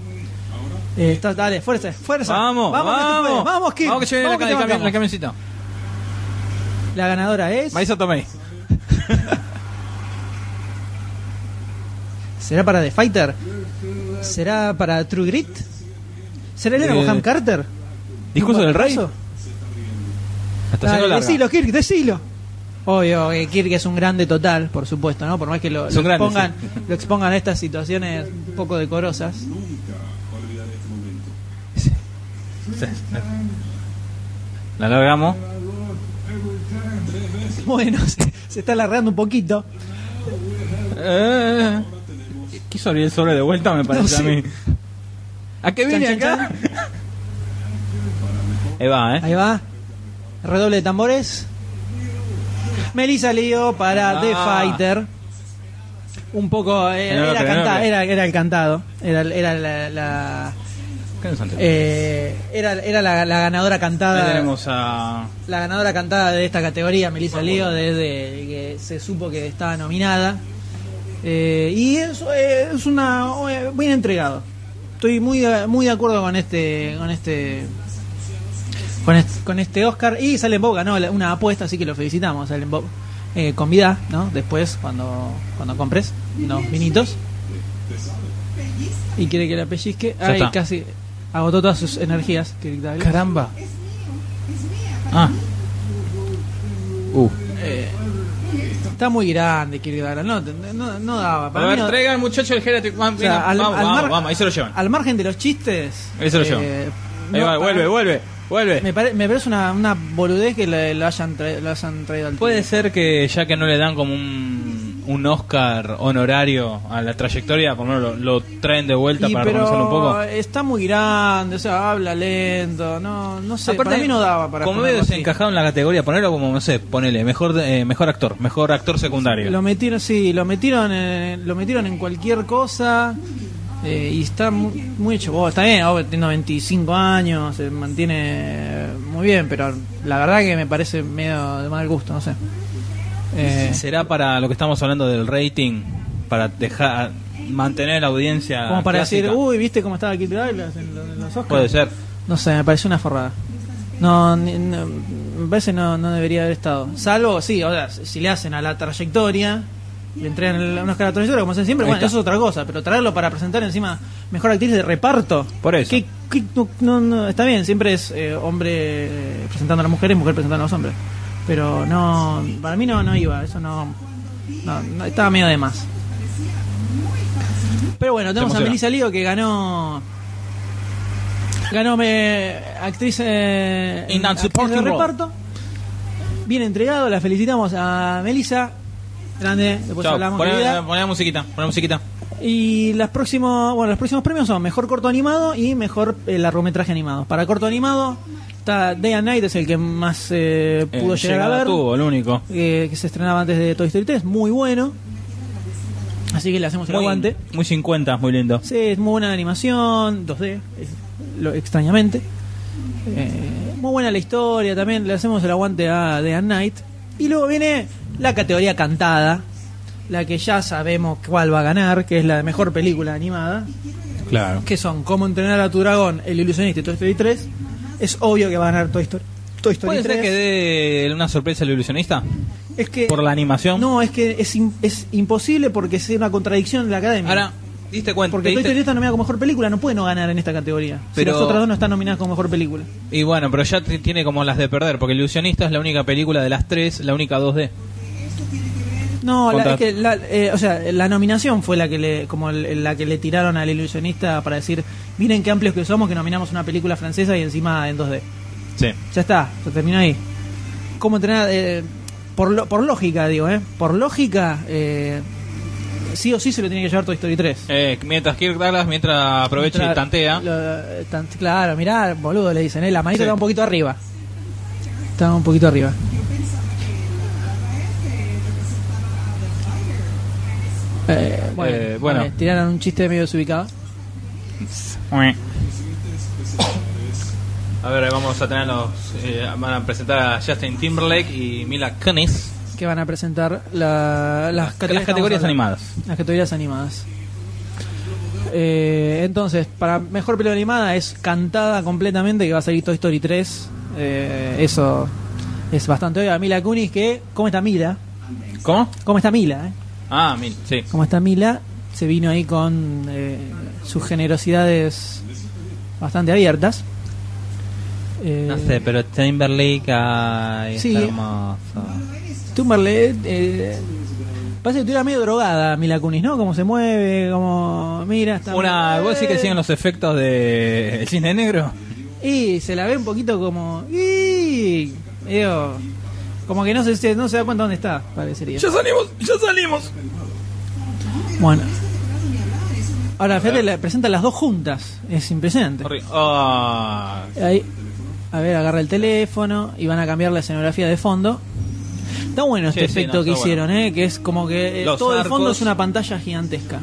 Eh, 0.97 1.13
está- 1.13 1.33
dale, 1.33 1.61
fuerza, 1.61 1.91
fuerza. 1.91 2.33
Vamos, 2.33 2.71
vamos, 2.71 2.93
que 2.95 3.01
tú 3.01 3.07
puedes. 3.07 3.23
vamos. 3.23 3.43
vamos, 3.45 3.73
Kirk. 3.73 3.89
Vamos 3.89 4.03
que 4.03 4.09
lleve 4.15 4.23
la, 4.23 4.29
Vamos 4.29 4.39
que 4.47 4.53
cami- 4.53 4.59
bancamos. 4.59 4.83
la 4.83 4.91
camioncita. 4.91 5.33
La 6.95 7.07
ganadora 7.07 7.51
es. 7.53 7.73
Maíz 7.73 7.89
Tomei. 7.97 8.25
¿Será 12.39 12.63
para 12.63 12.81
The 12.81 12.91
Fighter? 12.91 13.33
¿Será 14.21 14.73
para 14.77 15.07
True 15.07 15.25
Grit? 15.27 15.47
¿Será 16.55 16.75
Elena 16.75 16.93
Eh, 16.93 16.97
Bonham 16.97 17.21
Carter? 17.21 17.65
Discurso 18.33 18.61
del 18.61 18.73
rey. 18.73 18.97
Hasta 20.71 20.87
Dale, 20.87 21.01
larga. 21.07 21.25
decilo, 21.25 21.49
Kirk, 21.49 21.71
decilo. 21.71 22.19
Obvio, 22.85 23.29
que 23.29 23.47
Kirk 23.47 23.71
es 23.71 23.85
un 23.85 23.95
grande 23.95 24.25
total, 24.25 24.69
por 24.69 24.85
supuesto, 24.85 25.25
¿no? 25.25 25.37
Por 25.37 25.47
más 25.47 25.61
que 25.61 25.69
lo, 25.69 25.85
expongan, 25.87 26.53
sí. 26.59 26.67
lo 26.89 26.95
expongan 26.95 27.31
a 27.31 27.37
estas 27.37 27.59
situaciones 27.59 28.27
un 28.27 28.55
poco 28.55 28.75
decorosas. 28.77 29.35
Sí. 31.77 32.85
La 34.79 34.89
largamos. 34.89 35.35
Bueno, 37.65 37.99
se, 38.07 38.31
se 38.49 38.59
está 38.59 38.73
alargando 38.73 39.09
un 39.11 39.15
poquito. 39.15 39.63
Eh, 40.97 41.81
quiso 42.69 42.89
abrir 42.89 43.05
el 43.05 43.11
sobre 43.11 43.33
de 43.33 43.41
vuelta, 43.41 43.73
me 43.73 43.83
parece 43.85 44.21
No 44.23 44.29
a 44.29 44.31
mí. 44.31 44.43
¿A 45.61 45.71
qué 45.71 45.85
viene 45.85 46.05
Chan, 46.05 46.19
chan, 46.19 46.39
acá? 46.41 46.51
Ahí 48.79 48.87
va, 48.87 49.15
¿eh? 49.17 49.21
Ahí 49.23 49.33
va. 49.33 49.61
Redoble 50.43 50.77
de 50.77 50.81
tambores. 50.81 51.45
Melissa 52.93 53.31
Lío 53.33 53.73
para 53.73 54.11
Ah. 54.17 54.21
The 54.21 54.33
Fighter. 54.35 55.05
Un 56.33 56.49
poco. 56.49 56.89
eh, 56.91 57.15
No, 57.15 57.23
era, 57.31 57.45
canta- 57.45 57.85
el 58.25 58.31
cantado. 58.33 58.83
Era, 59.01 59.21
era 59.21 59.53
la. 59.55 59.89
la- 59.89 60.53
¿Qué 61.23 61.29
nos 61.29 61.41
antes? 61.41 61.57
eh, 61.59 62.35
era 62.53 62.73
era 62.73 63.01
la, 63.01 63.25
la 63.25 63.39
ganadora 63.39 63.75
Ahí 63.75 63.81
cantada. 63.81 64.27
tenemos 64.27 64.65
a. 64.67 65.25
La 65.47 65.59
ganadora 65.61 65.91
cantada 65.93 66.31
de 66.33 66.45
esta 66.45 66.61
categoría, 66.61 67.09
Melissa 67.09 67.41
Lío, 67.41 67.69
desde 67.71 68.45
que 68.45 68.77
se 68.79 68.99
supo 68.99 69.29
que 69.31 69.47
estaba 69.47 69.75
nominada. 69.77 70.37
Eh, 71.23 71.73
y 71.75 71.95
es, 71.95 72.21
eh, 72.35 72.67
es 72.75 72.85
una. 72.85 73.31
eh, 73.49 73.71
bien 73.73 73.91
entregado. 73.93 74.43
Estoy 74.95 75.19
muy, 75.19 75.39
de- 75.39 75.65
muy 75.67 75.85
de 75.85 75.91
acuerdo 75.91 76.21
con 76.21 76.35
este. 76.35 76.95
con 76.99 77.09
este. 77.09 77.63
con 79.05 79.15
este, 79.15 79.39
con 79.45 79.59
este 79.59 79.85
Oscar. 79.85 80.17
Y 80.21 80.37
Salem 80.37 80.61
Bob 80.61 80.75
ganó 80.75 80.95
una 81.11 81.31
apuesta, 81.31 81.65
así 81.65 81.77
que 81.77 81.85
lo 81.85 81.95
felicitamos, 81.95 82.49
Salem 82.49 82.69
Bob. 82.69 82.83
Eh, 83.35 83.53
con 83.55 83.67
vida, 83.69 83.97
¿no? 84.09 84.29
Después, 84.31 84.77
cuando, 84.79 85.31
cuando 85.57 85.75
compres 85.75 86.11
unos 86.37 86.69
vinitos. 86.69 87.15
Y 89.17 89.27
quiere 89.27 89.47
que 89.47 89.55
la 89.55 89.65
pellizque. 89.65 90.15
Ay, 90.19 90.41
casi 90.51 90.83
agotó 91.33 91.61
todas 91.61 91.77
sus 91.79 91.97
energías. 91.97 92.53
Kirk 92.61 92.75
Douglas. 92.77 93.03
Caramba. 93.03 93.49
Ah. 95.11 95.29
Uh. 97.13 97.29
Está 98.91 99.09
muy 99.09 99.33
grande, 99.33 99.79
Kirk 99.79 99.97
Douglas. 100.01 100.25
No, 100.25 100.41
no, 100.73 100.99
no 100.99 101.17
daba. 101.17 101.47
A 101.47 101.53
Para 101.53 101.65
mí 101.65 101.69
ver, 101.71 101.79
no- 101.79 101.87
traiga 101.87 102.11
al 102.13 102.19
muchacho 102.19 102.53
el 102.53 102.61
Geriatric. 102.61 102.95
Vamos, 102.95 103.19
o 103.19 103.23
sea, 103.23 103.49
al- 103.49 103.57
vamos, 103.57 103.77
al 103.77 103.83
vamos, 103.85 104.01
mar- 104.01 104.11
vamos, 104.11 104.29
ahí 104.29 104.35
se 104.35 104.43
lo 104.45 104.49
llevan. 104.51 104.71
Al 104.75 104.89
margen 104.89 105.17
de 105.17 105.23
los 105.23 105.37
chistes. 105.37 106.09
Ahí 106.19 106.29
se 106.31 106.37
lo 106.37 106.43
eh, 106.43 106.47
llevan. 106.47 106.63
Ahí 107.33 107.39
no, 107.39 107.39
va, 107.39 107.45
para- 107.45 107.57
vuelve, 107.57 107.87
vuelve, 107.87 108.21
vuelve. 108.49 108.81
Me, 108.81 108.93
pare- 108.93 109.13
me 109.13 109.27
parece 109.27 109.49
una, 109.49 109.71
una 109.71 109.95
boludez 109.95 110.55
que 110.55 110.67
le- 110.67 110.93
lo, 110.93 111.05
hayan 111.07 111.35
tra- 111.37 111.59
lo 111.59 111.69
hayan 111.71 112.05
traído 112.05 112.27
al 112.27 112.35
Puede 112.35 112.63
ser 112.63 112.91
que 112.91 113.27
ya 113.27 113.45
que 113.45 113.57
no 113.57 113.65
le 113.65 113.77
dan 113.77 113.95
como 113.95 114.13
un, 114.13 114.72
un 115.07 115.25
Oscar 115.25 115.97
honorario 115.99 116.81
a 116.89 117.01
la 117.01 117.13
trayectoria, 117.15 117.75
por 117.75 117.87
lo 117.87 117.93
menos 117.93 118.19
lo, 118.19 118.41
traen 118.61 118.87
de 118.87 118.95
vuelta 118.95 119.27
Y 119.27 119.33
para 119.33 119.45
pero 119.45 119.59
reconocerlo 119.59 119.85
un 119.85 119.91
poco. 119.91 120.21
está 120.21 120.63
muy 120.63 120.87
grande, 120.87 121.55
o 121.55 121.59
sea, 121.59 121.91
habla 121.91 122.15
lento, 122.15 122.99
no, 122.99 123.39
no 123.39 123.57
sé, 123.57 123.73
para 123.73 123.97
mí 123.97 124.07
no 124.07 124.19
daba 124.19 124.49
para 124.49 124.65
como 124.65 124.81
medio 124.81 124.97
desencajado 124.97 125.49
en 125.49 125.55
la 125.55 125.63
categoría, 125.63 126.03
ponerlo 126.03 126.31
como, 126.31 126.51
no 126.51 126.61
sé, 126.61 126.79
ponele, 126.79 127.23
mejor, 127.23 127.57
eh, 127.59 127.85
mejor 127.85 128.09
actor, 128.09 128.39
mejor 128.39 128.71
actor 128.71 128.99
secundario. 128.99 129.49
Lo 129.51 129.61
metieron, 129.61 129.99
sí, 129.99 130.33
lo 130.33 130.45
metieron, 130.45 130.91
en, 130.91 131.47
lo 131.47 131.55
metieron 131.55 131.85
en 131.85 131.97
cualquier 131.97 132.45
cosa 132.45 133.15
eh, 133.83 134.11
y 134.13 134.21
está 134.21 134.49
muy, 134.49 134.73
muy 134.97 135.15
hecho. 135.15 135.31
bola. 135.33 135.49
está 135.49 135.63
bien, 135.63 135.83
oh, 135.83 136.03
tiene 136.05 136.25
95 136.25 136.93
años, 136.93 137.55
se 137.55 137.69
mantiene 137.69 138.87
muy 139.11 139.25
bien, 139.25 139.47
pero 139.49 139.73
la 140.05 140.19
verdad 140.19 140.39
que 140.39 140.55
me 140.55 140.65
parece 140.65 141.03
medio 141.03 141.59
de 141.59 141.69
mal 141.69 141.87
gusto, 141.87 142.13
no 142.13 142.21
sé. 142.21 142.33
Eh, 143.35 143.71
¿Será 143.73 144.03
para 144.05 144.39
lo 144.39 144.47
que 144.47 144.53
estamos 144.53 144.81
hablando 144.81 145.07
del 145.07 145.27
rating? 145.27 145.81
Para 146.29 146.47
dejar 146.47 147.11
mantener 147.49 148.01
la 148.01 148.07
audiencia 148.07 148.67
como 148.69 148.83
para 148.83 148.99
clásica? 148.99 149.23
decir, 149.23 149.37
uy, 149.37 149.57
¿viste 149.57 149.81
cómo 149.83 149.95
estaba 149.95 150.15
Kirk 150.17 150.31
Douglas 150.31 150.75
en, 150.75 150.95
lo- 150.95 151.03
en 151.03 151.15
los 151.19 151.27
Oscars? 151.29 151.47
Puede 151.47 151.69
ser. 151.69 151.89
No 152.27 152.37
sé, 152.37 152.53
me 152.55 152.63
pareció 152.63 152.87
una 152.87 152.99
forrada. 152.99 153.31
No, 153.99 154.35
ni- 154.35 154.57
no, 154.57 154.85
me 154.85 155.47
parece 155.49 155.73
no, 155.73 155.97
no 155.97 156.11
debería 156.11 156.41
haber 156.41 156.53
estado. 156.53 156.89
Salvo, 156.95 157.41
sí, 157.41 157.63
o 157.63 157.69
sea, 157.71 157.89
si 157.89 158.19
le 158.19 158.29
hacen 158.29 158.53
a 158.53 158.61
la 158.61 158.77
trayectoria, 158.77 159.61
le 160.19 160.27
entregan 160.27 160.55
el- 160.55 160.77
un 160.79 160.89
Oscar 160.89 161.07
a 161.07 161.09
la 161.09 161.13
trayectoria, 161.13 161.41
como 161.41 161.51
hacen 161.51 161.65
siempre, 161.65 161.85
Ahí 161.85 161.89
bueno, 161.91 161.97
está. 161.97 162.07
eso 162.07 162.17
es 162.17 162.21
otra 162.21 162.37
cosa, 162.37 162.65
pero 162.65 162.81
traerlo 162.81 163.13
para 163.13 163.29
presentar 163.29 163.61
encima 163.63 163.99
mejor 164.31 164.51
actriz 164.51 164.71
de 164.71 164.81
reparto. 164.81 165.45
Por 165.61 165.75
eso. 165.75 165.91
¿Qué- 165.91 166.05
qué- 166.31 166.43
no, 166.55 166.67
no- 166.81 166.99
no, 167.01 167.27
está 167.27 167.45
bien, 167.45 167.65
siempre 167.65 167.93
es 167.93 168.11
eh, 168.11 168.35
hombre 168.35 168.71
eh, 168.71 169.45
presentando 169.49 169.81
a 169.81 169.83
las 169.83 169.91
mujeres, 169.91 170.17
mujer 170.17 170.33
presentando 170.33 170.63
a 170.63 170.65
los 170.65 170.73
hombres. 170.73 170.93
Pero 171.45 171.85
no, 171.85 172.43
para 172.61 172.75
mí 172.75 172.85
no, 172.85 173.03
no 173.03 173.15
iba, 173.15 173.43
eso 173.43 173.59
no, 173.59 173.93
no, 174.63 174.83
no, 174.83 175.05
estaba 175.05 175.29
medio 175.29 175.47
de 175.47 175.57
más. 175.57 175.85
Pero 177.99 178.13
bueno, 178.13 178.33
tenemos 178.33 178.55
a. 178.55 178.59
Melissa 178.59 178.89
Lío 178.89 179.11
que 179.11 179.23
ganó. 179.23 180.01
Ganó 181.71 181.97
me, 181.97 182.55
actriz, 182.81 183.17
eh, 183.19 184.05
In 184.09 184.25
actriz 184.25 184.51
de 184.69 184.81
reparto. 184.81 185.31
Bien 186.45 186.61
entregado, 186.61 187.09
la 187.09 187.19
felicitamos 187.19 187.73
a 187.75 188.21
Melissa. 188.23 188.71
Grande, 189.39 189.79
después 189.85 190.05
hablamos. 190.05 190.37
poné, 190.37 190.51
querida. 190.51 190.85
poné 190.85 190.99
la 190.99 191.07
musiquita, 191.07 191.43
poné 191.55 191.67
musiquita. 191.67 191.99
Y 192.41 192.93
las 192.93 193.09
próximos, 193.09 193.73
bueno, 193.75 193.91
los 193.91 193.97
próximos 193.97 194.23
premios 194.23 194.47
son 194.47 194.61
mejor 194.61 194.87
corto 194.87 195.07
animado 195.07 195.55
y 195.55 195.75
mejor 195.75 196.15
eh, 196.27 196.37
largometraje 196.37 196.91
animado. 196.91 197.25
Para 197.25 197.45
corto 197.45 197.65
animado 197.65 198.17
está 198.63 198.95
Day 198.95 199.11
and 199.13 199.27
Night, 199.27 199.43
es 199.43 199.55
el 199.55 199.67
que 199.67 199.75
más 199.77 200.27
eh, 200.31 200.87
pudo 200.89 201.15
Eh, 201.15 201.17
llegar 201.17 201.41
a 201.51 201.57
ver, 201.57 201.65
tuvo, 201.67 201.95
el 201.95 202.01
único. 202.01 202.41
eh, 202.49 202.87
que 202.89 202.95
se 202.95 203.07
estrenaba 203.07 203.41
antes 203.41 203.57
de 203.57 203.75
Toy 203.75 203.87
Story 203.87 204.05
3, 204.05 204.23
muy 204.23 204.51
bueno. 204.51 204.93
Así 206.33 206.51
que 206.51 206.59
le 206.59 206.65
hacemos 206.67 206.87
el 206.89 206.95
Muy, 206.95 207.03
aguante. 207.03 207.35
muy 207.53 207.65
50, 207.65 208.17
muy 208.17 208.31
lindo. 208.31 208.59
Sí, 208.63 208.75
es 208.77 208.97
muy 208.97 209.11
buena 209.11 209.31
animación, 209.31 210.25
2D, 210.25 210.45
eh, 210.47 210.59
lo, 211.39 211.53
extrañamente. 211.53 212.21
Eh, 213.07 213.73
muy 213.79 213.91
buena 213.91 214.09
la 214.09 214.17
historia 214.17 214.75
también, 214.75 215.05
le 215.07 215.13
hacemos 215.13 215.43
el 215.43 215.51
aguante 215.51 215.89
a 215.89 216.21
Day 216.21 216.33
and 216.33 216.47
Night. 216.47 216.73
Y 217.19 217.27
luego 217.27 217.47
viene 217.47 217.85
la 218.17 218.33
categoría 218.33 218.75
cantada, 218.75 219.41
la 220.09 220.25
que 220.25 220.37
ya 220.37 220.61
sabemos 220.61 221.19
cuál 221.27 221.53
va 221.53 221.59
a 221.59 221.63
ganar, 221.63 222.05
que 222.05 222.19
es 222.19 222.25
la 222.25 222.37
de 222.37 222.43
mejor 222.43 222.71
película 222.73 223.13
animada, 223.13 223.65
Claro. 224.29 224.63
que 224.65 224.77
son 224.77 225.03
Cómo 225.03 225.27
entrenar 225.27 225.59
a 225.59 225.69
tu 225.69 225.81
dragón, 225.81 226.21
El 226.25 226.39
ilusionista 226.39 226.79
y 226.79 226.83
Toy 226.83 226.93
Story 226.95 227.13
3. 227.13 227.47
Es 227.99 228.17
obvio 228.19 228.49
que 228.49 228.57
va 228.57 228.69
a 228.69 228.71
ganar 228.71 228.87
Toy 228.89 229.03
Story, 229.03 229.23
Toy 229.61 229.73
Story 229.73 229.87
¿Puede 229.87 230.03
3. 230.03 230.15
ser 230.15 230.23
que 230.23 230.31
dé 230.31 231.13
una 231.13 231.27
sorpresa 231.29 231.63
al 231.63 231.69
ilusionista? 231.71 232.23
es 232.77 232.89
que, 232.89 233.05
Por 233.05 233.21
la 233.23 233.31
animación. 233.31 233.79
No, 233.79 234.01
es 234.01 234.09
que 234.09 234.35
es, 234.39 234.55
es 234.81 235.07
imposible 235.11 235.69
porque 235.69 235.97
es 235.97 236.09
una 236.09 236.31
contradicción 236.31 236.85
de 236.85 236.91
la 236.91 236.97
academia. 236.97 237.29
Ahora, 237.29 237.51
¿diste 237.91 238.13
cuenta? 238.13 238.31
Porque 238.31 238.51
Toy 238.51 238.61
Story 238.61 238.79
está 238.79 238.93
nominada 238.93 239.11
como 239.11 239.23
mejor 239.23 239.37
película, 239.39 239.69
no 239.69 239.77
puede 239.77 239.95
no 239.95 240.05
ganar 240.05 240.29
en 240.29 240.39
esta 240.39 240.51
categoría. 240.53 240.99
Pero- 241.15 241.31
Si 241.33 241.35
las 241.35 241.41
otras 241.45 241.59
dos 241.59 241.67
no 241.67 241.73
están 241.75 241.91
nominadas 241.91 242.17
como 242.17 242.31
mejor 242.31 242.49
película. 242.49 242.83
Y 243.11 243.23
bueno, 243.23 243.49
pero 243.51 243.63
ya 243.63 243.81
tiene 243.81 244.23
como 244.23 244.43
las 244.43 244.57
de 244.57 244.67
perder, 244.69 244.97
porque 244.99 245.13
el 245.13 245.19
ilusionista 245.19 245.65
es 245.65 245.71
la 245.71 245.79
única 245.79 246.03
película 246.03 246.41
de 246.41 246.49
las 246.49 246.67
tres, 246.67 246.99
la 247.01 247.13
única 247.13 247.39
2D. 247.39 247.69
No, 249.23 249.51
la, 249.53 249.71
es 249.71 249.77
que 249.77 249.91
la, 249.93 250.15
eh, 250.15 250.51
o 250.53 250.57
sea, 250.57 250.79
la 250.91 251.07
nominación 251.09 251.63
fue 251.63 251.77
la 251.77 251.87
que 251.87 251.97
le 251.97 252.27
como 252.27 252.49
el- 252.49 252.83
la 252.83 252.95
que 252.95 253.05
le 253.05 253.17
tiraron 253.17 253.55
al 253.57 253.69
ilusionista 253.69 254.41
para 254.41 254.57
decir, 254.57 254.83
miren 255.17 255.41
qué 255.43 255.49
amplios 255.51 255.73
que 255.73 255.85
somos 255.85 256.09
que 256.09 256.15
nominamos 256.15 256.51
una 256.51 256.63
película 256.63 256.95
francesa 256.95 257.37
y 257.37 257.41
encima 257.41 257.89
en 257.89 257.97
2D. 257.97 258.19
Sí. 258.75 258.87
Ya 259.15 259.21
está, 259.21 259.49
se 259.63 259.71
terminó 259.71 259.97
ahí. 259.99 260.15
¿Cómo 260.99 261.15
entrenar? 261.17 261.47
eh, 261.51 261.83
por, 262.35 262.51
lo- 262.51 262.65
por 262.65 262.83
lógica, 262.83 263.27
digo, 263.27 263.47
¿eh? 263.47 263.59
Por 263.77 263.93
lógica, 263.93 264.59
eh, 264.67 265.21
sí 266.13 266.33
o 266.33 266.39
sí 266.39 266.51
se 266.51 266.61
lo 266.61 266.67
tiene 266.67 266.83
que 266.83 266.89
llevar 266.89 267.05
Toy 267.05 267.15
Story 267.15 267.35
3. 267.37 267.57
Eh, 267.69 267.99
mientras 268.05 268.35
Kirk 268.35 268.57
Douglas, 268.57 268.87
mientras 268.87 269.45
aprovecha 269.45 269.91
y 269.91 269.95
tantea. 269.95 270.39
lo- 270.41 271.01
tant- 271.11 271.37
claro, 271.37 271.75
mirá, 271.77 272.13
boludo, 272.13 272.51
le 272.53 272.61
dicen, 272.61 272.83
¿eh? 272.83 272.91
La 272.91 273.03
manita 273.03 273.19
Sí. 273.19 273.23
está 273.23 273.33
un 273.35 273.39
poquito 273.39 273.63
arriba. 273.63 273.95
Está 275.11 275.33
un 275.33 275.43
poquito 275.43 275.67
arriba. 275.67 275.91
Eh, 281.07 281.51
bueno, 281.55 281.75
Eh, 281.75 281.97
bueno. 281.99 282.19
vale, 282.19 282.31
tiraron 282.31 282.69
un 282.73 282.79
chiste 282.79 283.07
medio 283.09 283.21
desubicado. 283.21 283.67
A 287.83 287.89
ver, 287.89 288.09
vamos 288.11 288.41
a 288.41 288.47
tener 288.47 288.65
los. 288.67 288.89
eh, 289.23 289.45
van 289.57 289.73
a 289.73 289.85
presentar 289.85 290.19
a 290.19 290.41
Justin 290.41 290.77
Timberlake 290.77 291.29
y 291.35 291.65
Mila 291.65 291.93
Kunis. 291.95 292.51
Que 292.77 292.85
van 292.85 292.97
a 292.99 293.05
presentar 293.05 293.61
la- 293.73 294.51
las 294.53 294.73
categorías, 294.75 295.41
Las 295.41 295.43
animadas. 295.43 295.81
Las 296.07 296.17
categorías 296.17 296.53
animadas. 296.53 297.03
Eh, 298.53 299.21
entonces, 299.25 299.67
para 299.79 299.99
mejor 299.99 300.37
película 300.37 300.53
animada 300.55 300.95
es 300.95 301.15
cantada 301.21 301.83
completamente 301.83 302.45
que 302.47 302.53
va 302.53 302.59
a 302.59 302.63
salir 302.63 302.83
Toy 302.83 302.95
Story 302.95 303.19
3. 303.19 303.69
Eh, 303.97 304.55
eso 304.59 305.07
es 305.71 305.85
bastante 305.87 306.19
obvio. 306.21 306.39
Mila 306.39 306.61
Kunis 306.63 306.89
que... 306.91 307.21
¿Cómo 307.33 307.47
está 307.47 307.61
Mila? 307.61 307.97
¿Cómo? 308.63 308.89
¿Cómo 309.03 309.17
está 309.17 309.29
Mila? 309.31 309.71
Ah, 310.15 310.37
Mil, 310.39 310.55
sí. 310.69 310.83
¿Cómo 310.91 311.03
está 311.03 311.19
Mila? 311.19 311.61
Se 311.93 312.05
vino 312.07 312.29
ahí 312.29 312.43
con 312.43 313.05
eh, 313.09 313.37
sus 313.83 314.03
generosidades 314.05 315.21
bastante 315.99 316.31
abiertas. 316.31 316.83
Eh, 318.23 318.45
No 318.47 318.57
sé, 318.57 318.79
pero 318.81 319.03
Timberlake 319.03 319.91
ay, 319.91 320.77
Sí. 320.79 320.89
está 320.89 321.05
hermoso. 321.05 321.57
Timberlake, 322.55 323.15
eh, 323.25 323.77
parece 324.61 324.77
que 324.77 324.81
estuviera 324.81 325.03
medio 325.03 325.21
drogada 325.21 325.75
Mila 325.77 325.99
Kunis, 325.99 326.21
¿no? 326.21 326.37
Cómo 326.37 326.53
se 326.53 326.63
mueve, 326.63 327.31
como... 327.31 328.05
Mira, 328.07 328.35
está... 328.35 328.55
Una, 328.55 328.99
¿Vos 329.01 329.15
decís 329.15 329.27
que 329.27 329.39
siguen 329.39 329.55
los 329.57 329.69
efectos 329.71 330.15
de 330.15 331.01
el 331.01 331.07
cine 331.07 331.33
negro? 331.33 331.71
Y 332.23 332.59
se 332.59 332.75
la 332.75 332.85
ve 332.85 332.97
un 332.97 333.03
poquito 333.03 333.39
como... 333.39 333.83
Y, 333.91 334.93
digo, 335.27 335.73
como 336.47 336.63
que 336.63 336.73
no 336.73 336.83
se, 336.83 337.15
no 337.15 337.27
se 337.29 337.37
da 337.37 337.43
cuenta 337.45 337.63
dónde 337.63 337.75
está, 337.75 338.01
parecería. 338.15 338.59
salimos! 338.59 339.07
¡Ya 339.19 339.33
salimos! 339.39 339.91
Bueno. 341.39 341.63
Ahora, 343.19 343.39
fíjate, 343.39 343.63
la- 343.63 343.77
presentan 343.77 344.11
las 344.11 344.21
dos 344.21 344.33
juntas. 344.33 344.99
Es 345.09 345.29
impresionante. 345.31 345.83
Ah, 346.11 347.23
Ahí, 347.41 347.63
a 348.31 348.39
ver, 348.39 348.55
agarra 348.55 348.79
el 348.79 348.87
teléfono 348.87 349.71
y 349.77 349.87
van 349.87 349.99
a 349.99 350.05
cambiar 350.05 350.31
la 350.31 350.39
escenografía 350.39 350.87
de 350.87 350.97
fondo. 350.97 351.39
Está 352.29 352.43
bueno 352.43 352.69
este 352.69 352.81
Sí, 352.87 352.93
sí, 352.93 352.99
efecto 352.99 353.19
no, 353.19 353.23
que 353.23 353.31
hicieron, 353.31 353.69
¿eh? 353.71 353.93
que 353.93 354.05
es 354.05 354.17
como 354.19 354.47
que 354.47 354.81
eh, 354.81 354.85
todo 354.97 355.15
el 355.17 355.23
fondo 355.25 355.45
arcos. 355.47 355.57
es 355.57 355.61
una 355.61 355.77
pantalla 355.77 356.19
gigantesca. 356.19 356.79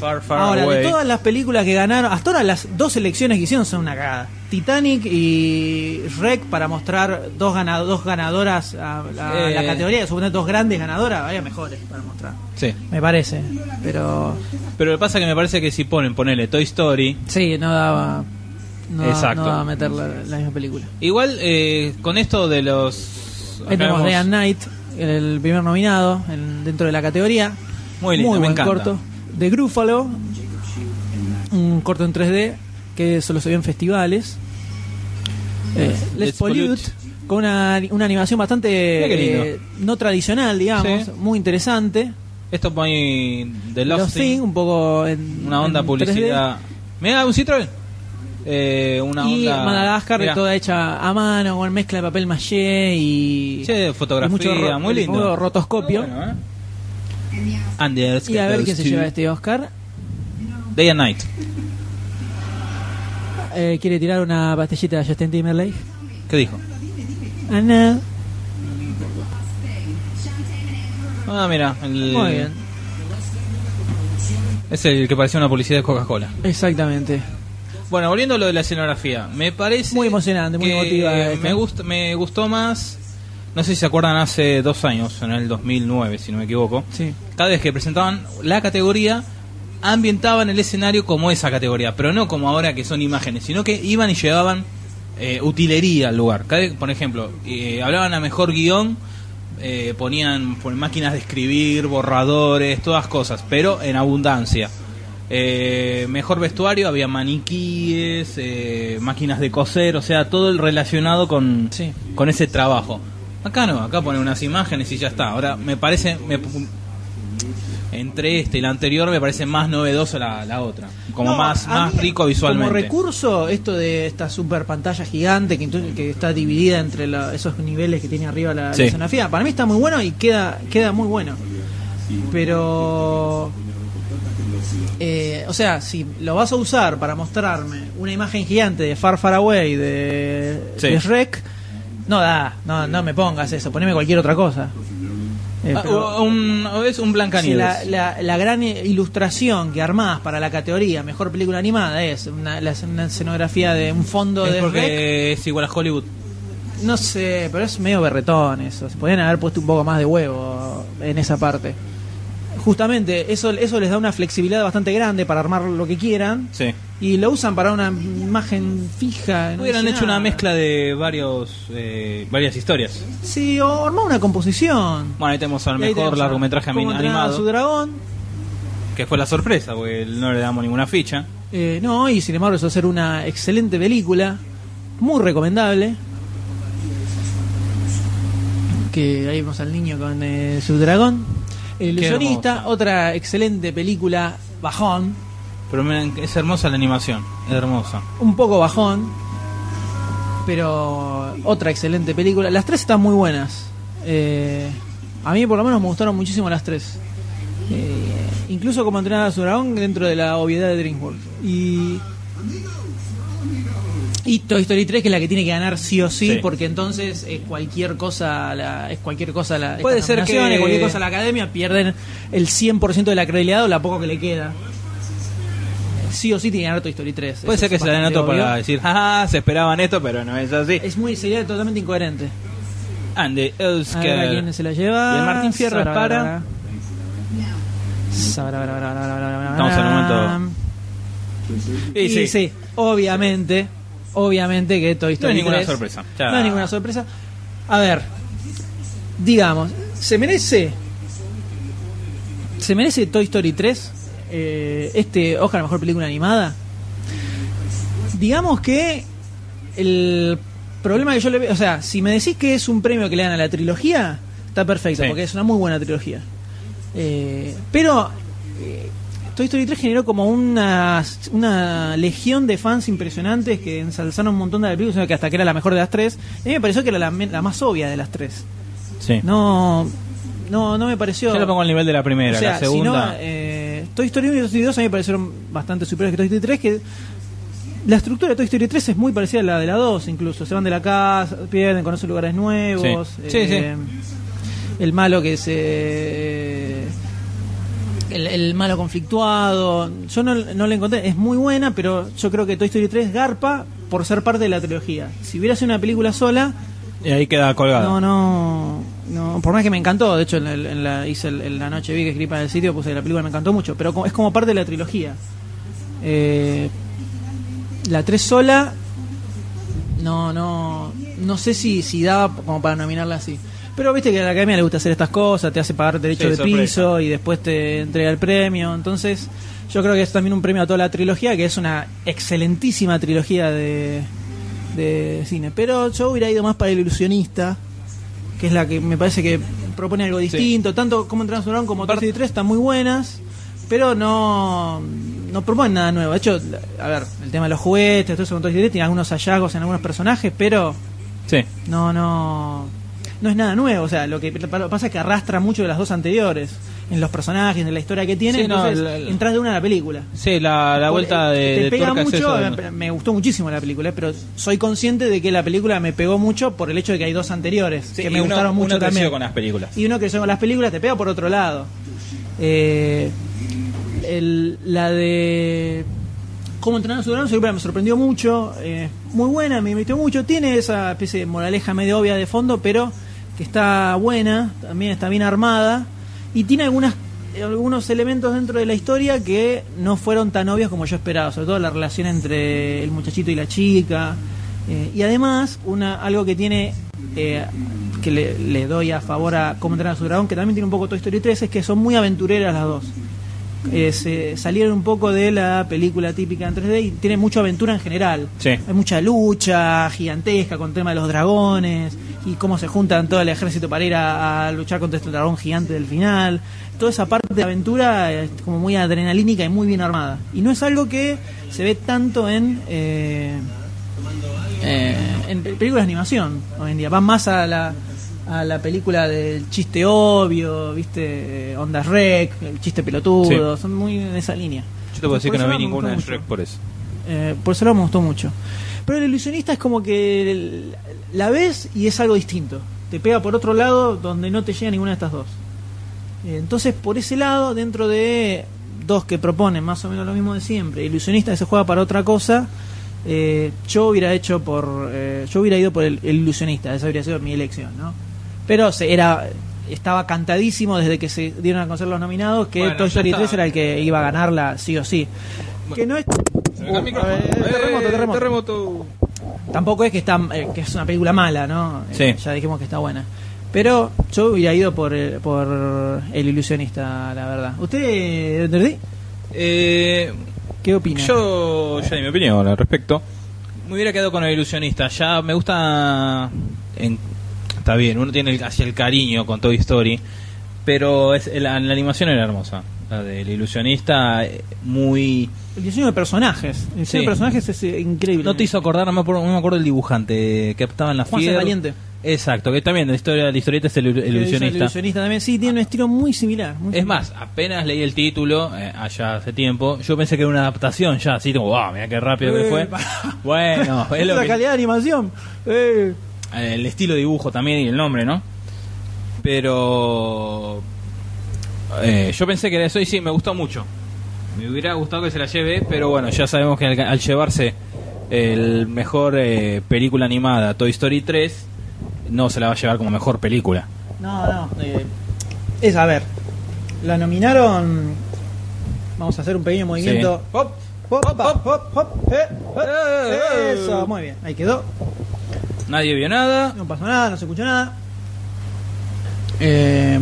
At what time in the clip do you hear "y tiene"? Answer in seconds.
386.34-386.64, 406.84-407.16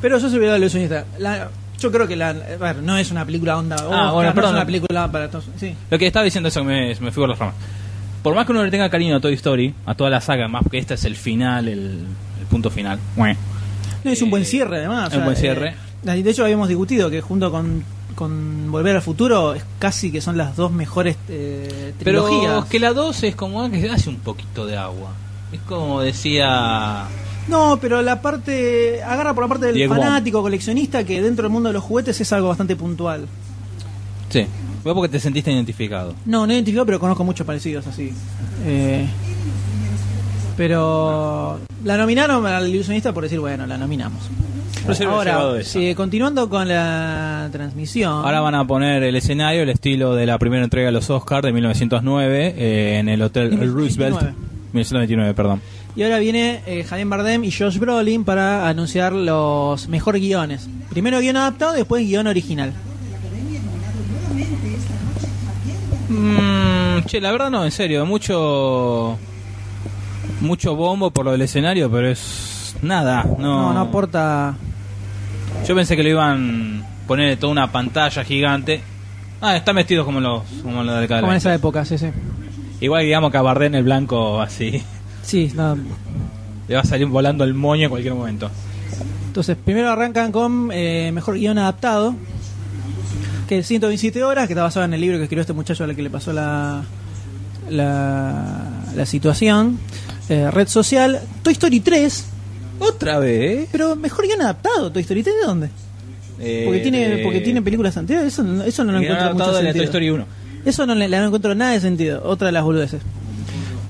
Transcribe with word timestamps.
pero 0.00 0.18
yo 0.18 0.30
soy 0.30 0.44
el 0.44 0.56
ilusionista. 0.56 1.04
La, 1.18 1.48
yo 1.78 1.90
creo 1.90 2.06
que 2.06 2.16
la. 2.16 2.28
A 2.30 2.32
ver, 2.32 2.76
no 2.76 2.96
es 2.96 3.10
una 3.10 3.24
película 3.24 3.56
onda. 3.58 3.76
Oscar, 3.76 4.12
bueno, 4.12 4.28
no 4.30 4.34
perdón. 4.34 4.50
es 4.50 4.56
una 4.56 4.66
película 4.66 5.10
para 5.12 5.30
todos. 5.30 5.46
Sí. 5.58 5.74
Lo 5.90 5.98
que 5.98 6.06
estaba 6.06 6.24
diciendo 6.24 6.48
eso 6.48 6.62
me, 6.64 6.88
me 7.00 7.10
fui 7.10 7.20
por 7.22 7.28
las 7.28 7.38
ramas. 7.38 7.54
Por 8.22 8.34
más 8.34 8.44
que 8.44 8.52
uno 8.52 8.62
le 8.64 8.70
tenga 8.70 8.90
cariño 8.90 9.16
a 9.16 9.20
Toy 9.20 9.32
Story, 9.34 9.74
a 9.86 9.94
toda 9.94 10.10
la 10.10 10.20
saga, 10.20 10.46
más 10.46 10.62
que 10.70 10.78
este 10.78 10.94
es 10.94 11.04
el 11.06 11.16
final, 11.16 11.68
el, 11.68 12.04
el 12.38 12.46
punto 12.50 12.70
final. 12.70 12.98
No, 13.16 14.10
es 14.10 14.20
un 14.20 14.28
Eh, 14.28 14.30
buen 14.30 14.44
cierre, 14.44 14.78
además. 14.78 15.10
es 15.10 15.18
un 15.18 15.24
buen 15.24 15.36
cierre. 15.36 15.74
eh, 16.06 16.22
de 16.22 16.30
hecho, 16.30 16.44
habíamos 16.44 16.68
discutido 16.68 17.08
que 17.10 17.22
junto 17.22 17.50
con, 17.50 17.82
con 18.14 18.70
Volver 18.70 18.96
al 18.96 19.02
Futuro, 19.02 19.54
es 19.54 19.64
casi 19.78 20.10
que 20.12 20.20
son 20.20 20.36
las 20.36 20.56
dos 20.56 20.72
mejores 20.72 21.16
eh, 21.28 21.92
Pero 22.02 22.24
trilogías. 22.24 22.64
que 22.66 22.78
la 22.80 22.92
2 22.92 23.22
es 23.24 23.34
como 23.36 23.70
que 23.70 23.90
hace 23.90 24.08
un 24.10 24.16
poquito 24.16 24.66
de 24.66 24.76
agua. 24.76 25.10
Es 25.52 25.60
como 25.60 26.00
decía. 26.00 27.06
No, 27.48 27.78
pero 27.80 28.02
la 28.02 28.20
parte. 28.22 29.02
Agarra 29.02 29.34
por 29.34 29.44
la 29.44 29.48
parte 29.48 29.66
del 29.66 29.74
Diego. 29.74 29.94
fanático, 29.94 30.42
coleccionista, 30.42 31.04
que 31.04 31.20
dentro 31.20 31.44
del 31.44 31.52
mundo 31.52 31.68
de 31.70 31.72
los 31.72 31.82
juguetes 31.82 32.20
es 32.20 32.32
algo 32.32 32.48
bastante 32.48 32.76
puntual. 32.76 33.26
Sí. 34.28 34.46
Fue 34.82 34.94
porque 34.94 35.08
te 35.10 35.20
sentiste 35.20 35.50
identificado. 35.52 36.14
No, 36.24 36.46
no 36.46 36.52
identifico, 36.52 36.86
pero 36.86 37.00
conozco 37.00 37.24
muchos 37.24 37.46
parecidos 37.46 37.86
así. 37.86 38.12
Eh, 38.64 39.06
pero 40.56 41.58
la 41.84 41.96
nominaron 41.96 42.46
al 42.46 42.68
ilusionista 42.68 43.12
por 43.12 43.22
decir, 43.24 43.40
bueno, 43.40 43.66
la 43.66 43.76
nominamos. 43.78 44.22
Se 44.94 45.04
Ahora, 45.04 45.62
sí, 45.62 45.94
continuando 45.94 46.48
con 46.48 46.66
la 46.66 47.48
transmisión. 47.52 48.12
Ahora 48.12 48.40
van 48.40 48.54
a 48.54 48.66
poner 48.66 49.02
el 49.02 49.14
escenario, 49.14 49.62
el 49.62 49.68
estilo 49.68 50.14
de 50.14 50.26
la 50.26 50.38
primera 50.38 50.64
entrega 50.64 50.86
de 50.86 50.92
los 50.92 51.10
Oscars 51.10 51.44
de 51.44 51.52
1909 51.52 52.54
eh, 52.56 52.98
en 52.98 53.08
el 53.08 53.22
Hotel 53.22 53.50
1929. 53.50 54.10
Roosevelt. 54.16 54.50
1929, 54.72 55.34
perdón. 55.34 55.60
Y 55.96 56.02
ahora 56.02 56.18
viene 56.18 56.60
eh, 56.66 56.84
Javier 56.84 57.08
Bardem 57.08 57.44
y 57.44 57.50
Josh 57.50 57.78
Brolin 57.78 58.24
para 58.24 58.68
anunciar 58.68 59.12
los 59.12 59.88
mejores 59.88 60.22
guiones. 60.22 60.68
Primero 60.88 61.20
guion 61.20 61.36
adaptado, 61.36 61.72
después 61.72 62.06
guion 62.06 62.26
original. 62.26 62.72
Mm, 66.08 67.06
che, 67.06 67.20
la 67.20 67.30
verdad 67.32 67.50
no, 67.50 67.64
en 67.64 67.70
serio, 67.70 68.04
mucho 68.06 69.18
mucho 70.40 70.74
bombo 70.74 71.10
por 71.10 71.24
lo 71.24 71.32
del 71.32 71.42
escenario, 71.42 71.90
pero 71.90 72.08
es 72.08 72.49
nada, 72.82 73.24
no. 73.38 73.38
No, 73.38 73.72
no 73.74 73.80
aporta. 73.80 74.54
Yo 75.66 75.74
pensé 75.74 75.96
que 75.96 76.02
lo 76.02 76.08
iban 76.10 76.82
a 76.82 77.06
poner 77.06 77.36
toda 77.38 77.52
una 77.52 77.70
pantalla 77.72 78.24
gigante. 78.24 78.80
Ah, 79.40 79.56
están 79.56 79.76
vestidos 79.76 80.04
como 80.04 80.20
los 80.20 80.42
como 80.62 80.82
los 80.82 81.00
de 81.00 81.08
cada 81.08 81.20
Como 81.20 81.32
en 81.32 81.38
esa 81.38 81.54
época, 81.54 81.84
sí, 81.84 81.96
sí. 81.98 82.08
Igual 82.80 83.04
digamos 83.04 83.30
que 83.30 83.36
a 83.38 83.42
Bardem 83.42 83.74
el 83.74 83.84
blanco 83.84 84.40
así 84.40 84.82
Sí, 85.22 85.52
no. 85.54 85.76
le 86.68 86.74
va 86.74 86.80
a 86.80 86.84
salir 86.84 87.06
volando 87.06 87.44
el 87.44 87.54
moño 87.54 87.84
en 87.84 87.90
cualquier 87.90 88.14
momento. 88.14 88.50
Entonces, 89.26 89.56
primero 89.62 89.90
arrancan 89.90 90.32
con 90.32 90.70
eh, 90.72 91.10
mejor 91.12 91.34
guion 91.36 91.56
adaptado, 91.58 92.14
que 93.48 93.58
es 93.58 93.66
127 93.66 94.24
horas, 94.24 94.46
que 94.46 94.54
está 94.54 94.62
basado 94.62 94.84
en 94.86 94.94
el 94.94 95.00
libro 95.00 95.18
que 95.18 95.24
escribió 95.24 95.42
este 95.42 95.52
muchacho 95.52 95.84
al 95.84 95.94
que 95.94 96.02
le 96.02 96.10
pasó 96.10 96.32
la, 96.32 96.82
la, 97.70 98.70
la 98.94 99.06
situación. 99.06 99.78
Eh, 100.28 100.50
red 100.50 100.68
social, 100.68 101.20
Toy 101.42 101.52
Story 101.52 101.80
3, 101.80 102.26
Otra 102.80 103.18
vez. 103.18 103.68
pero 103.70 103.94
mejor 103.96 104.26
guion 104.26 104.42
adaptado, 104.42 104.90
Toy 104.90 105.02
Story 105.02 105.22
3, 105.22 105.36
¿de 105.40 105.46
dónde? 105.46 105.70
Eh, 106.38 106.62
Porque 106.66 106.80
tiene, 106.80 107.08
de- 107.08 107.22
porque 107.22 107.40
tiene 107.40 107.60
películas 107.62 107.96
anteriores, 107.96 108.32
eso, 108.32 108.42
no- 108.42 108.62
eso 108.64 108.82
no 108.84 108.92
lo 108.92 108.98
encuentro 108.98 109.32
mucho 109.34 109.44
adaptado 109.44 109.56
de 109.58 109.62
la 109.62 109.70
Toy 109.72 109.80
sentido. 109.80 109.84
Story 109.84 110.10
1. 110.10 110.26
Eso 110.64 110.86
no 110.86 110.94
le, 110.94 111.08
le 111.08 111.18
no 111.18 111.26
encuentro 111.26 111.54
nada 111.54 111.72
de 111.72 111.80
sentido. 111.80 112.22
Otra 112.24 112.46
de 112.46 112.52
las 112.52 112.64
boludeces. 112.64 113.02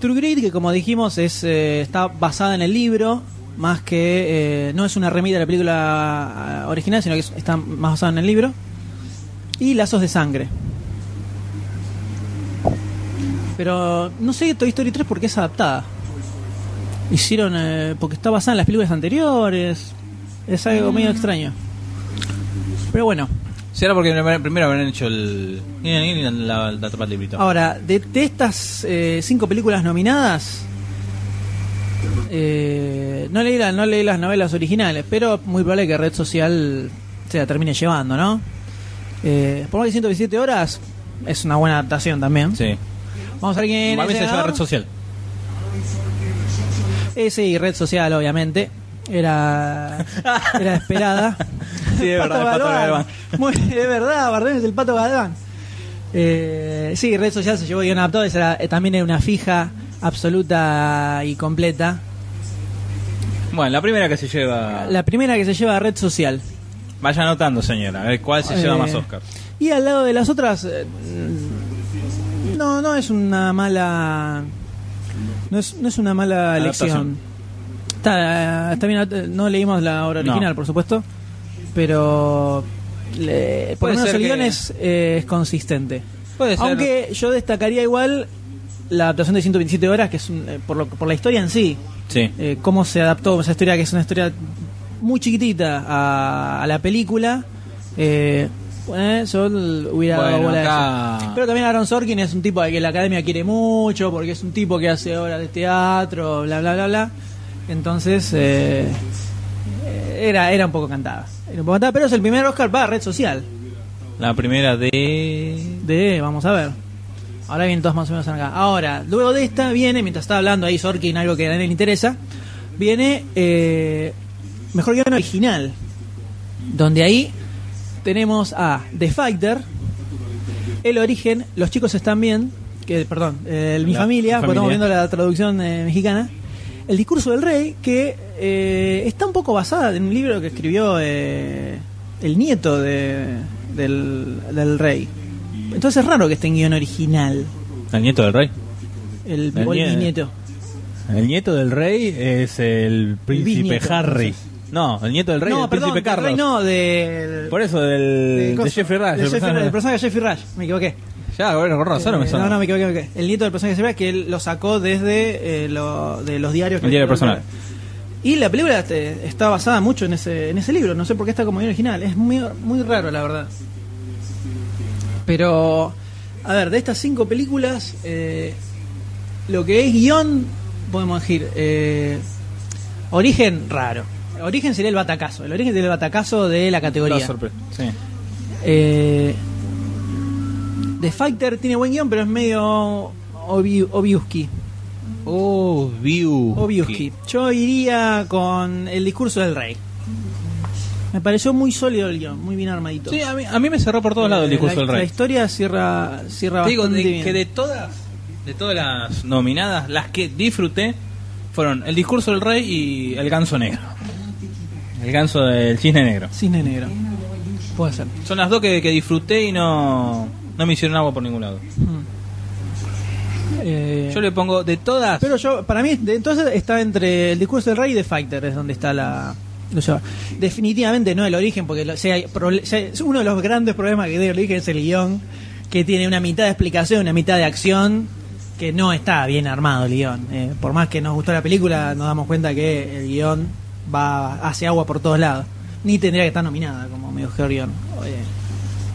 True 0.01 0.15
Grit, 0.17 0.41
que 0.41 0.51
como 0.51 0.73
dijimos, 0.73 1.19
es 1.19 1.45
eh, 1.45 1.81
está 1.81 2.09
basada 2.09 2.55
en 2.55 2.63
el 2.63 2.73
libro, 2.73 3.23
más 3.57 3.83
que 3.83 4.69
eh, 4.69 4.73
no 4.75 4.85
es 4.85 4.97
una 4.97 5.11
remake 5.11 5.35
de 5.35 5.39
la 5.41 5.47
película 5.47 6.63
eh, 6.65 6.69
original, 6.71 7.03
sino 7.03 7.15
que 7.15 7.21
es- 7.21 7.33
está 7.37 7.57
más 7.57 7.93
basada 7.93 8.13
en 8.13 8.19
el 8.19 8.27
libro. 8.27 8.53
Y 9.59 9.75
Lazos 9.75 10.01
de 10.01 10.09
Sangre. 10.09 10.49
Pero 13.57 14.11
no 14.21 14.33
sé 14.33 14.55
Toy 14.55 14.71
Story 14.71 14.91
3 14.91 15.07
porque 15.07 15.27
es 15.27 15.37
adaptada. 15.39 15.85
Hicieron, 17.11 17.53
eh, 17.57 17.95
porque 17.99 18.15
está 18.17 18.31
basada 18.31 18.53
en 18.55 18.57
las 18.59 18.67
películas 18.67 18.91
anteriores. 18.91 19.93
Es 20.47 20.67
algo 20.67 20.93
medio 20.93 21.11
extraño. 21.11 21.53
Pero 22.93 23.05
bueno, 23.05 23.29
Será 23.73 23.95
porque 23.95 24.11
primero 24.43 24.67
habrán 24.67 24.87
hecho 24.89 25.07
el. 25.07 25.61
La, 25.83 26.73
la 26.73 26.91
tapa 26.91 27.05
del 27.05 27.11
librito. 27.11 27.39
Ahora, 27.41 27.79
de, 27.79 28.01
de 28.01 28.25
estas 28.25 28.85
eh, 28.89 29.21
cinco 29.23 29.47
películas 29.47 29.85
nominadas, 29.85 30.63
eh, 32.31 33.29
no, 33.31 33.43
leí 33.43 33.59
la- 33.59 33.73
no 33.73 33.87
leí 33.87 34.03
las 34.03 34.19
novelas 34.19 34.53
originales, 34.55 35.05
pero 35.09 35.41
muy 35.47 35.63
probable 35.63 35.87
que 35.87 35.97
Red 35.97 36.15
Social 36.15 36.91
se 37.29 37.39
la 37.39 37.47
termine 37.47 37.73
llevando, 37.75 38.17
¿no? 38.17 38.41
Eh, 39.23 39.67
por 39.71 39.81
más 39.81 39.87
que 39.87 39.93
127 39.93 40.39
horas, 40.39 40.81
es 41.27 41.45
una 41.45 41.57
buena 41.57 41.79
adaptación 41.79 42.21
también. 42.21 42.57
Sí. 42.57 42.75
Vamos 43.41 43.57
a 43.57 43.61
ver 43.61 43.69
quién 43.71 43.97
lleva 44.33 44.43
red 44.47 44.55
social. 44.55 44.87
Ese 47.27 47.45
y 47.45 47.59
Red 47.59 47.75
Social, 47.75 48.13
obviamente. 48.13 48.71
Era, 49.11 50.05
era 50.59 50.75
esperada. 50.77 51.37
Sí, 51.99 52.09
es 52.09 52.19
verdad, 52.19 52.41
el 52.41 52.47
Pato 52.47 52.65
Galván. 52.65 53.07
Muy, 53.39 53.53
es 53.55 53.89
verdad, 53.89 54.31
Bardem 54.31 54.57
es 54.57 54.65
el 54.65 54.73
Pato 54.73 54.95
Galván. 54.95 55.35
Eh, 56.15 56.95
sí, 56.97 57.15
Red 57.19 57.31
Social 57.33 57.59
se 57.59 57.67
llevó 57.67 57.81
guion 57.83 57.99
adaptado. 57.99 58.25
esa 58.25 58.39
era- 58.39 58.57
eh, 58.59 58.69
también 58.69 58.95
era 58.95 59.05
una 59.05 59.21
fija 59.21 59.71
absoluta 60.01 61.21
y 61.27 61.35
completa. 61.37 62.01
Bueno, 63.53 63.71
la 63.71 63.83
primera 63.83 64.09
que 64.09 64.17
se 64.17 64.29
lleva. 64.29 64.87
La 64.89 65.03
primera 65.03 65.35
que 65.37 65.45
se 65.45 65.53
lleva 65.53 65.77
a 65.77 65.79
Red 65.81 65.97
Social. 65.97 66.41
Vaya 67.03 67.23
anotando, 67.23 67.61
señora, 67.61 68.03
a 68.03 68.05
ver 68.07 68.21
cuál 68.23 68.45
se 68.45 68.57
lleva 68.57 68.77
Eh, 68.77 68.79
más 68.79 68.95
Oscar. 68.95 69.21
Y 69.59 69.71
al 69.71 69.85
lado 69.85 70.05
de 70.05 70.13
las 70.15 70.29
otras, 70.31 70.65
eh, 70.65 70.87
no, 72.57 72.81
no 72.81 72.95
es 72.95 73.11
una 73.11 73.53
mala, 73.53 74.43
no 75.51 75.59
es, 75.59 75.77
no 75.77 75.89
es 75.89 75.99
una 75.99 76.15
mala 76.15 76.57
elección. 76.57 77.17
Está, 77.97 78.73
está 78.73 78.87
bien, 78.87 79.07
eh, 79.11 79.27
no 79.29 79.49
leímos 79.49 79.83
la 79.83 80.07
obra 80.09 80.23
No. 80.23 80.31
original, 80.33 80.55
por 80.55 80.65
supuesto, 80.67 81.03
pero 81.75 82.65
le- 83.19 83.77
por 83.79 83.91
lo 83.91 83.95
menos 83.97 84.11
el 84.15 84.19
que- 84.21 84.25
guion 84.27 84.41
es, 84.41 84.73
eh, 84.79 85.17
es 85.21 85.25
consistente. 85.27 86.03
Puede 86.39 86.57
ser. 86.57 86.67
Aunque 86.67 87.11
yo 87.13 87.31
destacaría 87.31 87.83
igual 87.83 88.27
la 88.89 89.05
adaptación 89.05 89.35
de 89.35 89.43
127 89.43 89.89
horas, 89.89 90.09
que 90.11 90.17
es 90.17 90.31
un- 90.31 90.49
eh, 90.49 90.59
por, 90.67 90.77
lo, 90.77 90.87
por 90.87 91.07
la 91.07 91.15
historia 91.15 91.41
en 91.41 91.51
sí, 91.51 91.77
Sí. 92.09 92.31
eh, 92.39 92.59
cómo 92.63 92.85
se 92.85 93.01
adaptó 93.03 93.41
esa 93.41 93.51
historia, 93.53 93.77
que 93.77 93.83
es 93.83 93.93
una 93.93 94.01
historia 94.03 94.33
muy 95.01 95.21
chiquitita 95.21 95.85
a, 95.87 96.63
a 96.63 96.67
la 96.67 96.79
película. 96.79 97.45
Eh, 97.97 98.49
eh, 98.95 99.25
yo 99.27 99.47
hubiera 99.47 100.17
dado 100.17 100.31
Bueno, 100.31 100.49
bola 100.49 101.19
eso. 101.21 101.33
Pero 101.35 101.47
también 101.47 101.67
Aaron 101.67 101.87
Sorkin 101.87 102.19
es 102.19 102.35
un 102.35 102.43
tipo 102.43 102.61
al 102.61 102.71
que 102.71 102.81
la 102.81 102.89
academia 102.89 103.23
quiere 103.23 103.45
mucho, 103.45 104.11
porque 104.11 104.33
es 104.33 104.43
un 104.43 104.53
tipo 104.53 104.79
que 104.79 104.89
hace 104.89 105.17
obras 105.17 105.41
de 105.41 105.49
teatro, 105.49 106.43
bla, 106.43 106.61
bla, 106.61 106.75
bla, 106.75 106.87
bla. 106.87 107.11
Entonces, 107.69 108.33
eh, 108.35 108.87
eh, 109.87 110.29
era, 110.29 110.53
era 110.53 110.67
un 110.67 110.73
poco 110.73 110.89
cantada. 110.89 111.27
Era 111.49 111.61
un 111.61 111.67
poco 111.67 111.75
cantada, 111.75 111.93
pero 111.93 112.07
es 112.07 112.13
el 112.13 112.21
primer 112.21 112.45
Oscar 112.45 112.71
para 112.71 112.87
red 112.87 113.03
social. 113.03 113.43
La 114.19 114.35
primera 114.35 114.77
de. 114.77 115.79
De, 115.83 116.21
vamos 116.21 116.45
a 116.45 116.53
ver. 116.53 116.71
Ahora 117.49 117.65
vienen 117.65 117.83
todos 117.83 117.97
más 117.97 118.09
o 118.11 118.13
menos 118.13 118.29
acá. 118.29 118.53
Ahora, 118.55 119.03
luego 119.09 119.33
de 119.33 119.45
esta 119.45 119.73
viene, 119.73 120.03
mientras 120.03 120.25
está 120.25 120.37
hablando 120.37 120.67
ahí 120.67 120.79
Sorkin, 120.79 121.17
algo 121.17 121.37
que 121.37 121.47
a 121.47 121.51
nadie 121.51 121.67
le 121.67 121.73
interesa, 121.73 122.17
viene 122.79 123.25
eh, 123.35 124.13
Mejor 124.75 124.95
Guión 124.95 125.13
Original. 125.13 125.73
Donde 126.75 127.03
ahí 127.03 127.33
tenemos 128.03 128.53
a 128.57 128.83
The 128.99 129.11
Fighter, 129.11 129.59
El 130.83 130.99
Origen, 130.99 131.45
Los 131.57 131.71
Chicos 131.71 131.95
Están 131.95 132.21
Bien, 132.21 132.51
que, 132.87 133.05
perdón, 133.05 133.39
eh, 133.47 133.81
Mi 133.85 133.93
La 133.93 134.01
Familia, 134.01 134.39
porque 134.41 134.53
estamos 134.53 134.69
Familia. 134.71 134.87
viendo 134.87 134.89
la 134.89 135.09
traducción 135.09 135.61
eh, 135.61 135.85
mexicana. 135.85 136.29
El 136.89 136.97
Discurso 136.97 137.31
del 137.31 137.43
Rey, 137.43 137.77
que 137.83 138.17
eh, 138.39 139.05
está 139.07 139.27
un 139.27 139.33
poco 139.33 139.53
basada 139.53 139.95
en 139.95 140.05
un 140.05 140.15
libro 140.15 140.41
que 140.41 140.49
escribió 140.49 140.97
eh, 141.01 141.79
el 142.23 142.37
nieto 142.39 142.81
de, 142.81 143.27
del, 143.77 144.39
del 144.53 144.79
rey. 144.79 145.07
Entonces 145.73 146.03
es 146.03 146.05
raro 146.09 146.27
que 146.27 146.35
esté 146.35 146.49
en 146.49 146.55
guion 146.57 146.73
original. 146.73 147.45
El 147.93 148.03
nieto 148.03 148.23
del 148.25 148.33
rey. 148.33 148.51
El, 149.25 149.41
El 149.55 149.59
el 149.59 149.67
nie- 149.69 149.87
bisnieto. 149.91 150.31
El 151.15 151.27
nieto 151.29 151.55
del 151.55 151.71
rey 151.71 152.15
es 152.19 152.59
el 152.59 153.19
príncipe 153.25 153.81
Harry. 153.89 154.29
entonces. 154.29 154.50
No, 154.73 155.01
el 155.05 155.13
nieto 155.13 155.33
del 155.33 155.41
rey 155.41 155.53
no, 155.53 155.65
el 155.65 155.71
perdón, 155.71 155.91
príncipe 155.93 156.11
del 156.11 156.17
rey 156.25 156.35
Carlos. 156.35 156.39
no, 156.39 156.63
del... 156.63 157.49
Por 157.49 157.61
eso, 157.63 157.81
del, 157.81 158.57
de 158.57 158.71
Jeffrey 158.71 158.99
Rush. 158.99 159.09
del 159.11 159.21
el 159.21 159.27
Jeffrey- 159.27 159.31
personaje. 159.41 159.63
del 159.63 159.73
personaje 159.73 159.95
de 159.95 160.11
Jeffrey 160.11 160.25
Rush. 160.35 160.41
Me 160.57 160.65
equivoqué. 160.65 160.95
Ya, 161.39 161.57
bueno, 161.57 161.77
con 161.77 161.87
razón 161.87 162.13
no 162.13 162.19
me 162.19 162.27
Eh, 162.27 162.29
suena. 162.29 162.45
no, 162.45 162.51
no, 162.53 162.59
me 162.59 162.65
equivoqué, 162.67 162.85
me 162.87 162.91
equivoqué. 162.99 163.19
El 163.21 163.27
nieto 163.27 163.45
del 163.45 163.51
personaje 163.53 163.71
de 163.73 163.77
Jeffrey 163.77 163.93
Rush, 163.93 163.99
que 163.99 164.09
él 164.11 164.31
lo 164.31 164.39
sacó 164.41 164.79
desde 164.79 165.65
eh, 165.65 165.69
lo- 165.69 166.23
de 166.23 166.39
los 166.39 166.53
diarios. 166.53 166.81
que 166.81 166.87
El 166.87 166.91
diario 166.91 167.09
personal. 167.09 167.41
Y 168.23 168.37
la 168.37 168.51
película 168.51 168.79
este, 168.79 169.27
está 169.27 169.49
basada 169.49 169.81
mucho 169.81 170.05
en 170.05 170.13
ese, 170.13 170.51
en 170.51 170.59
ese 170.59 170.73
libro. 170.73 170.95
No 170.95 171.05
sé 171.07 171.15
por 171.15 171.25
qué 171.27 171.31
está 171.31 171.45
como 171.45 171.59
original. 171.61 172.03
Es 172.03 172.17
muy, 172.17 172.41
muy 172.63 172.83
raro, 172.83 173.11
la 173.11 173.23
verdad. 173.23 173.49
Pero, 175.27 175.93
a 176.45 176.53
ver, 176.55 176.71
de 176.71 176.79
estas 176.79 176.99
cinco 176.99 177.27
películas, 177.27 177.95
eh, 178.05 178.55
lo 179.49 179.65
que 179.65 179.87
es 179.87 179.93
guion, 179.93 180.45
podemos 180.93 181.21
decir, 181.23 181.49
eh, 181.55 182.19
origen 183.11 183.69
raro. 183.71 184.05
Origen 184.43 184.75
sería 184.75 184.89
el 184.89 184.95
batacazo. 184.95 185.45
El 185.45 185.53
origen 185.53 185.73
sería 185.73 185.85
el 185.85 185.91
batacazo 185.91 186.49
de 186.49 186.71
la 186.71 186.81
categoría. 186.81 187.19
La 187.19 187.27
sorpresa. 187.27 187.55
Sí. 187.77 187.85
Eh, 188.65 189.35
The 191.01 191.13
Fighter 191.13 191.59
tiene 191.59 191.77
buen 191.77 191.93
guion, 191.93 192.09
pero 192.11 192.23
es 192.23 192.29
medio. 192.29 193.13
Oh, 193.47 193.63
View. 193.63 193.89
Obviuski. 196.57 197.13
Yo 197.29 197.51
iría 197.53 198.25
con 198.29 198.89
el 198.89 199.05
discurso 199.05 199.41
del 199.41 199.55
rey. 199.55 199.77
Me 201.13 201.21
pareció 201.21 201.53
muy 201.53 201.73
sólido 201.73 202.09
el 202.09 202.19
guion, 202.19 202.41
muy 202.41 202.55
bien 202.57 202.69
armadito. 202.69 203.11
Sí, 203.11 203.21
a 203.21 203.35
mí, 203.35 203.45
a 203.45 203.59
mí 203.59 203.69
me 203.71 203.79
cerró 203.81 204.01
por 204.01 204.15
todos 204.15 204.31
lados 204.31 204.45
el 204.45 204.51
Eh, 204.51 204.55
discurso 204.55 204.77
la, 204.77 204.81
del 204.83 204.89
rey. 204.89 204.99
La 204.99 205.05
historia 205.05 205.49
cierra, 205.49 206.23
cierra 206.29 206.65
Te 206.65 206.71
digo 206.71 206.83
bastante 206.85 207.03
de- 207.05 207.11
bien. 207.13 207.25
que 207.25 207.33
de 207.33 207.45
todas, 207.47 207.91
de 208.47 208.55
todas 208.55 208.77
las 208.77 209.25
nominadas, 209.25 209.89
las 209.91 210.09
que 210.11 210.29
disfruté 210.29 210.95
fueron 211.53 211.83
el 211.85 211.97
discurso 211.97 212.31
del 212.31 212.41
rey 212.41 212.65
y 212.65 213.15
el 213.19 213.29
ganso 213.29 213.59
negro. 213.59 213.81
El 215.05 215.13
ganso 215.13 215.41
del 215.43 215.79
cisne 215.79 216.03
negro. 216.05 216.29
Cisne 216.33 216.63
negro. 216.63 216.89
Puede 217.77 217.93
ser. 217.93 218.07
Son 218.25 218.37
las 218.39 218.51
dos 218.51 218.61
que, 218.61 218.83
que 218.83 218.91
disfruté 218.91 219.45
y 219.45 219.53
no, 219.53 220.29
no 220.59 220.67
me 220.67 220.73
hicieron 220.75 220.97
agua 220.97 221.13
por 221.15 221.23
ningún 221.23 221.41
lado. 221.41 221.59
Eh, 223.63 224.11
Yo 224.15 224.21
le 224.21 224.33
pongo 224.33 224.65
de 224.65 224.77
todas. 224.77 225.19
Pero 225.21 225.37
yo, 225.37 225.65
para 225.65 225.83
mí, 225.83 225.97
de- 225.97 226.15
entonces 226.15 226.47
está 226.55 226.81
entre 226.81 227.33
el 227.33 227.39
discurso 227.39 227.71
del 227.71 227.77
rey 227.77 227.93
y 227.93 227.95
The 227.95 228.05
Fighter, 228.05 228.45
es 228.45 228.55
donde 228.55 228.73
está 228.73 228.93
la. 228.93 229.35
Definitivamente 230.39 231.15
no 231.15 231.25
el 231.25 231.35
origen, 231.35 231.67
porque 231.67 231.85
lo- 231.85 231.93
hay- 231.93 232.27
uno 233.05 233.19
de 233.21 233.25
los 233.25 233.41
grandes 233.43 233.75
problemas 233.75 234.07
que 234.07 234.13
tiene 234.13 234.27
el 234.27 234.37
origen 234.39 234.57
es 234.57 234.69
el 234.69 234.79
guion, 234.83 235.21
que 235.71 235.85
tiene 235.85 236.07
una 236.09 236.21
mitad 236.21 236.45
de 236.45 236.51
explicación, 236.51 237.03
una 237.03 237.13
mitad 237.13 237.37
de 237.37 237.45
acción, 237.45 238.09
que 238.59 238.73
no 238.73 238.93
está 238.93 239.25
bien 239.27 239.47
armado 239.47 239.85
el 239.87 239.93
guion. 239.93 240.27
Eh, 240.33 240.53
por 240.61 240.73
más 240.73 240.89
que 240.89 241.01
nos 241.01 241.15
gustó 241.15 241.33
la 241.33 241.43
película, 241.43 241.95
nos 241.95 242.07
damos 242.07 242.27
cuenta 242.27 242.55
que 242.55 242.99
el 242.99 243.09
guion 243.09 243.47
va 243.95 244.35
hace 244.49 244.67
agua 244.67 244.85
por 244.87 245.01
todos 245.01 245.19
lados. 245.19 245.47
Ni 245.85 245.99
tendría 245.99 246.25
que 246.25 246.29
estar 246.29 246.45
nominada 246.45 246.87
como 246.89 247.11
guion. 247.13 247.71
Eh, 248.05 248.17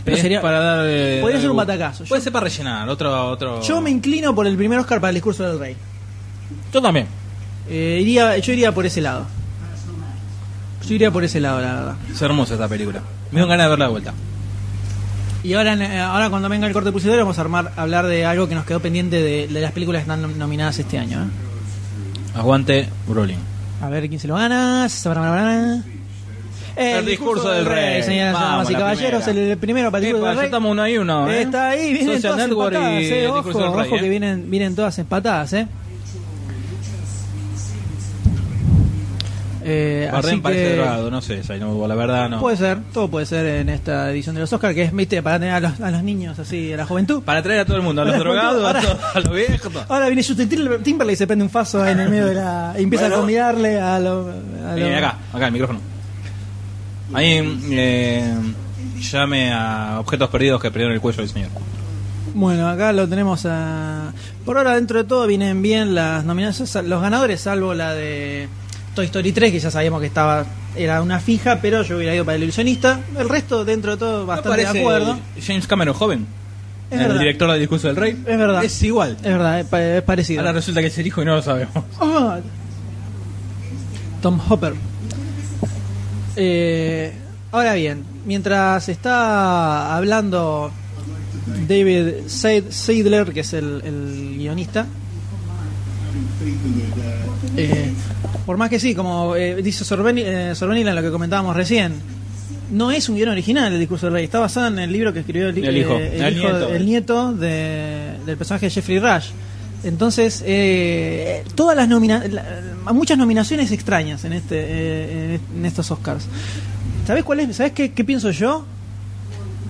pero 0.03 0.17
sería, 0.17 0.39
para 0.41 0.59
dar, 0.59 0.85
eh, 0.87 1.19
podría 1.21 1.41
ser 1.41 1.49
un 1.49 1.57
batacazo. 1.57 2.03
Puede 2.05 2.19
Yo- 2.19 2.23
ser 2.23 2.33
para 2.33 2.43
rellenar, 2.43 2.87
otro, 2.89 3.29
otro. 3.31 3.61
yo 3.63 3.81
me 3.81 3.89
inclino 3.89 4.35
por 4.35 4.45
el 4.45 4.55
primer 4.55 4.77
Oscar 4.79 4.99
para 5.01 5.09
el 5.09 5.15
discurso 5.15 5.43
del 5.43 5.57
rey. 5.59 5.75
Yo 6.71 6.81
también. 6.81 7.07
Eh, 7.67 7.97
iría, 8.01 8.37
yo 8.37 8.53
iría 8.53 8.71
por 8.71 8.85
ese 8.85 9.01
lado. 9.01 9.25
Yo 10.87 10.93
iría 10.93 11.09
por 11.09 11.23
ese 11.23 11.39
lado, 11.39 11.59
la 11.61 11.73
verdad. 11.73 11.95
Es 12.11 12.21
hermosa 12.21 12.53
esta 12.53 12.67
película. 12.67 13.01
Me 13.31 13.39
dio 13.39 13.47
ganas 13.47 13.65
de 13.65 13.69
verla 13.71 13.85
de 13.85 13.91
vuelta. 13.91 14.13
Y 15.43 15.53
ahora, 15.55 15.73
eh, 15.73 15.99
ahora 15.99 16.29
cuando 16.29 16.49
venga 16.49 16.67
el 16.67 16.73
corte 16.73 16.91
publicitario 16.91 17.23
vamos 17.23 17.37
a 17.39 17.41
armar, 17.41 17.71
hablar 17.75 18.05
de 18.05 18.25
algo 18.25 18.47
que 18.47 18.53
nos 18.55 18.65
quedó 18.65 18.79
pendiente 18.79 19.15
de, 19.21 19.47
de 19.47 19.61
las 19.61 19.71
películas 19.71 20.03
que 20.03 20.11
están 20.11 20.23
nom- 20.23 20.35
nominadas 20.35 20.77
este 20.77 20.99
año. 20.99 21.23
¿eh? 21.23 22.37
Aguante 22.37 22.87
Brolin. 23.07 23.37
A 23.81 23.89
ver 23.89 24.07
quién 24.07 24.19
se 24.19 24.27
lo 24.27 24.35
gana. 24.35 25.83
El, 26.75 26.97
El 26.97 27.05
discurso 27.05 27.49
del 27.49 27.65
rey. 27.65 28.03
señoras 28.03 28.33
Vamos, 28.33 28.69
y 28.69 28.73
caballeros. 28.73 29.27
El, 29.27 29.57
primero 29.57 29.91
Epa, 30.19 30.29
del 30.29 30.37
rey. 30.37 30.45
estamos 30.45 30.71
uno 30.71 30.87
y 30.87 30.97
uno. 30.97 31.29
¿eh? 31.31 31.41
Está 31.43 31.69
ahí, 31.69 31.93
vienen 31.93 32.15
Social 32.15 32.33
todas 32.33 32.47
Network 32.49 32.73
empatadas, 32.73 33.01
y 33.01 33.05
eh, 33.13 33.27
ojo, 33.27 33.43
del 33.59 33.73
rey. 33.73 33.85
ojo 33.87 33.95
¿eh? 33.95 33.99
que 34.01 34.09
vienen, 34.09 34.49
vienen 34.51 34.75
todas 34.75 34.99
empatadas, 34.99 35.53
eh. 35.53 35.67
Eh, 39.67 40.07
Bardem 40.11 40.33
así 40.33 40.41
parece 40.41 40.63
que- 40.69 40.75
drogado, 40.75 41.09
no 41.09 41.21
sé, 41.23 41.41
no, 41.59 41.87
la 41.87 41.95
verdad 41.95 42.29
no. 42.29 42.39
Puede 42.39 42.55
ser, 42.55 42.77
todo 42.93 43.07
puede 43.07 43.25
ser 43.25 43.45
en 43.47 43.69
esta 43.69 44.11
edición 44.11 44.35
de 44.35 44.41
los 44.41 44.53
Oscars, 44.53 44.75
que 44.75 44.83
es, 44.83 44.93
viste, 44.95 45.23
para 45.23 45.39
tener 45.39 45.55
a 45.55 45.59
los, 45.59 45.79
a 45.81 45.89
los 45.89 46.03
niños 46.03 46.37
así, 46.37 46.71
a 46.71 46.77
la 46.77 46.85
juventud. 46.85 47.23
Para 47.23 47.41
traer 47.41 47.61
a 47.61 47.65
todo 47.65 47.77
el 47.77 47.81
mundo, 47.81 48.03
a 48.03 48.05
los 48.05 48.13
Ahora, 48.17 48.23
drogados, 48.29 48.63
a, 48.63 48.67
ahora- 48.67 48.99
a 49.15 49.19
los 49.21 49.33
viejos. 49.33 49.73
todo. 49.73 49.83
Ahora 49.89 50.05
viene 50.05 50.23
Justin 50.23 50.47
Timber- 50.47 50.83
Timberlake 50.83 51.13
y 51.13 51.17
se 51.17 51.25
prende 51.25 51.43
un 51.43 51.49
faso 51.49 51.83
en 51.83 51.99
el 51.99 52.09
medio 52.09 52.27
de 52.27 52.35
la. 52.35 52.75
y 52.77 52.83
empieza 52.83 53.07
a 53.07 53.09
convidarle 53.09 53.79
a 53.81 53.99
los- 53.99 54.27
acá, 54.27 55.17
acá, 55.33 55.45
el 55.47 55.51
micrófono. 55.51 55.79
Ahí, 57.13 57.59
eh, 57.71 58.33
llame 58.99 59.51
a 59.51 59.97
objetos 59.99 60.29
perdidos 60.29 60.61
que 60.61 60.69
perdieron 60.71 60.93
el 60.93 61.01
cuello 61.01 61.19
del 61.21 61.29
señor. 61.29 61.49
Bueno, 62.33 62.67
acá 62.67 62.91
lo 62.91 63.07
tenemos 63.07 63.45
a. 63.45 64.11
Por 64.43 64.57
ahora, 64.57 64.75
dentro 64.75 64.97
de 65.01 65.05
todo, 65.07 65.25
vienen 65.27 65.61
bien 65.61 65.95
las 65.95 66.25
nominaciones. 66.25 66.75
Los 66.87 67.01
ganadores, 67.01 67.41
salvo 67.41 67.73
la 67.73 67.93
de 67.93 68.49
Toy 68.95 69.05
Story 69.05 69.31
3, 69.33 69.51
que 69.51 69.59
ya 69.59 69.69
sabíamos 69.69 69.99
que 70.01 70.07
estaba 70.07 70.45
era 70.75 71.01
una 71.01 71.19
fija, 71.19 71.59
pero 71.61 71.83
yo 71.83 71.97
hubiera 71.97 72.15
ido 72.15 72.25
para 72.25 72.35
el 72.37 72.43
ilusionista. 72.43 72.99
El 73.17 73.29
resto, 73.29 73.63
dentro 73.65 73.91
de 73.91 73.97
todo, 73.97 74.25
bastante 74.25 74.57
de 74.57 74.63
parece 74.65 74.79
acuerdo. 74.81 75.19
James 75.45 75.67
Cameron 75.67 75.93
joven. 75.93 76.25
Es 76.89 76.99
el 76.99 77.07
verdad. 77.07 77.19
director 77.19 77.51
del 77.51 77.59
discurso 77.59 77.87
del 77.87 77.95
rey. 77.97 78.11
Es 78.11 78.37
verdad. 78.37 78.63
Es 78.63 78.83
igual. 78.83 79.11
Es 79.17 79.23
verdad, 79.23 79.59
es, 79.59 79.73
es 79.73 80.01
parecido. 80.03 80.39
Ahora 80.41 80.53
resulta 80.53 80.81
que 80.81 80.87
es 80.87 80.97
el 80.97 81.07
hijo 81.07 81.21
y 81.21 81.25
no 81.25 81.35
lo 81.35 81.41
sabemos. 81.41 81.73
Ah, 81.99 82.39
Tom 84.21 84.39
Hopper. 84.49 84.73
Eh, 86.35 87.13
ahora 87.51 87.73
bien, 87.75 88.03
mientras 88.25 88.89
está 88.89 89.95
hablando 89.95 90.71
David 91.67 92.25
Seid- 92.27 92.69
Seidler, 92.71 93.31
que 93.33 93.41
es 93.41 93.53
el, 93.53 93.81
el 93.85 94.35
guionista, 94.37 94.85
Eh, 97.57 97.91
por 98.45 98.57
más 98.57 98.69
que 98.69 98.79
sí, 98.79 98.93
como 98.95 99.35
eh, 99.35 99.61
dice 99.61 99.83
Sorben- 99.83 100.17
eh, 100.23 100.53
Sorbenila 100.55 100.89
en 100.91 100.95
lo 100.95 101.01
que 101.01 101.11
comentábamos 101.11 101.55
recién, 101.55 101.93
no 102.71 102.91
es 102.91 103.07
un 103.09 103.15
guion 103.15 103.29
original 103.29 103.71
el 103.73 103.79
discurso 103.79 104.07
del 104.07 104.13
rey, 104.13 104.25
está 104.25 104.39
basado 104.39 104.67
en 104.67 104.79
el 104.79 104.91
libro 104.91 105.13
que 105.13 105.19
escribió 105.19 105.49
el, 105.49 105.57
El 105.63 105.77
hijo, 105.77 105.93
eh, 105.95 106.17
el, 106.17 106.23
el 106.23 106.37
hijo- 106.37 106.49
nieto. 106.49 106.69
el 106.73 106.85
nieto 106.85 107.33
de- 107.33 108.17
del 108.25 108.37
personaje 108.37 108.65
de 108.67 108.69
Jeffrey 108.71 108.99
Rush. 108.99 109.27
Entonces, 109.83 110.43
eh, 110.45 111.43
todas 111.53 111.75
las 111.77 111.87
nomina 111.87 112.23
la- 112.27 112.91
muchas 112.93 113.17
nominaciones 113.17 113.71
extrañas 113.71 114.25
en 114.25 114.33
este 114.33 114.55
eh, 114.59 115.39
en 115.55 115.65
estos 115.65 115.91
Oscars. 115.91 116.25
¿Sabes 117.05 117.23
cuál 117.23 117.41
es? 117.41 117.55
¿Sabes 117.55 117.71
qué, 117.73 117.91
qué 117.91 118.03
pienso 118.03 118.31
yo? 118.31 118.65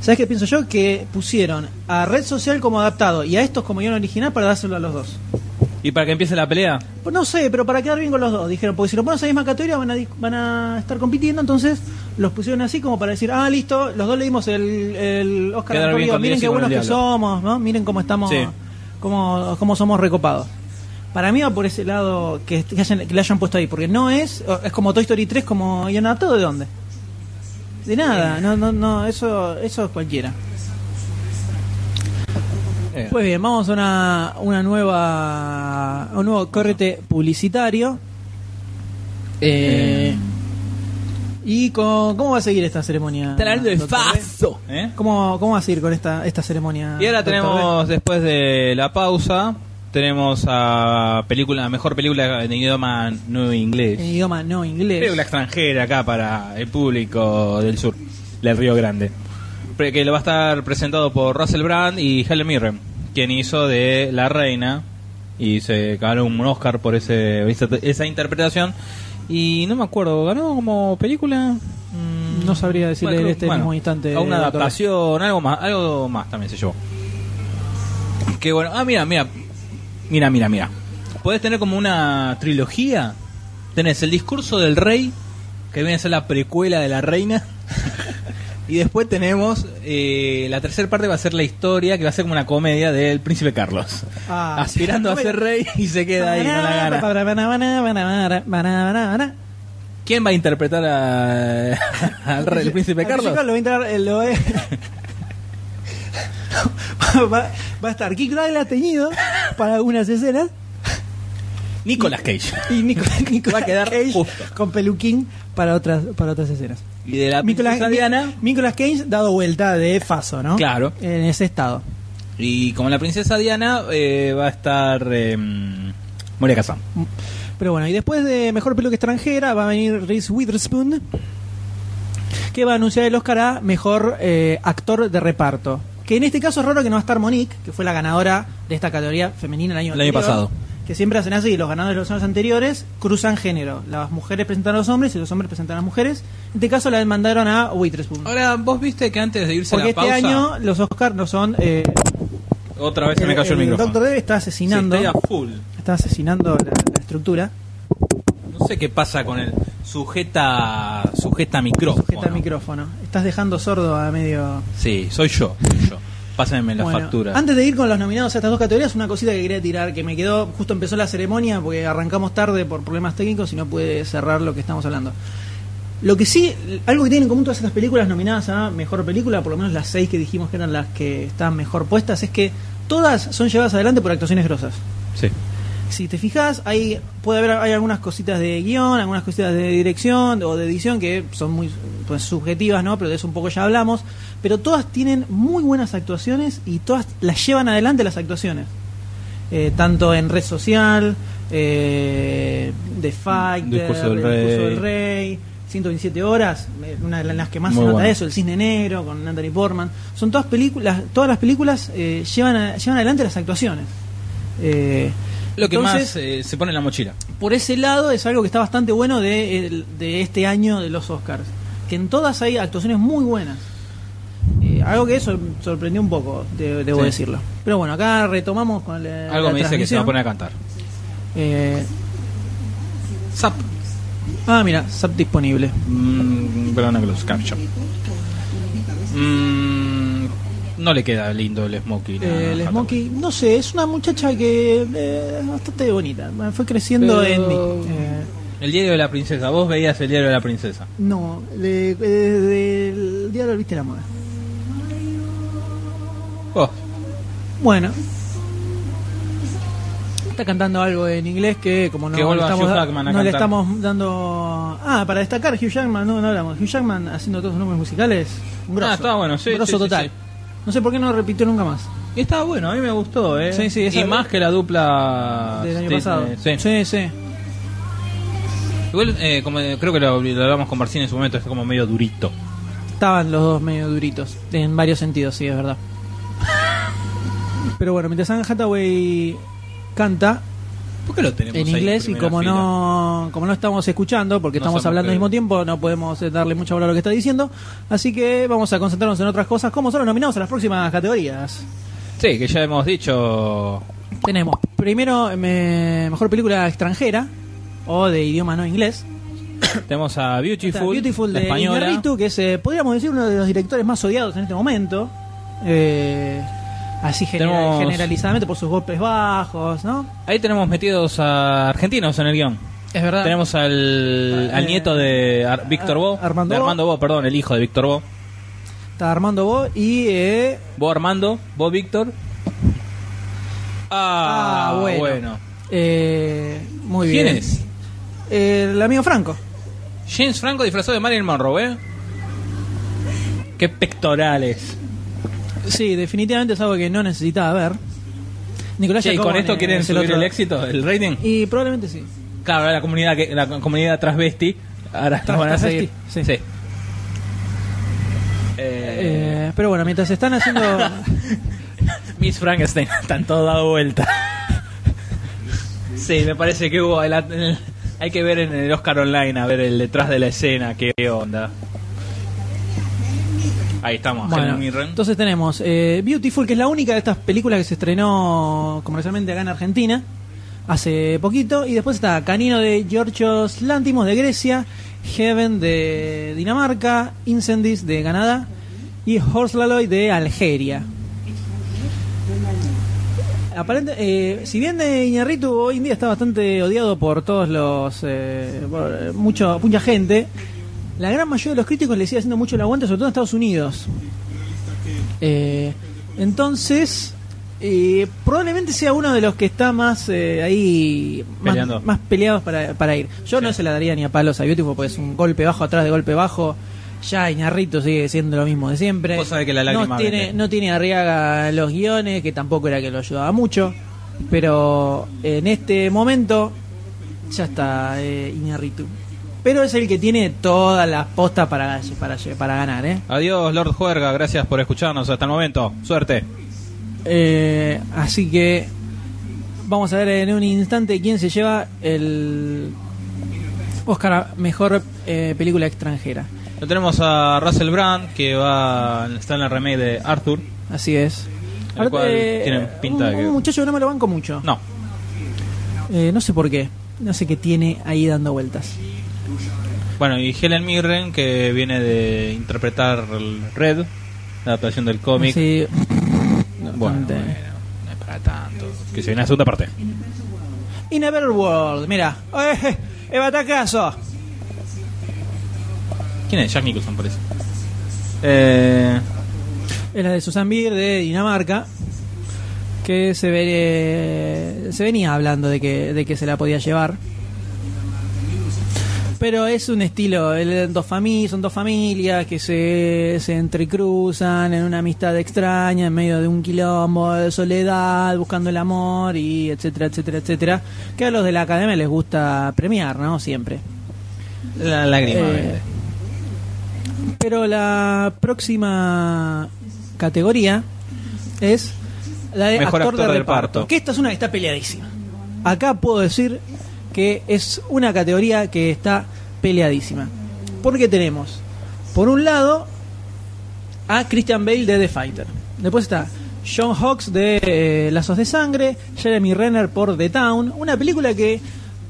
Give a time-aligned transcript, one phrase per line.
[0.01, 0.67] ¿Sabes qué pienso yo?
[0.69, 4.75] Que pusieron a Red Social como adaptado y a estos como guion original para dárselo
[4.75, 5.17] a los dos.
[5.85, 6.79] ¿Y para que empiece la pelea?
[7.03, 9.19] Pues no sé, pero para quedar bien con los dos, dijeron, porque si lo ponen
[9.19, 11.79] a la misma categoría van a, van a estar compitiendo, entonces
[12.17, 15.77] los pusieron así como para decir, ah, listo, los dos le dimos el, el Oscar
[15.77, 16.89] Quedar al con miren y qué buenos que diablo".
[16.89, 17.59] somos, ¿no?
[17.59, 18.37] Miren cómo estamos, Sí.
[18.99, 20.47] cómo, cómo somos recopados.
[21.13, 23.87] Para mí va por ese lado que, que, hayan- que le hayan puesto ahí, porque
[23.87, 26.67] no es, es como Toy Story 3, como guion adaptado, ¿de dónde?
[27.85, 30.33] De nada, no, no, no, eso, eso es cualquiera.
[32.95, 37.99] Eh, Pues bien, vamos a una, una nueva, a un nuevo correte publicitario.
[39.41, 40.15] Eh,
[41.47, 43.31] ¿Y con- cómo va a seguir esta ceremonia?
[43.31, 43.99] Está hablando de doctor?
[43.99, 44.59] Faso.
[44.67, 44.89] ¿eh?
[44.95, 46.97] ¿Cómo, ¿Cómo va a seguir con esta, esta ceremonia?
[46.99, 49.55] Y ahora tenemos, después de la pausa,
[49.91, 53.99] tenemos a película, mejor película en idioma no inglés.
[53.99, 54.99] En idioma no inglés.
[55.01, 57.93] Película extranjera acá para el público del sur,
[58.41, 59.11] del Río Grande.
[59.77, 62.79] Que lo va a estar presentado por Russell Brand y Helen Mirren,
[63.13, 64.83] quien hizo de La Reina
[65.37, 68.73] y se ganó un Oscar por ese, esa, esa interpretación.
[69.27, 71.57] Y no me acuerdo, ¿ganó como película?
[71.91, 74.13] Mm, No sabría decirle bueno, en este bueno, mismo instante.
[74.15, 76.73] a una adaptación, algo más, algo más también se llevó.
[78.39, 79.27] Que bueno, ah, mira, mira,
[80.09, 80.69] mira, mira, mira.
[81.23, 83.13] Podés tener como una trilogía.
[83.73, 85.11] Tenés el discurso del rey,
[85.73, 87.43] que viene a ser la precuela de la reina.
[88.67, 92.13] Y después tenemos eh, la tercera parte va a ser la historia, que va a
[92.13, 94.03] ser como una comedia del príncipe Carlos.
[94.29, 96.99] Ah, aspirando a ser rey y se queda ahí, no la gana.
[100.05, 101.73] ¿Quién va a interpretar a-
[102.25, 103.25] al rey, el príncipe Carlos?
[103.25, 103.43] Lo va a
[103.89, 104.25] eh, lo va,
[107.31, 107.51] va-
[107.83, 108.35] va a estar Kiko
[108.67, 109.09] teñido
[109.57, 110.49] para algunas escenas
[111.85, 112.53] Nicolas Cage.
[112.71, 114.43] y Nico, Nicolas Va a quedar Cage justo.
[114.55, 116.79] con peluquín para otras para otras escenas.
[117.05, 118.33] Y de la Nicolas, princesa Diana.
[118.41, 120.55] Nicolas Cage dado vuelta de Faso, ¿no?
[120.55, 120.91] Claro.
[121.01, 121.81] En ese estado.
[122.37, 125.37] Y como la princesa Diana eh, va a estar eh,
[126.39, 126.77] Moria Kazan.
[127.57, 131.01] Pero bueno, y después de Mejor Película Extranjera va a venir Reese Witherspoon,
[132.51, 135.79] que va a anunciar el Oscar a Mejor eh, Actor de Reparto.
[136.05, 137.93] Que en este caso es raro que no va a estar Monique, que fue la
[137.93, 140.51] ganadora de esta categoría femenina el año El año pasado.
[140.87, 143.81] Que siempre hacen así, los ganadores de los años anteriores cruzan género.
[143.89, 146.23] Las mujeres presentan a los hombres y los hombres presentan a las mujeres.
[146.49, 148.27] En este caso la mandaron a Witherspoon.
[148.27, 151.15] Ahora, vos viste que antes de irse Porque a este la pausa, año los Oscars
[151.15, 151.55] no son...
[151.59, 151.83] eh,
[152.77, 153.85] otra vez se me cayó el, micrófono.
[153.85, 155.49] Doctor Debe está asesinando, Sí, estoy a full.
[155.77, 157.49] está asesinando la- la estructura.
[158.59, 159.53] No sé qué pasa con el
[159.83, 162.05] sujeta sujeta micrófono.
[162.05, 162.85] Sujeta el micrófono.
[163.03, 164.61] Estás dejando sordo a medio.
[164.77, 165.97] Sí, soy yo, soy yo.
[166.35, 167.37] Pásenme la Bueno, factura.
[167.37, 169.93] Antes de ir con los nominados a estas dos categorías, una cosita que quería tirar,
[169.93, 173.65] que me quedó, justo empezó la ceremonia porque arrancamos tarde por problemas técnicos y no
[173.65, 175.13] pude cerrar lo que estamos hablando.
[176.01, 176.53] Lo que sí,
[176.85, 179.71] algo que tienen en común todas estas películas nominadas a Mejor Película, por lo menos
[179.71, 182.51] las seis que dijimos que eran las que estaban mejor puestas, es que
[182.87, 184.73] todas son llevadas adelante por actuaciones grosas.
[185.15, 185.29] Sí.
[185.89, 190.41] Si te fijas, hay, puede haber hay algunas cositas de guion, algunas cositas de dirección
[190.43, 191.69] o de edición que son muy
[192.07, 192.97] pues, subjetivas, ¿no?
[192.97, 194.01] Pero de eso un poco ya hablamos.
[194.45, 198.67] Pero todas tienen muy buenas actuaciones y todas las llevan adelante las actuaciones.
[199.49, 201.15] Eh, tanto en red social,
[201.49, 204.69] eh, The Fighter, Discurso del El Discurso Rey.
[204.69, 205.39] del Rey,
[205.69, 208.07] 127 horas, eh, una de las que más Muy se nota bueno.
[208.09, 209.89] eso, El Cisne Negro con Natalie Portman.
[210.13, 213.85] Son todas películas, todas las películas eh, llevan, a- llevan adelante las actuaciones.
[214.61, 215.11] Eh,
[215.57, 217.13] Lo que entonces, más eh, se pone en la mochila.
[217.39, 220.89] por ese lado es algo que está bastante bueno de, el- de este año de
[220.91, 221.43] los Oscars.
[221.89, 223.57] Que en todas hay actuaciones muy buenas.
[224.85, 227.05] Eh, algo que sor- sorprendió un poco, de- debo Sí.
[227.05, 227.39] decirlo.
[227.63, 230.21] Pero bueno, acá retomamos con la, Algo la me dice que se va a poner
[230.21, 230.51] a cantar.
[231.35, 231.83] Eh,
[233.35, 233.53] Zap.
[234.47, 235.69] ah, mira, SAP disponible.
[235.87, 237.57] Mm, perdona que los capture.
[239.15, 240.25] Mm,
[240.77, 242.19] no le queda lindo el Smokey.
[242.21, 242.67] Eh, el.
[242.67, 246.29] Smokey, no sé, es una muchacha que eh, es bastante bonita.
[246.53, 247.51] Fue creciendo Pero- en.
[247.91, 248.23] Eh,
[248.61, 249.49] El diario de la princesa.
[249.49, 250.87] Vos veías el diario de la princesa.
[250.97, 254.01] no, de- de- del diario Viste la Moda.
[256.55, 256.69] Oh,
[257.61, 257.91] Bueno.
[260.29, 263.81] Está cantando algo en inglés que como no, Que le estamos, da- no le estamos
[263.81, 264.77] dando...
[264.83, 266.59] Ah, para destacar Hugh Jackman, no, no hablamos.
[266.59, 268.27] Hugh Jackman haciendo todos los números musicales.
[268.67, 268.91] Un grosso.
[268.91, 270.05] Ah, está bueno, sí, Un grosso sí, total.
[270.07, 270.11] sí.
[270.65, 271.81] No sé por qué no repitió nunca más.
[272.17, 273.53] Y estaba bueno, a mí me gustó, ¿eh?
[273.53, 276.25] Sí, sí, esa- y más que la dupla del año pasado.
[276.25, 276.55] eh, sí.
[276.57, 277.07] sí, sí.
[278.91, 281.63] Igual, eh, como creo que lo, lo hablamos con Marcín en su momento, es como
[281.63, 282.31] medio durito.
[282.91, 285.77] Estaban los dos medio duritos, en varios sentidos, sí, es verdad.
[287.77, 289.35] Pero bueno, mientras Anne Hathaway
[289.93, 290.41] canta
[291.07, 292.51] ¿Por qué lo tenemos en ahí inglés y como fila?
[292.51, 296.31] no como no estamos escuchando, porque No estamos hablando al mismo tiempo, no podemos eh,
[296.31, 297.49] darle mucha bola a lo que está diciendo.
[297.89, 300.91] Así que vamos a concentrarnos en otras cosas, como son los nominados a las próximas
[300.91, 301.63] categorías.
[302.19, 303.83] Sí, que ya hemos dicho.
[304.23, 307.27] Tenemos primero me- mejor película extranjera
[307.85, 309.05] o de idioma no inglés.
[309.87, 311.79] Tenemos a Beautiful, Beautiful de española.
[311.81, 315.07] Iñárritu, que es, eh, podríamos decir, uno de los directores más odiados en este momento.
[315.65, 316.41] Eh,
[317.09, 320.05] así genera- Tenemos- generalizadamente por sus golpes bajos, ¿no?
[320.27, 322.57] Ahí tenemos metidos a argentinos en el guion.
[322.93, 323.23] Es verdad.
[323.23, 326.19] Tenemos al, al Eh, nieto de Ar- Víctor Ar- Bo.
[326.21, 326.65] Armando de Bo.
[326.65, 328.01] Armando Bo, perdón, el hijo de Víctor Bo.
[328.93, 330.07] Está Armando Bo y...
[330.07, 332.13] eh, Bo Armando, Bo Víctor.
[333.91, 334.99] Ah, Ah, bueno.
[334.99, 335.37] bueno.
[335.71, 337.25] eh, muy bien.
[337.25, 337.61] ¿Quién es?
[338.29, 339.35] El amigo Franco.
[340.09, 341.77] James Franco disfrazado de Marilyn Monroe, ¿eh?
[343.57, 344.77] Qué pectorales.
[345.67, 347.77] Sí, definitivamente es algo que no necesitaba ver.
[348.77, 351.15] Nicolás Che, ¿y con esto quieren es el subir otro- el éxito, el rating?
[351.23, 352.03] Y probablemente sí.
[352.43, 354.55] Claro, la comunidad que la comunidad transvesti
[354.93, 355.89] ahora Tras- van a seguir.
[356.09, 356.19] sí.
[356.27, 356.41] Eh,
[358.57, 360.61] Eh, pero bueno, mientras están haciendo...
[362.19, 364.07] Miss Frankenstein, están todo dado vuelta.
[365.95, 367.01] sí, me parece que hubo.
[367.03, 367.57] el- el-
[367.99, 370.93] hay que ver en el Oscar Online, a ver el detrás de la escena, qué
[371.09, 371.49] onda.
[373.85, 377.65] Ahí estamos, Bueno, entonces tenemos eh, Beautiful, que es la única de estas películas que
[377.65, 380.03] se estrenó comercialmente acá en Argentina
[380.67, 381.67] hace poquito.
[381.67, 384.65] Y después está Canino de Georgios Lántimos de Grecia,
[385.03, 388.47] Heaven de Dinamarca, Incendies de Canadá
[389.05, 390.81] y Horslaloy de Algeria.
[393.55, 397.99] Aparente, eh, si bien de Iñarritu hoy en día está bastante odiado por todos los
[398.03, 400.27] eh, por, eh, mucho, mucha gente,
[400.99, 403.11] la gran mayoría de los críticos le sigue haciendo mucho el aguante, sobre todo en
[403.11, 403.87] Estados Unidos.
[405.21, 405.73] Eh,
[406.17, 407.13] entonces,
[407.59, 412.73] eh, probablemente sea uno de los que está más eh, ahí, más, más peleados para,
[412.73, 413.07] para ir.
[413.25, 415.63] Yo no se la daría ni a palos a Beautiful, porque es un golpe bajo
[415.63, 416.55] atrás de golpe bajo.
[417.09, 419.17] Ya Iñarrito sigue siendo lo mismo de siempre.
[419.17, 420.33] Vos sabés que la no tiene, vende.
[420.33, 423.73] no tiene Arriaga los guiones, que tampoco era que lo ayudaba mucho.
[424.31, 426.51] Pero en este momento
[427.31, 428.33] ya está eh.
[429.45, 432.97] Pero es el que tiene todas las postas para, para, para ganar, ¿eh?
[433.07, 435.71] Adiós, Lord Juerga, gracias por escucharnos hasta el momento.
[435.83, 436.23] Suerte.
[437.05, 438.67] Eh, así que
[439.67, 442.71] vamos a ver en un instante quién se lleva el
[443.85, 446.25] Oscar a Mejor eh, Película Extranjera.
[446.59, 450.39] Lo tenemos a Russell Brand, que va está en la remake de Arthur.
[450.71, 451.27] Así es.
[451.77, 452.07] El cual
[452.43, 454.41] tiene pinta un, de que- un muchacho que no me lo banco mucho.
[454.43, 454.57] No,
[455.93, 456.67] Eh, no sé por qué.
[456.99, 458.73] No sé qué tiene ahí dando vueltas.
[459.99, 463.05] Bueno, y Helen Mirren, que viene de interpretar
[463.55, 463.79] Red,
[464.45, 465.33] la adaptación del cómic.
[465.33, 465.65] Sí,
[466.59, 467.13] Bueno, bastante.
[467.13, 467.27] bueno,
[467.85, 468.65] no es para tanto.
[468.93, 469.69] Que se viene la segunda parte.
[470.91, 472.15] In a Better World, mira.
[472.33, 472.77] ¡Eh,
[473.11, 473.93] eh, batacazo!
[476.29, 476.51] ¿Quién es?
[476.53, 477.17] Jack Nicholson, parece.
[478.23, 478.99] Eh,
[479.93, 481.65] Es la de Susan Beer de Dinamarca.
[482.83, 486.95] Que se, ve, se venía hablando de que, de que se la podía llevar.
[489.27, 494.63] Pero es un estilo, el- dos familias, son dos familias que se, se entrecruzan en
[494.63, 499.87] una amistad extraña, en medio de un quilombo de soledad, buscando el amor y etcétera,
[499.87, 500.61] etcétera, etcétera.
[500.95, 503.17] Que a los de la academia les gusta premiar, ¿no?
[503.19, 503.57] Siempre.
[504.59, 505.21] la lágrima.
[505.31, 505.59] Eh.
[507.17, 509.49] Pero la próxima
[509.97, 510.61] categoría
[511.41, 511.71] es
[512.35, 513.41] la de Mejor actor, actor de reparto.
[513.61, 513.67] reparto.
[513.67, 514.85] Que esta es una que está peleadísima.
[515.43, 516.39] Acá puedo decir
[516.95, 519.05] que es una categoría que está
[519.41, 520.07] peleadísima.
[520.63, 521.41] Porque tenemos,
[521.93, 522.67] por un lado,
[523.89, 525.27] a Christian Bale de The Fighter.
[525.57, 526.07] Después está
[526.45, 531.41] John Hawkes de eh, Lazos de Sangre, Jeremy Renner por The Town, una película que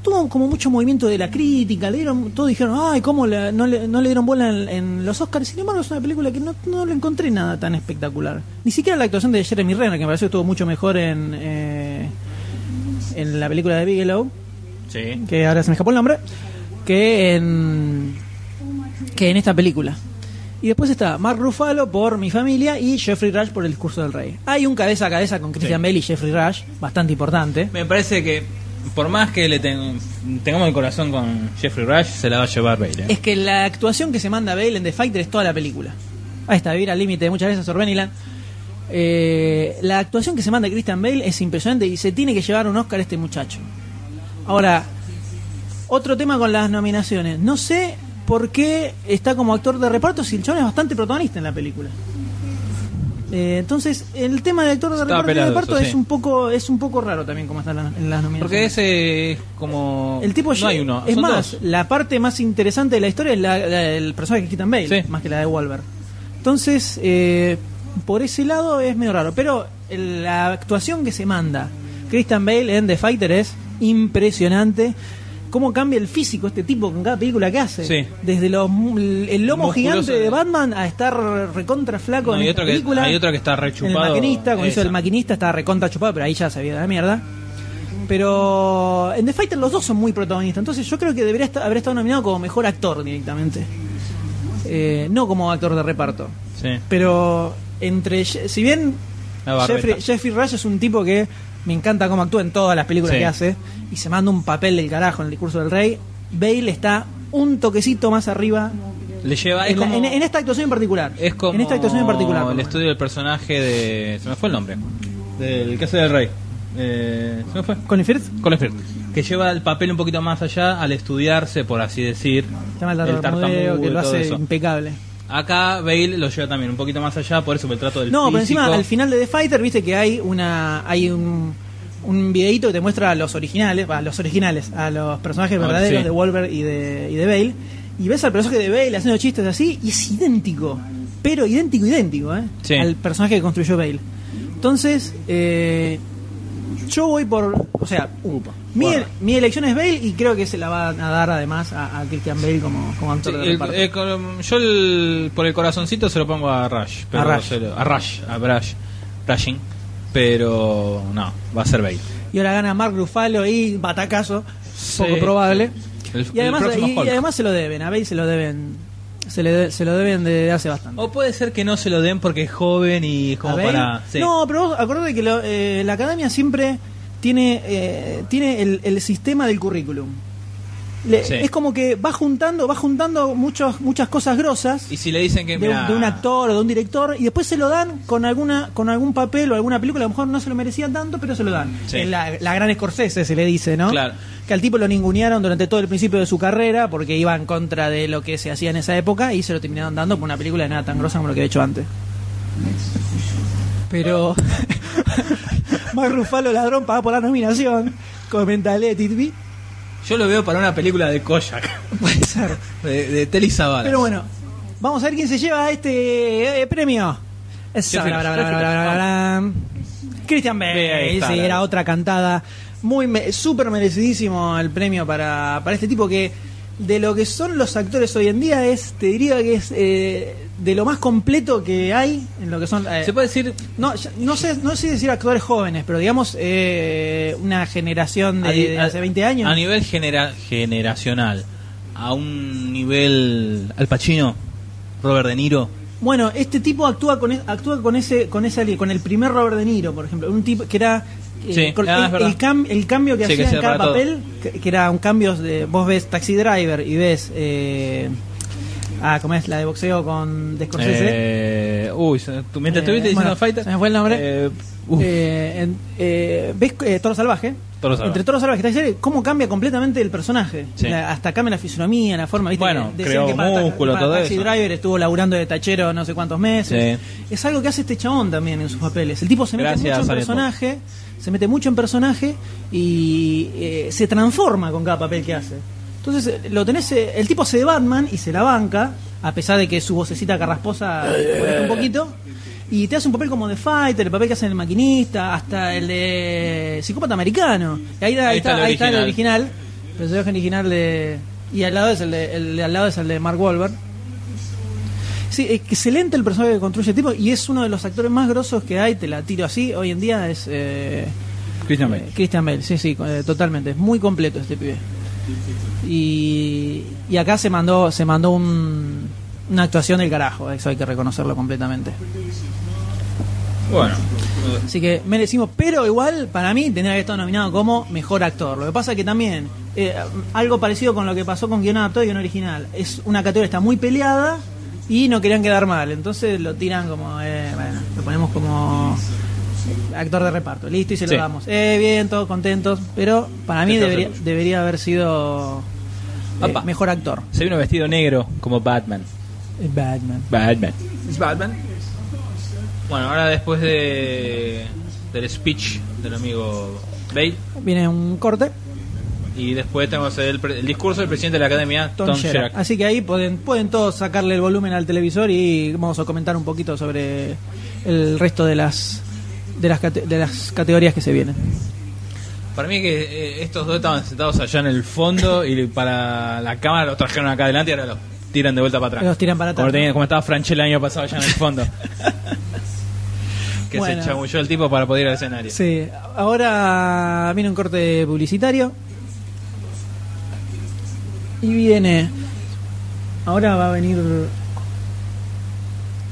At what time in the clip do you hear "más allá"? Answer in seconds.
120.22-120.80, 127.00-127.42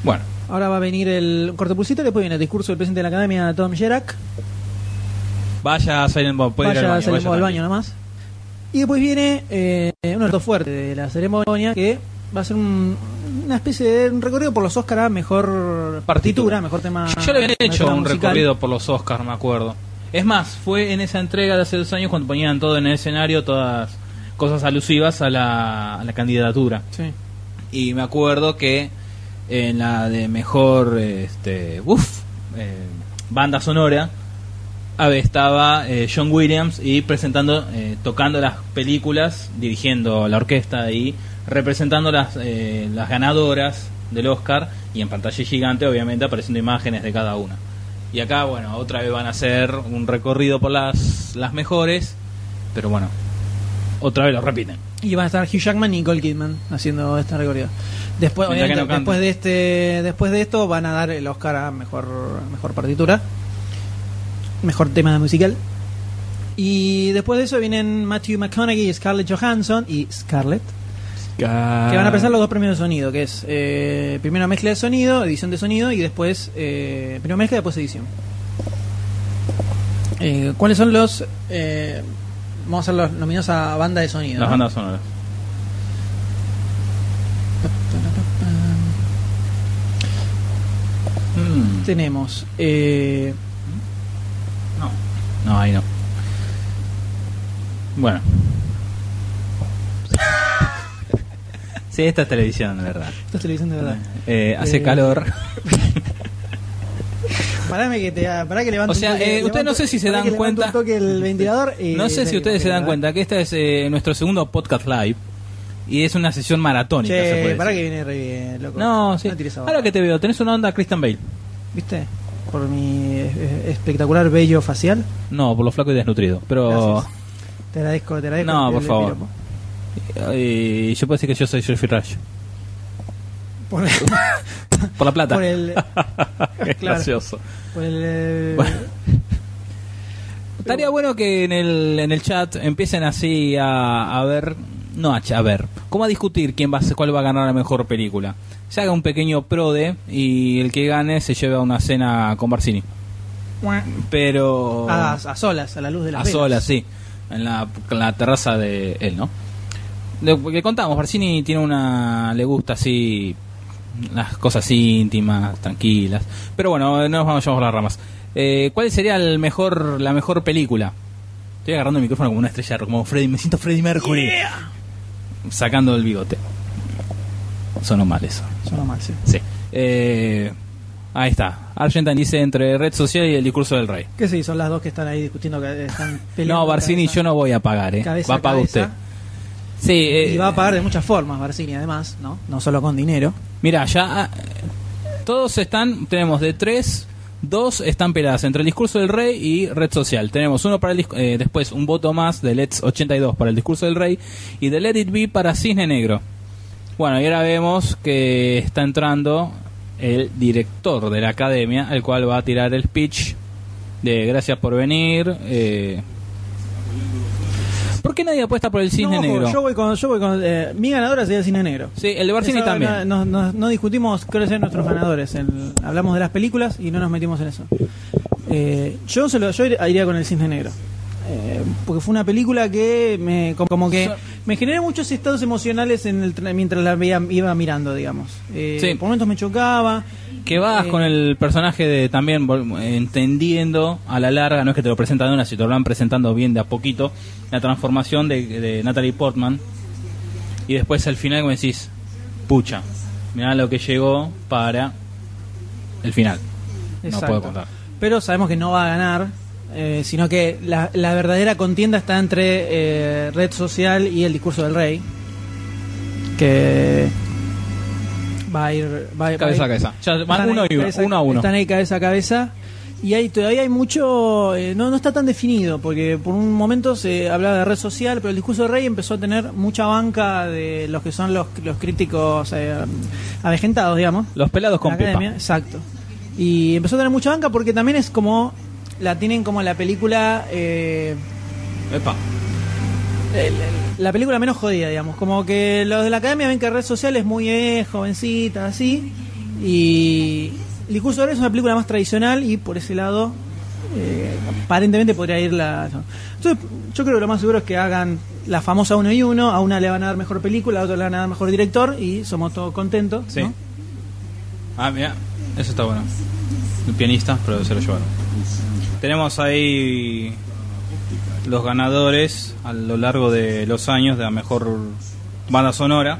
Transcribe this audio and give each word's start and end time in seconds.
Bueno, 0.03 0.23
Ahora 0.49 0.69
va 0.69 0.77
a 0.77 0.81
venir 0.81 1.09
el 1.09 1.53
corte 1.57 1.75
publicitario. 1.75 2.05
Después 2.11 2.23
viene 2.23 2.35
el 2.35 2.41
discurso 2.41 2.73
del 2.73 2.77
presidente 2.79 2.99
de 3.01 3.03
la 3.05 3.09
academia, 3.09 3.55
Tom 3.55 3.73
Sherak. 3.73 4.15
vaya 5.62 6.05
a 6.05 6.09
Silent 6.09 6.37
Bob, 6.37 6.55
puede 6.55 6.71
ir 6.73 6.79
al 6.79 6.85
Vaya, 6.85 6.95
baño. 6.95 7.03
mueve 7.07 7.16
al 7.16 7.23
tranquilo. 7.23 7.45
baño 7.45 7.62
nomás. 7.62 7.93
Y 8.73 8.79
después 8.79 9.01
viene 9.01 9.45
eh, 9.51 9.93
uno 10.16 10.27
de 10.27 10.33
los 10.33 10.43
fuertes 10.43 10.75
de 10.89 10.97
la 10.97 11.09
ceremonia 11.09 11.75
que 11.75 11.99
va 12.37 12.41
a 12.41 12.45
ser 12.45 12.57
un- 12.57 12.97
una 13.47 13.57
especie 13.57 13.87
de 13.89 14.11
un 14.11 14.21
recorrido 14.21 14.53
por 14.53 14.62
los 14.62 14.77
Oscar 14.77 14.99
a 15.01 15.09
mejor 15.09 16.03
partitura, 16.05 16.61
mejor 16.61 16.81
tema. 16.81 17.07
Yo 17.25 17.33
le 17.33 17.39
había 17.45 17.49
mejor 17.49 17.57
hecho 17.61 17.87
un 17.87 18.01
musical. 18.01 18.16
recorrido 18.21 18.57
por 18.59 18.71
los 18.71 18.89
Oscars, 18.89 19.25
me 19.25 19.33
acuerdo. 19.33 19.75
Es 20.12 20.25
más, 20.25 20.57
fue 20.65 20.93
en 20.93 21.01
esa 21.01 21.21
entrega 21.21 21.57
de 21.57 21.62
hace 21.62 21.77
dos 21.77 21.93
años 21.93 22.11
cuando 22.11 22.27
ponían 22.29 22.59
todo 22.61 22.77
en 22.79 22.87
el 22.87 22.95
escenario, 22.95 23.45
todas 23.45 23.91
cosas 24.37 24.65
alusivas 24.65 25.23
a 25.23 25.31
la, 25.31 26.01
a 26.01 26.05
la 26.05 26.12
candidatura. 26.12 26.83
Sí. 26.91 27.05
Y 27.73 27.95
me 27.95 28.03
acuerdo 28.03 28.57
que 28.57 28.91
en 29.49 29.79
la 29.79 30.09
de 30.09 30.29
mejor 30.29 30.99
este, 30.99 31.77
eh, 31.77 31.83
banda 33.31 33.61
sonora 33.61 34.11
a 34.97 35.09
ver, 35.09 35.19
estaba 35.19 35.89
eh, 35.89 36.09
John 36.12 36.31
Williams 36.31 36.81
y 36.83 37.03
presentando, 37.03 37.66
eh, 37.73 37.97
tocando 38.05 38.41
las 38.41 38.59
películas, 38.75 39.51
dirigiendo 39.59 40.29
la 40.29 40.37
orquesta 40.37 40.91
y 40.93 41.16
representando 41.49 42.12
las, 42.12 42.37
eh, 42.37 42.89
las 42.95 43.09
ganadoras 43.09 43.89
del 44.12 44.29
Oscar 44.29 44.71
y 44.95 45.01
en 45.01 45.09
pantalla 45.09 45.45
gigante 45.45 45.87
obviamente 45.89 46.25
apareciendo 46.25 46.61
imágenes 46.61 47.03
de 47.03 47.12
cada 47.12 47.35
una. 47.35 47.57
Y 48.12 48.21
acá, 48.21 48.45
bueno, 48.45 48.77
otra 48.77 49.01
vez 49.03 49.11
van 49.11 49.27
a 49.27 49.31
hacer 49.31 49.75
un 49.75 50.07
recorrido 50.07 50.61
por 50.61 50.71
las, 50.71 51.35
las 51.35 51.53
mejores, 51.53 52.15
pero 52.73 52.89
bueno, 52.89 53.09
otra 53.99 54.27
vez 54.27 54.35
lo 54.35 54.43
repiten. 54.43 54.77
Y 55.05 55.14
van 55.14 55.24
a 55.24 55.26
estar 55.26 55.47
Hugh 55.47 55.60
Jackman 55.60 55.93
y 55.93 55.98
Nicole 55.98 56.20
Kidman 56.20 56.56
haciendo 56.70 57.18
este 57.18 57.36
recorrido. 57.36 57.68
Después, 58.18 58.48
obviamente, 58.48 58.76
no 58.76 58.86
después 58.86 59.20
de 59.20 59.28
este, 59.28 60.01
después 60.02 60.32
de 60.32 60.40
esto 60.40 60.66
van 60.66 60.86
a 60.86 60.93
dar 60.93 61.10
el 61.10 61.26
Oscar 61.26 61.56
a 61.56 61.70
mejor, 61.70 62.06
mejor 62.51 62.72
partitura, 62.72 63.20
mejor 64.62 64.89
tema 64.89 65.12
de 65.12 65.18
musical. 65.18 65.56
Y 66.56 67.12
después 67.12 67.39
de 67.39 67.44
eso 67.44 67.59
vienen 67.59 68.05
Matthew 68.05 68.39
McConaughey 68.39 68.93
Scarlett 68.94 69.31
Johansson 69.31 69.85
y 69.89 70.06
Scarlett, 70.10 70.62
que 71.36 71.44
van 71.44 72.06
a 72.06 72.10
presentar 72.10 72.31
los 72.31 72.40
dos 72.40 72.48
premios 72.48 72.78
de 72.78 72.85
sonido, 72.85 73.10
que 73.10 73.24
es 73.24 73.44
eh, 73.48 74.18
primero 74.22 74.47
mezcla 74.48 74.70
de 74.70 74.76
sonido, 74.76 75.24
edición 75.24 75.51
de 75.51 75.59
sonido 75.59 75.90
y 75.90 75.98
después 75.98 76.51
eh, 76.55 77.18
primero 77.20 77.36
mezcla 77.36 77.56
y 77.56 77.59
después 77.59 77.76
edición. 77.76 78.05
Eh, 80.20 80.55
¿Cuáles 80.56 80.78
son 80.78 80.93
los 80.93 81.24
eh, 81.51 82.02
vamos 82.65 82.78
a 82.78 82.81
hacer 82.81 82.95
los 82.95 83.12
nominados 83.12 83.49
a 83.49 83.77
banda 83.77 84.01
de 84.01 84.09
sonido? 84.09 84.41
Las 84.41 84.49
¿no? 84.49 84.51
bandas 84.53 84.73
sonoras. 84.73 85.01
Mm, 91.36 91.82
Tenemos 91.85 92.47
eh, 92.59 93.35
no, 94.78 94.91
no, 95.53 95.59
ahí 95.59 95.73
no. 95.73 95.82
Bueno. 97.97 98.20
Sí, 101.91 102.03
esta 102.03 102.23
es 102.23 102.28
televisión, 102.28 102.77
de 102.77 102.82
verdad. 102.82 103.09
Esto 103.27 103.36
es 103.36 103.43
televisión 103.43 103.70
de 103.70 103.77
verdad. 103.77 103.97
Eh, 104.27 104.57
hace 104.59 104.78
Eh, 104.78 104.82
calor. 104.82 105.24
Parame 107.69 108.01
que 108.01 108.12
te 108.12 108.23
pará 108.24 108.65
que 108.65 108.70
levante 108.70 108.93
O 108.93 108.95
sea, 108.95 109.12
un 109.12 109.19
toque, 109.19 109.39
eh, 109.39 109.45
ustedes 109.45 109.65
no 109.65 109.74
sé 109.74 109.86
si 109.86 109.99
se 109.99 110.11
dan 110.11 110.23
que 110.24 110.32
cuenta- 110.32 110.70
toque 110.73 110.97
el 110.97 111.23
ventilador 111.23 111.74
y 111.81 111.95
No 111.95 112.09
sé 112.09 112.24
si 112.27 112.32
te- 112.32 112.36
ustedes 112.39 112.62
se 112.62 112.69
dan 112.69 112.85
cuenta 112.85 113.12
que 113.12 113.20
este 113.23 113.41
es 113.41 113.53
eh, 113.53 113.89
nuestro 113.91 114.15
segundo 114.15 114.47
podcast 114.51 114.86
live 114.86 115.16
y 115.89 116.03
es 116.03 116.15
una 116.15 116.31
sesión 116.32 116.61
maratónica. 116.61 117.15
se 117.15 117.23
Che, 117.23 117.43
puede 117.43 117.55
pará 117.57 117.70
que 117.70 117.77
decir. 117.77 117.91
viene 117.91 118.05
re 118.05 118.19
bien, 118.19 118.62
loco. 118.62 118.78
No, 118.78 119.19
sí. 119.19 119.28
abajo. 119.28 119.61
Ahora 119.66 119.82
que 119.82 119.93
te 119.93 120.01
veo, 120.01 120.19
tenés 120.20 120.41
una 120.41 120.55
onda 120.55 120.73
Christian 120.73 121.01
Bale. 121.01 121.19
¿Viste? 121.74 122.05
Por 122.53 122.69
mi 122.69 123.16
eh, 123.16 123.66
espectacular 123.69 124.28
vello 124.31 124.61
facial. 124.62 125.05
No, 125.31 125.57
por 125.57 125.65
lo 125.65 125.73
flaco 125.73 125.91
y 125.91 125.95
desnutrido. 125.95 126.41
Pero. 126.49 126.95
Gracias. 126.95 127.12
Te 127.73 127.78
agradezco, 127.81 128.20
te 128.20 128.27
agradezco. 128.28 128.53
No, 128.53 128.73
por 128.73 128.82
el 128.82 128.89
favor. 128.89 129.15
piropo. 129.15 130.35
Y 130.35 130.95
yo 130.95 131.07
puedo 131.07 131.16
decir 131.16 131.28
que 131.28 131.35
yo 131.35 131.47
soy 131.47 131.62
Jeffrey 131.62 131.91
Rush. 132.01 132.15
Por, 133.69 133.85
Por 134.98 135.06
la 135.06 135.12
plata. 135.12 135.35
por 135.35 135.44
el. 135.44 135.74
Qué 136.65 136.74
claro. 136.74 136.97
gracioso. 136.97 137.39
Por 137.74 137.85
el. 137.85 138.01
eh, 138.05 138.52
Bueno. 138.56 138.77
Estaría 140.59 140.89
bueno 140.89 141.15
que 141.15 141.44
en 141.44 141.52
el, 141.52 141.98
en 141.98 142.11
el 142.11 142.23
chat 142.23 142.56
empiecen 142.56 143.02
así 143.05 143.55
a, 143.56 144.19
a 144.19 144.24
ver, 144.24 144.56
no 144.97 145.12
a, 145.15 145.19
a 145.19 145.43
ver, 145.43 145.66
cómo 145.90 146.05
a 146.05 146.09
discutir 146.09 146.55
quién 146.55 146.73
va 146.73 146.78
a 146.78 146.94
cuál 146.94 147.15
va 147.15 147.20
a 147.20 147.24
ganar 147.24 147.47
la 147.47 147.52
mejor 147.52 147.86
película. 147.86 148.35
Se 148.70 148.81
haga 148.81 148.93
un 148.93 149.02
pequeño 149.02 149.43
prode 149.43 149.97
y 150.09 150.61
el 150.61 150.73
que 150.73 150.86
gane 150.86 151.20
se 151.20 151.35
lleva 151.35 151.61
una 151.61 151.81
cena 151.81 152.35
con 152.39 152.48
Barcini. 152.48 152.82
Pero 154.11 154.89
a, 154.90 155.15
a 155.15 155.36
solas, 155.36 155.77
a 155.77 155.81
la 155.81 155.90
luz 155.90 156.05
de 156.05 156.12
las 156.12 156.20
a 156.20 156.24
velas. 156.24 156.32
solas, 156.32 156.65
sí, 156.65 156.85
en 157.31 157.44
la, 157.44 157.66
en 157.90 157.98
la 157.98 158.12
terraza 158.12 158.56
de 158.59 158.97
él, 159.01 159.16
¿no? 159.16 159.28
De, 160.20 160.39
que 160.52 160.62
contamos, 160.62 160.97
Barcini 160.97 161.43
tiene 161.43 161.62
una, 161.62 162.32
le 162.35 162.44
gusta 162.44 162.73
así 162.74 163.35
las 164.15 164.37
cosas 164.39 164.69
íntimas, 164.71 165.59
tranquilas. 165.61 166.23
Pero 166.57 166.71
bueno, 166.71 167.09
no 167.09 167.09
nos 167.09 167.27
vamos 167.27 167.47
a 167.47 167.61
las 167.61 167.75
ramas. 167.75 167.99
Eh, 168.35 168.71
¿Cuál 168.75 168.91
sería 168.91 169.16
el 169.16 169.39
mejor, 169.39 170.01
la 170.01 170.12
mejor 170.12 170.43
película? 170.43 170.93
Estoy 171.61 171.75
agarrando 171.75 171.99
el 171.99 172.03
micrófono 172.03 172.29
como 172.29 172.39
una 172.41 172.49
estrella, 172.49 172.79
como 172.79 173.05
Freddy, 173.05 173.29
me 173.29 173.39
siento 173.39 173.57
Freddie 173.59 173.83
Mercury. 173.83 174.31
Sacando 175.51 175.95
el 175.95 176.03
bigote. 176.03 176.37
Sonó 177.83 178.05
mal 178.05 178.25
eso. 178.25 178.43
Suena 178.69 178.85
mal, 178.85 179.01
sí. 179.01 179.12
Sí. 179.25 179.39
Eh, 179.73 180.53
ahí 181.12 181.31
está. 181.31 181.71
Argentan 181.75 182.16
dice 182.16 182.41
entre 182.41 182.79
red 182.79 182.93
social 182.93 183.27
y 183.27 183.35
el 183.35 183.45
discurso 183.45 183.77
del 183.77 183.89
rey. 183.89 184.07
¿Qué 184.16 184.29
sí? 184.29 184.43
Son 184.43 184.57
las 184.59 184.69
dos 184.69 184.81
que 184.81 184.89
están 184.89 185.09
ahí 185.09 185.23
discutiendo, 185.23 185.61
que 185.61 185.87
están. 185.87 186.21
No, 186.39 186.66
Barcini, 186.66 187.09
yo 187.09 187.23
no 187.23 187.35
voy 187.35 187.53
a 187.53 187.61
pagar, 187.61 187.95
¿eh? 187.95 188.03
cabeza 188.03 188.33
va 188.33 188.39
a 188.39 188.43
pagar 188.43 188.59
cabeza. 188.59 188.81
usted. 188.81 189.03
Sí, 189.85 189.93
eh, 189.93 190.32
Y 190.32 190.39
va 190.39 190.48
a 190.48 190.55
pagar 190.55 190.74
de 190.74 190.81
muchas 190.81 191.05
formas, 191.05 191.39
Barcini, 191.39 191.74
además, 191.74 192.16
¿no? 192.23 192.39
No 192.48 192.59
solo 192.61 192.81
con 192.81 192.97
dinero. 192.97 193.35
Mira, 193.61 193.85
ya 193.85 194.23
ah, 194.23 194.31
todos 195.27 195.59
están, 195.59 196.06
tenemos 196.06 196.40
de 196.40 196.55
tres, 196.55 197.06
dos 197.43 197.82
están 197.82 198.15
peladas 198.15 198.44
entre 198.44 198.62
el 198.62 198.66
discurso 198.66 198.98
del 198.98 199.11
rey 199.11 199.36
y 199.36 199.69
red 199.69 199.93
social. 199.93 200.31
Tenemos 200.31 200.65
uno 200.65 200.81
para 200.81 200.94
el 200.94 201.06
eh, 201.16 201.36
después 201.39 201.70
un 201.70 201.85
voto 201.85 202.15
más 202.15 202.40
de 202.40 202.55
Let's 202.55 202.82
82 202.82 203.36
para 203.36 203.51
el 203.51 203.56
discurso 203.56 203.85
del 203.85 203.94
rey 203.94 204.19
y 204.59 204.70
de 204.70 204.81
Let 204.81 204.98
It 204.98 205.11
Be 205.11 205.28
para 205.28 205.55
Cisne 205.55 205.86
Negro. 205.86 206.23
Bueno, 206.97 207.20
y 207.20 207.24
ahora 207.24 207.43
vemos 207.43 207.97
que 207.97 208.59
está 208.59 208.82
entrando 208.82 209.52
el 209.98 210.31
director 210.39 211.11
de 211.11 211.20
la 211.20 211.31
academia, 211.31 211.89
el 211.90 212.02
cual 212.02 212.27
va 212.28 212.39
a 212.39 212.43
tirar 212.43 212.73
el 212.73 212.85
speech 212.85 213.35
de 214.02 214.24
gracias 214.27 214.59
por 214.59 214.74
venir. 214.74 215.36
Eh, 215.43 216.01
¿Por 218.05 218.14
qué 218.14 218.22
nadie 218.22 218.43
apuesta 218.43 218.70
por 218.70 218.82
el 218.82 218.90
Cisne 218.90 219.16
No, 219.16 219.22
Negro? 219.22 219.51
Yo 219.51 219.62
voy 219.62 219.72
con. 219.72 219.94
Yo 219.94 220.09
voy 220.09 220.20
con 220.20 220.39
eh, 220.44 220.74
mi 220.76 220.90
ganadora 220.90 221.22
sería 221.24 221.39
el 221.39 221.44
cine 221.44 221.62
negro. 221.62 221.89
Sí, 221.97 222.12
el 222.14 222.26
de 222.26 222.32
Barcini 222.35 222.59
Eso, 222.59 222.66
también. 222.66 223.09
No, 223.09 223.24
no- 223.24 223.51
no 223.52 223.68
discutimos 223.68 224.26
cuáles 224.26 224.51
son 224.51 224.60
nuestros 224.60 224.85
ganadores. 224.85 225.35
El- 225.35 225.72
hablamos 225.82 226.12
de 226.12 226.20
las 226.20 226.28
películas 226.28 226.78
y 226.78 226.90
no 226.90 227.01
nos 227.01 227.10
metimos 227.10 227.40
en 227.40 227.47
eso. 227.48 227.64
Eh, 228.51 228.98
yo, 229.09 229.31
se 229.31 229.39
lo, 229.39 229.51
yo 229.52 229.64
iría 229.64 230.05
con 230.05 230.16
el 230.16 230.26
cisne 230.26 230.48
negro. 230.48 230.70
Eh, 231.27 231.63
porque 231.87 232.01
fue 232.03 232.13
una 232.13 232.25
película 232.25 232.71
que 232.71 233.19
me 233.21 233.55
como- 233.57 233.69
como 233.69 233.91
que 233.91 234.11
me 234.47 234.57
generó 234.57 234.83
muchos 234.83 235.11
estados 235.11 235.41
emocionales 235.43 236.05
en 236.07 236.23
el, 236.23 236.35
tra- 236.35 236.53
mientras 236.55 236.83
la 236.85 236.95
veía- 236.97 237.23
iba 237.31 237.55
mirando, 237.55 237.95
digamos. 237.95 238.31
Eh, 238.55 238.79
Sí. 238.81 238.95
Por 238.95 239.05
momentos 239.09 239.27
me 239.29 239.37
chocaba. 239.37 240.05
Que 240.45 240.59
vas 240.59 240.85
Eh, 240.87 240.89
con 240.91 241.03
el 241.03 241.37
personaje 241.39 241.87
de 241.87 242.09
también 242.11 242.47
entendiendo 242.79 243.99
a 244.07 244.21
la 244.21 244.31
larga, 244.31 244.65
no 244.65 244.73
es 244.73 244.75
que 244.75 244.83
te 244.83 244.89
lo 244.91 244.97
presentan 244.97 245.29
de 245.29 245.35
una, 245.35 245.45
si 245.45 245.57
te 245.57 245.63
lo 245.63 245.69
van 245.71 245.85
presentando 245.85 246.35
bien 246.35 246.53
de 246.53 246.61
a 246.61 246.65
poquito, 246.65 247.13
la 247.51 247.61
transformación 247.61 248.29
de, 248.29 248.47
de 248.61 248.83
Natalie 248.83 249.13
Portman. 249.13 249.59
Y 250.69 250.75
después 250.75 251.07
al 251.07 251.17
final, 251.17 251.41
como 251.41 251.51
decís, 251.51 251.89
pucha, 252.49 252.83
mirá 253.35 253.55
lo 253.55 253.69
que 253.71 253.79
llegó 253.79 254.31
para 254.49 254.93
el 256.03 256.13
final. 256.13 256.39
No 257.03 257.21
puedo 257.21 257.43
contar. 257.43 257.67
Pero 258.01 258.21
sabemos 258.21 258.49
que 258.49 258.57
no 258.57 258.71
va 258.73 258.85
a 258.87 258.89
ganar, 258.89 259.29
eh, 259.75 260.03
sino 260.05 260.29
que 260.29 260.59
la, 260.65 260.91
la 260.95 261.15
verdadera 261.15 261.57
contienda 261.57 261.99
está 261.99 262.19
entre 262.19 262.67
eh, 262.71 263.31
Red 263.33 263.53
Social 263.53 264.07
y 264.07 264.25
el 264.25 264.33
discurso 264.33 264.63
del 264.63 264.75
rey. 264.75 265.01
Que 266.39 267.09
va 268.55 268.67
a 268.67 268.75
ir. 268.75 269.09
Va, 269.21 269.31
va 269.31 269.37
Cabeza 269.39 269.63
ir- 269.63 269.65
a 269.65 269.69
cabeza. 269.69 269.95
Ya 270.03 270.25
van 270.25 270.49
uno 270.51 270.63
ahí 270.63 270.69
y 270.71 270.75
uno, 270.75 270.83
cabeza- 270.85 271.03
uno 271.03 271.17
a 271.17 271.21
uno. 271.23 271.39
Están 271.41 271.55
ahí 271.55 271.67
cabeza 271.67 271.97
a 271.97 272.01
cabeza. 272.01 272.51
Y 273.03 273.13
ahí 273.13 273.29
todavía 273.29 273.61
hay 273.63 273.69
mucho. 273.69 274.55
eh, 274.57 274.75
no, 274.75 274.89
no 274.89 274.97
está 274.97 275.13
tan 275.13 275.27
definido, 275.27 275.79
porque 275.79 276.19
por 276.23 276.35
un 276.35 276.53
momento 276.55 276.97
se 276.97 277.29
hablaba 277.29 277.59
de 277.59 277.65
red 277.67 277.77
social, 277.77 278.19
pero 278.19 278.31
el 278.31 278.37
discurso 278.37 278.63
del 278.63 278.73
rey 278.73 278.87
empezó 278.87 279.15
a 279.15 279.19
tener 279.19 279.53
mucha 279.53 279.85
banca 279.85 280.47
de 280.47 280.87
los 280.89 281.03
que 281.03 281.13
son 281.13 281.35
los, 281.35 281.47
los 281.63 281.77
críticos 281.77 282.53
eh, 282.55 282.75
avejentados, 283.43 283.97
digamos. 283.99 284.27
Los 284.35 284.51
pelados 284.51 284.81
con 284.81 284.97
pepa. 284.97 285.11
academia, 285.11 285.33
exacto. 285.33 285.79
Y 286.39 286.77
empezó 286.77 286.97
a 286.97 286.99
tener 287.01 287.11
mucha 287.11 287.31
banca 287.31 287.51
porque 287.51 287.73
también 287.73 287.97
es 287.97 288.09
como. 288.11 288.53
La 289.01 289.19
tienen 289.19 289.45
como 289.45 289.62
la 289.62 289.75
película. 289.75 290.47
eh, 290.51 291.15
Epa. 291.93 292.15
la 293.99 294.12
película 294.12 294.39
menos 294.39 294.57
jodida, 294.57 294.89
digamos. 294.89 295.16
Como 295.16 295.45
que 295.45 295.85
los 295.87 296.05
de 296.05 296.11
la 296.11 296.19
academia 296.19 296.49
ven 296.49 296.59
que 296.59 296.71
red 296.71 296.83
social 296.83 297.16
es 297.16 297.25
muy 297.25 297.49
eh, 297.49 297.87
jovencita, 297.91 298.66
así. 298.66 299.12
Y. 299.62 300.53
El 300.87 300.93
discurso 300.93 301.23
de 301.23 301.29
Rey 301.29 301.33
es 301.35 301.39
una 301.41 301.49
película 301.49 301.75
más 301.75 301.87
tradicional 301.87 302.45
y 302.45 302.59
por 302.59 302.77
ese 302.77 302.95
lado. 302.95 303.33
eh, 303.97 304.35
aparentemente 304.65 305.15
podría 305.15 305.39
ir 305.41 305.53
la. 305.53 305.87
Entonces, 305.87 306.62
yo 306.95 307.05
creo 307.05 307.16
que 307.16 307.21
lo 307.21 307.29
más 307.29 307.41
seguro 307.41 307.59
es 307.59 307.65
que 307.65 307.77
hagan 307.79 308.19
la 308.47 308.61
famosa 308.61 308.95
uno 308.97 309.11
y 309.11 309.23
uno. 309.23 309.51
A 309.51 309.61
una 309.61 309.81
le 309.81 309.89
van 309.89 310.03
a 310.03 310.07
dar 310.09 310.16
mejor 310.19 310.41
película, 310.43 310.81
a 310.81 310.83
otra 310.85 310.97
le 310.97 311.05
van 311.05 311.15
a 311.15 311.19
dar 311.21 311.29
mejor 311.29 311.51
director 311.51 311.97
y 311.99 312.25
somos 312.27 312.53
todos 312.53 312.75
contentos. 312.75 313.25
Sí. 313.29 313.41
¿no? 313.43 313.53
Ah, 314.77 314.91
mira, 314.91 315.15
eso 315.57 315.71
está 315.71 315.85
bueno. 315.85 316.03
El 316.87 316.93
pianista, 316.95 317.39
pero 317.47 317.65
se 317.65 317.75
lo 317.75 317.81
llevaron. 317.81 318.03
Tenemos 319.05 319.39
ahí 319.39 320.32
los 321.47 321.62
ganadores 321.62 322.55
a 322.64 322.72
lo 322.72 322.97
largo 322.97 323.31
de 323.31 323.66
los 323.66 323.90
años 323.90 324.16
de 324.16 324.24
la 324.24 324.31
mejor 324.31 324.66
banda 325.51 325.74
sonora. 325.74 326.18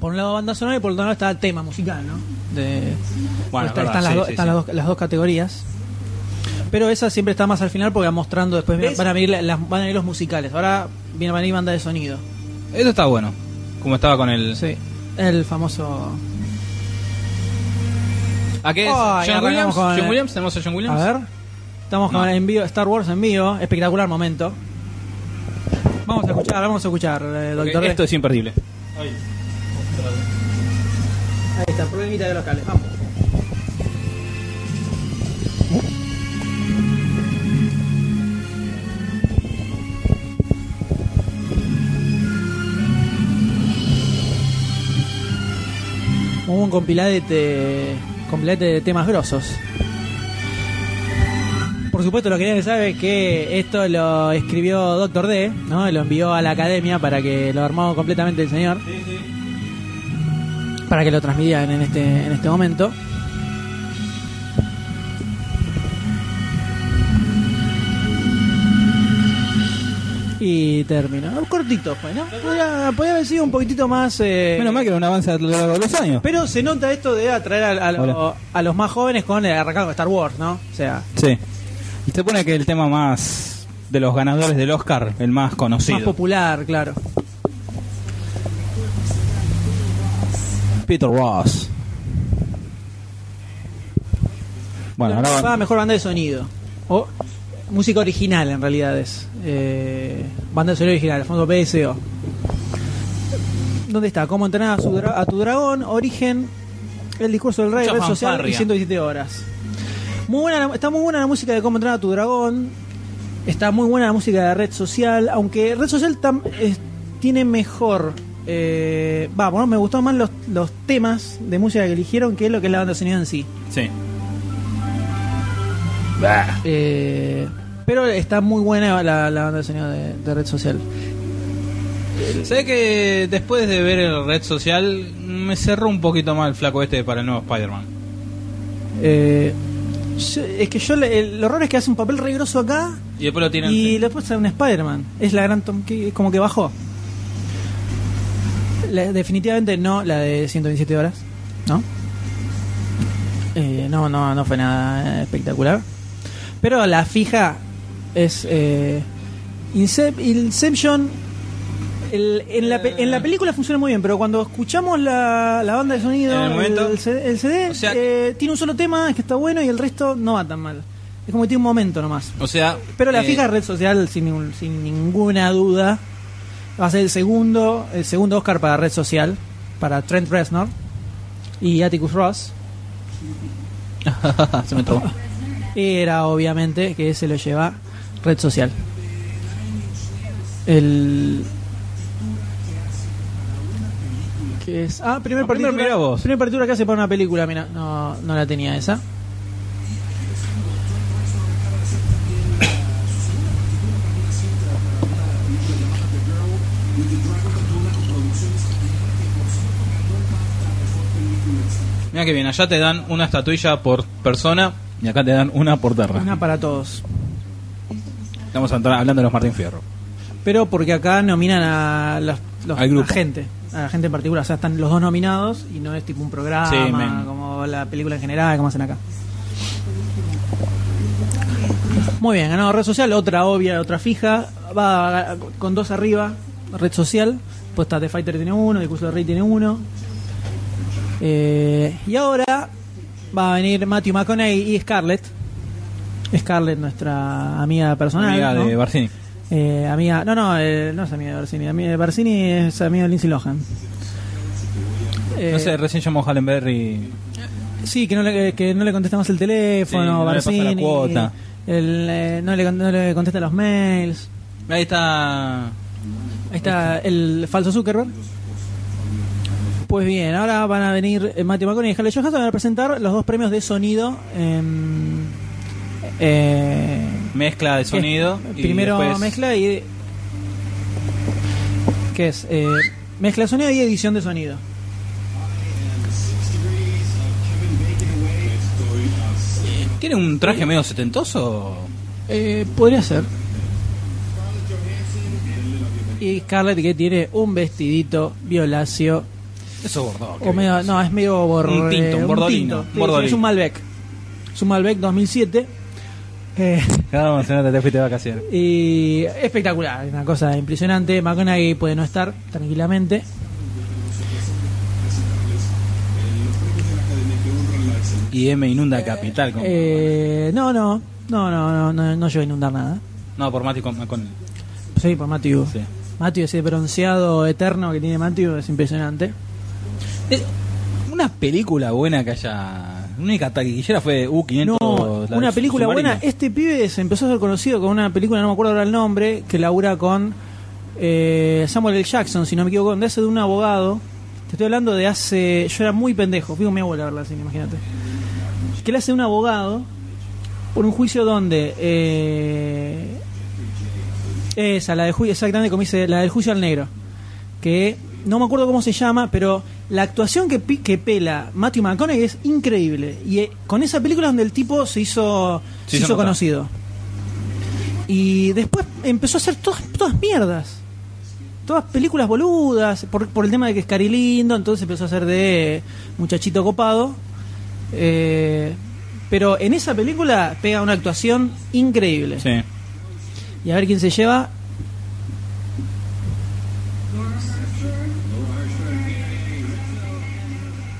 Por 0.00 0.12
un 0.12 0.16
lado 0.16 0.32
banda 0.32 0.54
sonora 0.54 0.78
y 0.78 0.80
por 0.80 0.92
otro 0.92 1.02
lado 1.04 1.12
está 1.12 1.28
el 1.30 1.36
tema 1.36 1.62
musical, 1.62 2.06
¿no? 2.06 2.14
De, 2.58 2.94
Bueno, 3.50 3.68
está- 3.68 3.82
es 3.82 3.86
verdad, 3.86 3.98
están 3.98 4.02
las, 4.04 4.12
sí, 4.12 4.18
do- 4.18 4.24
sí, 4.24 4.30
están 4.30 4.44
sí. 4.46 4.46
Las, 4.54 4.66
dos, 4.66 4.74
las 4.74 4.86
dos 4.86 4.96
categorías. 4.96 5.62
Pero 6.70 6.88
esa 6.88 7.10
siempre 7.10 7.32
está 7.32 7.46
más 7.46 7.60
al 7.60 7.68
final 7.68 7.92
porque 7.92 8.06
va 8.06 8.10
mostrando 8.10 8.56
después 8.56 8.78
¿Ves? 8.78 8.96
van 8.96 9.08
a 9.08 9.12
venir 9.12 9.28
la- 9.28 9.42
las, 9.42 9.60
van 9.68 9.80
a 9.80 9.82
venir 9.82 9.94
los 9.94 10.06
musicales. 10.06 10.54
Ahora 10.54 10.88
viene 11.18 11.32
a 11.32 11.36
venir 11.36 11.52
banda 11.52 11.70
de 11.72 11.80
sonido. 11.80 12.16
Eso 12.72 12.88
está 12.88 13.04
bueno. 13.04 13.30
Como 13.82 13.96
estaba 13.96 14.16
con 14.16 14.30
el. 14.30 14.56
Sí. 14.56 14.74
El 15.18 15.44
famoso. 15.44 16.12
¿A 18.62 18.74
qué 18.74 18.86
es? 18.86 18.92
John 18.92 19.44
Williams. 19.44 19.74
con 19.74 19.84
John 19.90 19.98
el- 20.00 20.08
Williams. 20.08 20.32
Tenemos 20.32 20.56
a 20.56 20.60
John 20.62 20.74
Williams. 20.74 21.00
A 21.00 21.12
ver. 21.12 21.16
Estamos 21.84 22.10
con 22.10 22.20
No. 22.20 22.26
el 22.28 22.36
envío 22.36 22.64
Star 22.64 22.86
Wars 22.88 23.08
en 23.08 23.20
vivo. 23.20 23.56
Espectacular 23.60 24.08
momento. 24.08 24.52
Vamos 26.06 26.24
a 26.24 26.28
escuchar, 26.28 26.62
vamos 26.62 26.84
a 26.84 26.88
escuchar, 26.88 27.22
eh, 27.22 27.52
doctor. 27.54 27.84
Esto 27.84 28.04
es 28.04 28.12
imperdible. 28.12 28.52
Ahí 28.98 29.10
está, 31.66 31.84
problemita 31.86 32.28
de 32.28 32.34
los 32.34 32.44
cables. 32.44 32.66
Vamos. 32.66 32.82
Hubo 46.46 46.64
un 46.64 46.70
compilete, 46.70 47.94
compilete 48.28 48.64
de 48.64 48.80
temas 48.80 49.06
grosos. 49.06 49.54
Por 51.90 52.02
supuesto, 52.02 52.30
lo 52.30 52.38
que 52.38 52.48
nadie 52.48 52.62
sabe 52.62 52.90
es 52.90 52.98
que 52.98 53.58
esto 53.58 53.88
lo 53.88 54.30
escribió 54.32 54.78
Doctor 54.78 55.26
D, 55.26 55.50
¿no? 55.68 55.90
Lo 55.90 56.02
envió 56.02 56.32
a 56.32 56.42
la 56.42 56.50
academia 56.50 56.98
para 56.98 57.20
que 57.20 57.52
lo 57.52 57.64
armó 57.64 57.94
completamente 57.94 58.42
el 58.42 58.50
señor 58.50 58.78
para 60.88 61.04
que 61.04 61.10
lo 61.10 61.20
transmitieran 61.20 61.70
en 61.70 61.82
este 61.82 62.26
en 62.26 62.32
este 62.32 62.48
momento. 62.48 62.90
Y 70.50 70.84
terminó. 70.84 71.30
Cortito 71.46 71.94
fue, 71.96 72.14
¿no? 72.14 72.24
Podría, 72.24 72.90
podría 72.96 73.14
haber 73.16 73.26
sido 73.26 73.44
un 73.44 73.50
poquitito 73.50 73.86
más... 73.86 74.18
eh, 74.20 74.56
Menos 74.58 74.72
mal 74.72 74.82
que 74.82 74.88
era 74.88 74.96
un 74.96 75.04
avance 75.04 75.30
a 75.30 75.36
lo 75.36 75.48
largo 75.50 75.74
de 75.74 75.78
los 75.80 75.94
años. 76.00 76.20
Pero 76.22 76.46
se 76.46 76.62
nota 76.62 76.90
esto 76.90 77.14
de 77.14 77.30
atraer 77.30 77.64
a, 77.78 77.88
a 77.88 77.92
lo- 77.92 78.02
Hola. 78.02 78.34
a 78.54 78.62
los 78.62 78.74
más 78.74 78.90
jóvenes 78.90 79.24
con 79.24 79.44
el 79.44 79.52
arrancado 79.52 79.86
de 79.88 79.92
Star 79.92 80.08
Wars, 80.08 80.38
¿no? 80.38 80.52
O 80.52 80.74
sea, 80.76 81.02
Sí. 81.16 81.36
Y 82.06 82.10
se 82.12 82.24
pone 82.24 82.44
que 82.46 82.54
el 82.54 82.64
tema 82.64 82.88
más 82.88 83.66
de 83.90 84.00
los 84.00 84.14
ganadores 84.14 84.56
del 84.56 84.70
Oscar, 84.70 85.12
el 85.18 85.30
más 85.30 85.54
conocido. 85.54 85.98
más 85.98 86.04
popular, 86.04 86.64
claro. 86.64 86.94
Peter 90.86 91.08
Ross. 91.10 91.68
Bueno, 94.96 95.16
ahora 95.16 95.42
va 95.42 95.56
mejor 95.58 95.76
banda 95.76 95.92
de 95.92 96.00
sonido. 96.00 96.46
O 96.88 97.06
música 97.70 98.00
original, 98.00 98.48
en 98.50 98.60
realidad 98.60 98.98
es. 98.98 99.26
Eh, 99.44 100.24
banda 100.54 100.72
de 100.72 100.76
sonido 100.76 100.92
original, 100.92 101.24
fondo 101.24 101.46
PSO. 101.46 101.96
¿Dónde 103.88 104.08
está? 104.08 104.26
¿Cómo 104.26 104.46
entrenar 104.46 104.78
a, 104.78 104.82
su 104.82 104.90
dra- 104.90 105.14
a 105.16 105.24
tu 105.24 105.38
dragón? 105.38 105.82
Origen, 105.82 106.46
el 107.18 107.32
discurso 107.32 107.62
del 107.62 107.72
rey, 107.72 107.86
Mucha 107.88 107.92
red 107.94 108.00
social 108.06 108.32
y 108.32 108.36
fanfarria. 108.36 108.56
117 108.56 109.00
horas. 109.00 109.42
Muy 110.28 110.40
buena, 110.42 110.66
la- 110.68 110.74
está 110.74 110.90
muy 110.90 111.00
buena 111.00 111.20
la 111.20 111.26
música 111.26 111.54
de 111.54 111.62
cómo 111.62 111.78
entrenar 111.78 111.96
a 111.96 112.00
tu 112.00 112.10
dragón. 112.10 112.68
Está 113.46 113.70
muy 113.70 113.88
buena 113.88 114.06
la 114.08 114.12
música 114.12 114.48
de 114.48 114.54
red 114.54 114.72
social. 114.72 115.28
Aunque 115.30 115.74
red 115.74 115.88
social 115.88 116.20
tam- 116.20 116.42
es- 116.60 116.78
tiene 117.20 117.44
mejor. 117.46 118.12
Eh, 118.46 119.28
va, 119.38 119.48
bueno, 119.50 119.66
me 119.66 119.76
gustó 119.76 120.00
más 120.02 120.14
los, 120.14 120.30
los 120.52 120.70
temas 120.86 121.38
de 121.40 121.58
música 121.58 121.84
que 121.86 121.92
eligieron 121.92 122.36
que 122.36 122.48
lo 122.50 122.60
que 122.60 122.66
es 122.66 122.70
la 122.72 122.78
banda 122.78 122.92
de 122.92 122.98
sonido 122.98 123.18
en 123.18 123.26
sí. 123.26 123.44
Sí. 123.70 123.88
Eh, 126.64 127.46
pero 127.86 128.06
está 128.06 128.40
muy 128.40 128.60
buena 128.62 129.02
la, 129.02 129.30
la 129.30 129.44
banda 129.44 129.58
de 129.58 129.64
sonido 129.64 129.88
de, 129.88 130.14
de 130.14 130.34
red 130.34 130.46
social. 130.46 130.78
Sé 132.42 132.64
que 132.64 133.28
después 133.30 133.68
de 133.68 133.82
ver 133.82 133.98
el 134.00 134.26
red 134.26 134.42
social 134.42 135.12
me 135.24 135.54
cerró 135.56 135.88
un 135.88 136.00
poquito 136.00 136.34
más 136.34 136.48
el 136.48 136.54
flaco 136.54 136.82
este 136.82 137.04
para 137.04 137.20
el 137.20 137.26
nuevo 137.26 137.40
Spider-Man. 137.42 137.84
Eh, 139.00 139.54
es 140.58 140.68
que 140.68 140.78
yo 140.80 140.96
le- 140.96 141.20
el, 141.20 141.44
horror 141.44 141.62
es 141.62 141.68
que 141.68 141.76
hace 141.76 141.88
un 141.90 141.96
papel 141.96 142.18
re 142.18 142.32
grosso 142.34 142.58
acá 142.58 142.90
Y 143.20 143.24
después 143.24 143.40
lo 143.42 143.50
tienen. 143.52 143.70
y 143.72 143.98
después 143.98 144.24
sale 144.24 144.38
un 144.38 144.46
Spider-Man. 144.46 145.04
Es 145.20 145.32
la 145.32 145.42
gran 145.44 145.60
Tom 145.62 145.82
que 145.84 146.10
como 146.12 146.32
que 146.32 146.40
bajó. 146.40 146.72
La- 148.90 149.12
definitivamente 149.12 149.76
no 149.76 150.02
la 150.02 150.18
de 150.18 150.48
127 150.48 150.96
horas, 150.96 151.14
¿no? 151.68 151.82
Eh, 153.54 153.86
no, 153.90 154.08
no, 154.08 154.34
no 154.34 154.44
fue 154.44 154.56
nada 154.56 155.22
espectacular. 155.22 155.80
Pero 156.60 156.84
la 156.86 157.04
fija 157.04 157.56
es 158.14 158.46
eh, 158.48 159.02
Incep- 159.74 160.18
Inception. 160.18 161.08
el- 162.12 162.42
en, 162.48 162.68
la, 162.70 162.76
en 162.82 163.10
la 163.10 163.20
película 163.22 163.52
funciona 163.52 163.78
muy 163.78 163.90
bien, 163.92 164.00
pero 164.02 164.16
cuando 164.18 164.40
escuchamos 164.42 164.98
la, 164.98 165.62
la 165.64 165.74
banda 165.76 165.94
de 165.96 166.02
sonido, 166.02 166.44
el 166.44 166.50
momento- 166.50 166.88
el, 166.88 166.98
CD, 166.98 167.28
el 167.28 167.38
CD, 167.38 167.70
O 167.70 167.74
sea- 167.74 167.92
eh, 167.94 168.34
tiene 168.38 168.52
un 168.52 168.58
solo 168.58 168.74
tema 168.74 169.12
que 169.14 169.20
está 169.20 169.34
bueno 169.34 169.62
y 169.62 169.68
el 169.68 169.78
resto 169.78 170.16
no 170.16 170.34
va 170.34 170.44
tan 170.46 170.60
mal. 170.60 170.82
Es 171.26 171.32
como 171.32 171.44
que 171.44 171.48
tiene 171.48 171.58
un 171.58 171.64
momento 171.64 172.00
nomás. 172.00 172.32
O 172.40 172.46
sea. 172.46 172.78
Pero 172.96 173.12
la 173.12 173.20
eh, 173.20 173.24
fija 173.24 173.46
red 173.46 173.62
social, 173.62 174.08
sin, 174.08 174.54
sin 174.58 174.82
ninguna 174.82 175.50
duda, 175.50 175.98
va 176.80 176.86
a 176.86 176.90
ser 176.90 177.00
el 177.02 177.10
segundo, 177.10 177.86
el 177.92 178.04
segundo 178.06 178.38
Oscar 178.38 178.58
para 178.60 178.78
red 178.78 178.90
social, 178.90 179.36
para 179.78 180.00
Trent 180.00 180.30
Reznor 180.30 180.68
y 181.60 181.82
Atticus 181.82 182.12
Ross. 182.14 182.52
se 184.66 184.74
me 184.74 184.82
trabó 184.82 185.02
era 185.78 186.26
obviamente 186.26 186.94
que 186.94 187.14
se 187.14 187.28
lo 187.28 187.36
lleva 187.36 187.74
red 188.24 188.38
social. 188.38 188.70
El. 190.66 191.44
Que 194.64 194.84
es. 194.84 195.00
Ah, 195.00 195.20
primer 195.22 195.42
no, 195.42 195.46
partitura. 195.46 195.72
Primero 195.72 195.98
vos. 195.98 196.20
Primer 196.20 196.38
partitura 196.38 196.66
que 196.66 196.72
hace 196.72 196.84
para 196.84 196.98
una 196.98 197.08
película, 197.08 197.46
mira. 197.46 197.68
No, 197.72 198.16
no 198.16 198.34
la 198.34 198.44
tenía 198.44 198.76
esa. 198.76 199.00
Mira 212.12 212.24
que 212.24 212.32
bien, 212.32 212.46
allá 212.46 212.66
te 212.66 212.78
dan 212.78 213.04
una 213.08 213.26
estatuilla 213.26 213.80
por 213.80 214.04
persona 214.04 214.72
y 215.02 215.08
acá 215.08 215.22
te 215.24 215.30
dan 215.32 215.50
una 215.54 215.76
por 215.76 215.94
terra. 215.94 216.20
Una 216.20 216.38
para 216.38 216.58
todos. 216.58 217.02
Estamos 218.46 218.72
hablando 218.72 219.14
de 219.14 219.22
los 219.22 219.32
Martín 219.32 219.52
Fierro. 219.52 219.80
Pero 220.44 220.66
porque 220.66 220.92
acá 220.94 221.20
nominan 221.22 221.62
a 221.62 222.20
los, 222.20 222.38
los- 222.66 222.78
Al 222.78 222.88
grupo. 222.88 223.06
a 223.10 223.14
gente, 223.14 223.46
a 223.72 223.82
la 223.82 223.88
gente 223.88 224.06
en 224.06 224.12
particular. 224.12 224.42
O 224.42 224.44
sea, 224.44 224.56
están 224.56 224.78
los 224.80 224.90
dos 224.90 225.00
nominados 225.00 225.66
y 225.74 225.80
no 225.80 225.94
es 225.94 226.04
tipo 226.04 226.22
un 226.22 226.30
programa, 226.30 226.70
Sí, 226.70 226.76
como 227.26 227.66
la 227.66 227.84
película 227.86 228.14
en 228.14 228.20
general, 228.20 228.56
como 228.56 228.68
hacen 228.68 228.82
acá. 228.82 228.96
Muy 232.20 232.38
bien, 232.38 232.50
ganado 232.50 232.72
red 232.72 232.82
social, 232.82 233.12
otra 233.12 233.44
obvia, 233.44 233.80
otra 233.80 233.98
fija. 233.98 234.46
Va 234.76 235.36
con 235.58 235.74
dos 235.74 235.90
arriba, 235.90 236.32
red 236.76 236.92
social. 236.92 237.38
Pues 237.74 237.86
está 237.86 238.00
The 238.00 238.08
Fighter 238.08 238.34
tiene 238.36 238.52
uno, 238.52 238.80
The 238.80 238.88
Curso 238.88 239.04
del 239.06 239.14
Rey 239.14 239.24
tiene 239.24 239.42
uno. 239.42 239.78
Eh, 241.20 241.96
y 242.06 242.16
ahora 242.16 242.68
va 243.36 243.52
a 243.52 243.56
venir 243.56 243.86
Matthew 243.86 244.12
McConaughey 244.14 244.74
y 244.74 244.80
Scarlett. 244.80 245.22
Scarlett, 246.36 246.78
nuestra 246.78 247.62
amiga 247.62 247.96
personal. 247.96 248.30
Amiga 248.30 248.54
¿no? 248.54 248.66
de 248.66 248.76
Barcini. 248.76 249.10
Eh, 249.50 249.86
amiga, 249.90 250.24
no, 250.24 250.34
no, 250.34 250.58
eh, 250.58 250.92
no 250.94 251.04
es 251.04 251.12
amiga 251.12 251.30
de 251.30 251.36
Barcini. 251.36 251.66
Amiga 251.68 251.90
de 251.90 251.96
Barcini 251.96 252.42
es 252.52 252.80
amiga 252.82 253.04
de 253.04 253.08
Lindsay 253.08 253.30
Lohan. 253.30 253.58
Eh, 255.38 255.50
No 255.52 255.58
sé, 255.58 255.76
recién 255.76 256.02
llamó 256.02 256.22
Hallenberry. 256.22 257.10
Sí, 257.84 258.06
que 258.06 258.14
no 258.16 258.22
le, 258.22 258.52
que 258.54 258.74
no 258.74 258.84
le 258.84 258.92
contestamos 258.92 259.28
el 259.30 259.38
teléfono, 259.38 260.02
Sí, 260.02 260.08
no 260.08 260.18
le 260.30 260.34
pasa 260.36 260.50
la 260.50 260.56
Barcini. 260.64 260.82
cuota. 260.82 261.32
el, 261.66 262.06
eh, 262.10 262.40
no, 262.44 262.56
le, 262.56 262.72
no 262.72 262.90
le 262.90 263.14
contesta 263.14 263.40
los 263.40 263.52
mails. 263.52 264.28
Ahí 264.68 264.82
está. 264.82 265.64
Ahí 265.66 266.56
está 266.56 266.98
el 266.98 267.46
falso 267.48 267.72
Zuckerberg. 267.72 268.08
Pues 269.88 270.06
bien, 270.06 270.34
ahora 270.34 270.66
van 270.66 270.82
a 270.82 270.92
venir 270.92 271.32
eh, 271.34 271.44
Matthew 271.44 271.68
McConaughey 271.68 271.90
y 271.90 271.94
Scarlett 271.94 272.14
Johansson 272.14 272.40
van 272.40 272.48
a 272.48 272.52
presentar 272.52 273.00
los 273.00 273.12
dos 273.12 273.24
premios 273.24 273.50
de 273.50 273.60
sonido. 273.62 274.16
em, 274.36 275.22
eh, 276.20 277.00
Mezcla 277.34 277.78
de 277.78 277.84
sonido. 277.86 278.38
y 278.54 278.62
primero 278.62 278.98
después- 278.98 279.18
mezcla 279.18 279.56
y. 279.56 279.82
¿Qué 282.14 282.28
es? 282.28 282.46
Eh, 282.50 282.66
mezcla 283.18 283.44
de 283.44 283.48
sonido 283.48 283.70
y 283.70 283.80
edición 283.80 284.12
de 284.12 284.20
sonido. 284.20 284.56
¿Tiene 290.00 290.14
un 290.14 290.38
traje 290.38 290.64
medio 290.64 290.82
setentoso? 290.84 291.76
Eh, 292.28 292.66
podría 292.76 293.02
ser. 293.02 293.24
Y 296.20 296.40
Scarlett 296.40 296.78
que 296.82 296.94
tiene 296.94 297.28
un 297.32 297.54
vestidito 297.54 298.32
violáceo. 298.44 299.24
Eso 299.84 300.10
es 300.10 300.18
bordó. 300.18 300.36
O 300.40 300.52
medio, 300.52 300.82
no, 300.82 301.00
es 301.00 301.12
medio 301.12 301.46
bor- 301.46 301.68
Un 301.68 301.88
tinto, 301.90 302.16
un 302.16 302.22
eh, 302.22 302.26
bordolino, 302.26 302.76
tinto. 302.80 302.92
Sí, 302.92 302.98
bordolino. 302.98 303.26
Es 303.26 303.32
un 303.32 303.40
Malbec. 303.40 303.80
Es 304.54 304.62
un 304.62 304.68
Malbec 304.68 304.98
2007. 304.98 305.66
Eh, 306.60 306.82
se 306.84 307.62
te 307.70 307.80
fuiste 307.80 307.98
de 307.98 308.00
vacaciones. 308.02 308.42
y 308.52 309.24
espectacular, 309.42 310.06
una 310.08 310.24
cosa 310.24 310.56
impresionante. 310.56 311.22
McConaughey 311.22 311.74
puede 311.74 311.94
no 311.94 312.02
estar 312.02 312.34
tranquilamente. 312.50 313.22
Y 318.32 318.48
M 318.50 318.68
inunda 318.68 319.04
capital. 319.04 319.52
Como... 319.52 319.64
Eh, 319.66 320.50
no, 320.54 320.72
no, 320.72 321.00
no, 321.28 321.50
no, 321.50 321.72
no, 321.72 321.92
no, 321.92 322.16
no 322.16 322.28
llegó 322.28 322.40
a 322.40 322.44
inundar 322.44 322.72
nada. 322.72 322.98
No, 323.36 323.50
por 323.52 323.62
Mati 323.62 323.80
con, 323.80 323.94
con 324.06 324.26
Sí, 325.00 325.14
por 325.14 325.28
Matthew. 325.28 325.66
Sí. 325.72 325.80
Matthew, 326.18 326.44
ese 326.44 326.60
bronceado 326.62 327.46
eterno 327.46 327.92
que 327.92 328.00
tiene 328.00 328.18
Matthew 328.18 328.56
es 328.56 328.68
impresionante. 328.68 329.32
Eh, 330.30 330.42
Una 331.10 331.28
película 331.28 331.92
buena 331.92 332.24
que 332.24 332.32
haya. 332.32 332.52
La 333.18 333.24
única 333.24 333.50
taquillera 333.50 334.00
fue 334.00 334.28
U500. 334.28 334.76
No, 334.80 335.26
la 335.28 335.36
una 335.36 335.52
película 335.52 335.86
buena. 335.86 336.18
Este 336.22 336.50
pibe 336.50 336.88
se 336.88 337.00
empezó 337.00 337.26
a 337.26 337.30
ser 337.30 337.38
conocido 337.38 337.80
con 337.80 337.90
una 337.90 338.12
película, 338.12 338.40
no 338.40 338.46
me 338.48 338.52
acuerdo 338.52 338.70
ahora 338.72 338.84
el 338.84 338.92
nombre, 338.92 339.42
que 339.48 339.58
labura 339.58 339.96
con 339.96 340.32
eh, 341.00 341.64
Samuel 341.68 341.96
L. 341.96 342.04
Jackson, 342.04 342.46
si 342.46 342.54
no 342.54 342.64
me 342.64 342.68
equivoco, 342.68 342.90
donde 342.90 343.06
hace 343.06 343.20
de 343.20 343.26
un 343.26 343.38
abogado. 343.38 344.00
Te 344.46 344.52
estoy 344.52 344.66
hablando 344.66 344.94
de 344.94 345.06
hace. 345.08 345.66
Yo 345.68 345.84
era 345.84 345.92
muy 345.92 346.14
pendejo, 346.14 346.54
fui 346.54 346.64
con 346.64 346.74
mi 346.74 346.80
abuela 346.80 347.04
a 347.04 347.06
verla 347.06 347.22
así, 347.22 347.34
imagínate. 347.34 347.76
Que 348.84 348.92
le 348.92 348.98
hace 348.98 349.10
de 349.10 349.14
un 349.14 349.20
abogado 349.20 349.82
por 350.74 350.84
un 350.86 350.92
juicio 350.92 351.24
donde. 351.24 351.74
Eh, 351.78 353.18
esa, 354.54 354.94
la 354.94 355.04
de 355.04 355.12
juicio, 355.12 355.32
exactamente 355.32 355.70
como 355.70 355.80
dice, 355.80 356.06
la 356.06 356.20
del 356.20 356.30
juicio 356.30 356.52
al 356.52 356.60
negro. 356.60 356.86
Que 357.60 357.96
no 358.28 358.38
me 358.38 358.44
acuerdo 358.44 358.66
cómo 358.66 358.82
se 358.82 358.92
llama, 358.92 359.30
pero 359.30 359.62
la 359.88 360.02
actuación 360.02 360.48
que, 360.48 360.60
que 360.60 360.98
pela 360.98 361.50
Matthew 361.54 361.82
McConaughey 361.82 362.24
es 362.24 362.36
increíble. 362.44 363.18
Y 363.26 363.38
eh, 363.38 363.50
con 363.66 363.82
esa 363.82 364.00
película 364.00 364.26
donde 364.26 364.42
el 364.42 364.52
tipo 364.52 364.84
se 364.84 365.00
hizo, 365.00 365.62
Se 365.86 365.98
se 365.98 366.04
hizo 366.04 366.14
conocido. 366.14 366.68
Y 368.06 368.52
después 368.52 368.86
empezó 369.02 369.38
a 369.38 369.40
hacer 369.40 369.56
todas, 369.56 369.82
todas 369.96 370.18
mierdas. 370.20 370.76
Todas 371.66 371.84
películas 371.84 372.28
boludas, 372.28 373.06
por, 373.10 373.28
por 373.28 373.46
el 373.46 373.50
tema 373.50 373.66
de 373.66 373.74
que 373.74 373.80
es 373.80 373.86
cari 373.86 374.08
lindo, 374.08 374.56
entonces 374.56 374.82
empezó 374.82 375.04
a 375.04 375.06
hacer 375.06 375.24
de 375.24 375.82
muchachito 376.18 376.62
copado. 376.62 377.14
Eh, 377.92 378.74
pero 379.30 379.58
en 379.58 379.72
esa 379.72 379.94
película 379.94 380.56
pega 380.60 380.82
una 380.82 380.92
actuación 380.92 381.50
increíble. 381.72 382.40
Sí. 382.40 382.62
Y 383.64 383.70
a 383.70 383.74
ver 383.74 383.86
quién 383.86 384.00
se 384.00 384.10
lleva. 384.10 384.50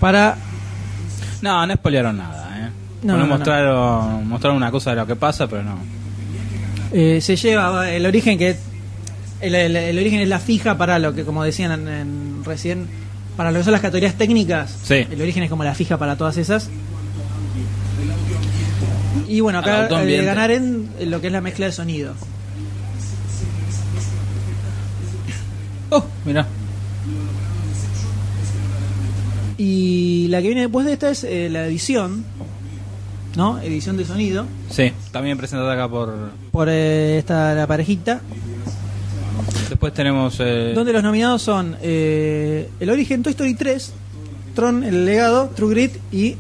Para. 0.01 0.37
No, 1.43 1.67
no 1.67 1.75
spoilearon 1.75 2.17
nada, 2.17 2.59
¿eh? 2.59 2.71
No, 3.03 3.13
No, 3.13 3.19
no, 3.21 3.27
no. 3.27 3.37
mostraron, 3.37 4.29
mostraron 4.29 4.57
una 4.57 4.71
cosa 4.71 4.91
de 4.91 4.97
lo 4.97 5.07
que 5.07 5.17
pasa, 5.17 5.47
pero 5.47 5.63
no. 5.63 5.79
eh, 6.93 7.21
se 7.21 7.37
lleva 7.37 7.91
el 7.91 8.05
origen 8.07 8.39
que. 8.39 8.57
El, 9.41 9.55
el- 9.55 9.77
el 9.77 9.99
origen 9.99 10.19
es 10.21 10.29
la 10.29 10.41
fija 10.41 10.77
para 10.77 10.99
lo 10.99 11.15
que, 11.15 11.25
como 11.25 11.45
decían 11.45 11.71
en- 11.73 11.89
en- 11.89 12.45
recién, 12.45 12.87
para 13.37 13.53
lo 13.53 13.59
que 13.59 13.65
son 13.65 13.73
las 13.73 13.81
categorías 13.83 14.15
técnicas. 14.15 14.77
Sí. 14.83 15.07
El 15.11 15.21
origen 15.23 15.45
es 15.45 15.51
como 15.51 15.63
la 15.63 15.75
fija 15.75 15.97
para 15.97 16.17
todas 16.17 16.37
esas. 16.39 16.69
Y 19.29 19.41
bueno, 19.41 19.59
acá 19.61 19.87
eh, 20.03 20.25
ganar 20.25 20.51
en 20.51 20.89
lo 21.07 21.21
que 21.21 21.27
es 21.29 21.33
la 21.33 21.41
mezcla 21.41 21.67
de 21.67 21.73
sonido. 21.73 22.15
Oh, 25.91 26.05
mirá. 26.25 26.47
Y 29.59 30.29
la 30.29 30.41
que 30.41 30.47
viene 30.47 30.63
después 30.63 30.87
de 30.87 30.93
esta 30.93 31.11
es 31.11 31.25
eh, 31.25 31.49
la 31.51 31.67
edición, 31.67 32.25
¿no? 33.37 33.61
Edición 33.61 33.97
de 33.97 34.05
sonido. 34.05 34.47
Sí, 34.71 34.93
también 35.11 35.37
presentada 35.37 35.73
acá 35.73 35.89
por. 35.89 36.15
Por 36.53 36.69
eh, 36.71 37.19
esta 37.19 37.55
la 37.55 37.67
parejita. 37.67 38.21
Después 39.69 39.93
tenemos. 39.93 40.37
Eh... 40.39 40.73
Donde 40.77 40.93
los 40.93 41.03
nominados 41.03 41.43
son 41.43 41.77
eh, 41.83 42.71
El 42.79 42.89
Origen, 42.89 43.25
Toy 43.25 43.33
Story 43.33 43.55
3, 43.55 43.93
Tron, 44.55 44.85
El 44.85 45.05
Legado, 45.05 45.51
True 45.57 45.71
Grit 45.71 45.97
y 46.13 46.37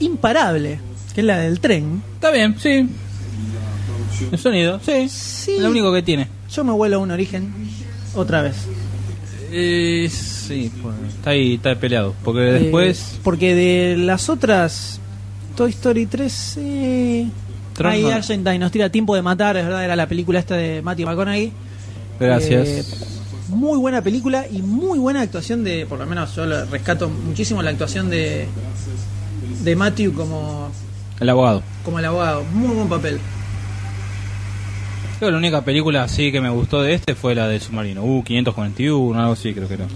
Imparable, 0.00 0.78
que 1.14 1.22
es 1.22 1.26
la 1.26 1.38
del 1.38 1.60
tren. 1.60 2.02
Está 2.14 2.30
bien, 2.30 2.56
sí. 2.58 2.86
El 4.30 4.38
sonido, 4.38 4.80
sí. 4.84 5.08
Sí. 5.08 5.52
Es 5.52 5.60
lo 5.60 5.70
único 5.70 5.90
que 5.94 6.02
tiene. 6.02 6.28
Yo 6.50 6.62
me 6.62 6.72
vuelo 6.72 6.96
a 6.96 6.98
un 6.98 7.10
Origen 7.10 7.52
otra 8.14 8.42
vez. 8.42 8.56
Eh, 9.50 10.10
sí, 10.48 10.72
pues, 10.82 10.94
está 11.08 11.30
ahí, 11.30 11.54
está 11.54 11.74
peleado. 11.76 12.14
Porque 12.24 12.40
después. 12.40 13.14
Eh, 13.14 13.20
porque 13.22 13.54
de 13.54 13.96
las 13.96 14.28
otras 14.28 15.00
Toy 15.56 15.70
Story 15.70 16.06
3 16.06 16.58
eh, 16.58 17.26
ahí 17.84 18.02
no. 18.02 18.08
Argentine 18.08 18.58
nos 18.58 18.72
tira 18.72 18.90
Tiempo 18.90 19.14
de 19.14 19.22
Matar, 19.22 19.56
es 19.56 19.64
verdad, 19.64 19.84
era 19.84 19.96
la 19.96 20.08
película 20.08 20.38
esta 20.38 20.56
de 20.56 20.82
Matthew 20.82 21.06
McConaughey. 21.06 21.52
Gracias. 22.18 22.68
Eh, 22.68 22.84
muy 23.48 23.78
buena 23.78 24.02
película 24.02 24.46
y 24.50 24.62
muy 24.62 24.98
buena 24.98 25.22
actuación 25.22 25.64
de, 25.64 25.86
por 25.86 25.98
lo 25.98 26.06
menos 26.06 26.34
yo 26.34 26.44
rescato 26.66 27.08
muchísimo 27.08 27.62
la 27.62 27.70
actuación 27.70 28.10
de 28.10 28.46
de 29.62 29.76
Matthew 29.76 30.14
como, 30.14 30.70
el 31.20 31.28
abogado. 31.28 31.62
como 31.84 31.98
el 31.98 32.04
abogado. 32.04 32.44
Muy 32.52 32.74
buen 32.74 32.88
papel. 32.88 33.18
Creo 35.18 35.28
que 35.28 35.32
la 35.32 35.38
única 35.38 35.62
película 35.62 36.04
así 36.04 36.30
que 36.30 36.40
me 36.40 36.50
gustó 36.50 36.82
de 36.82 36.94
este 36.94 37.14
fue 37.14 37.34
la 37.34 37.48
de 37.48 37.58
Submarino. 37.58 38.04
Uh, 38.04 38.22
541, 38.22 39.18
algo 39.18 39.32
así, 39.32 39.52
creo 39.52 39.66
que 39.66 39.74
era. 39.74 39.86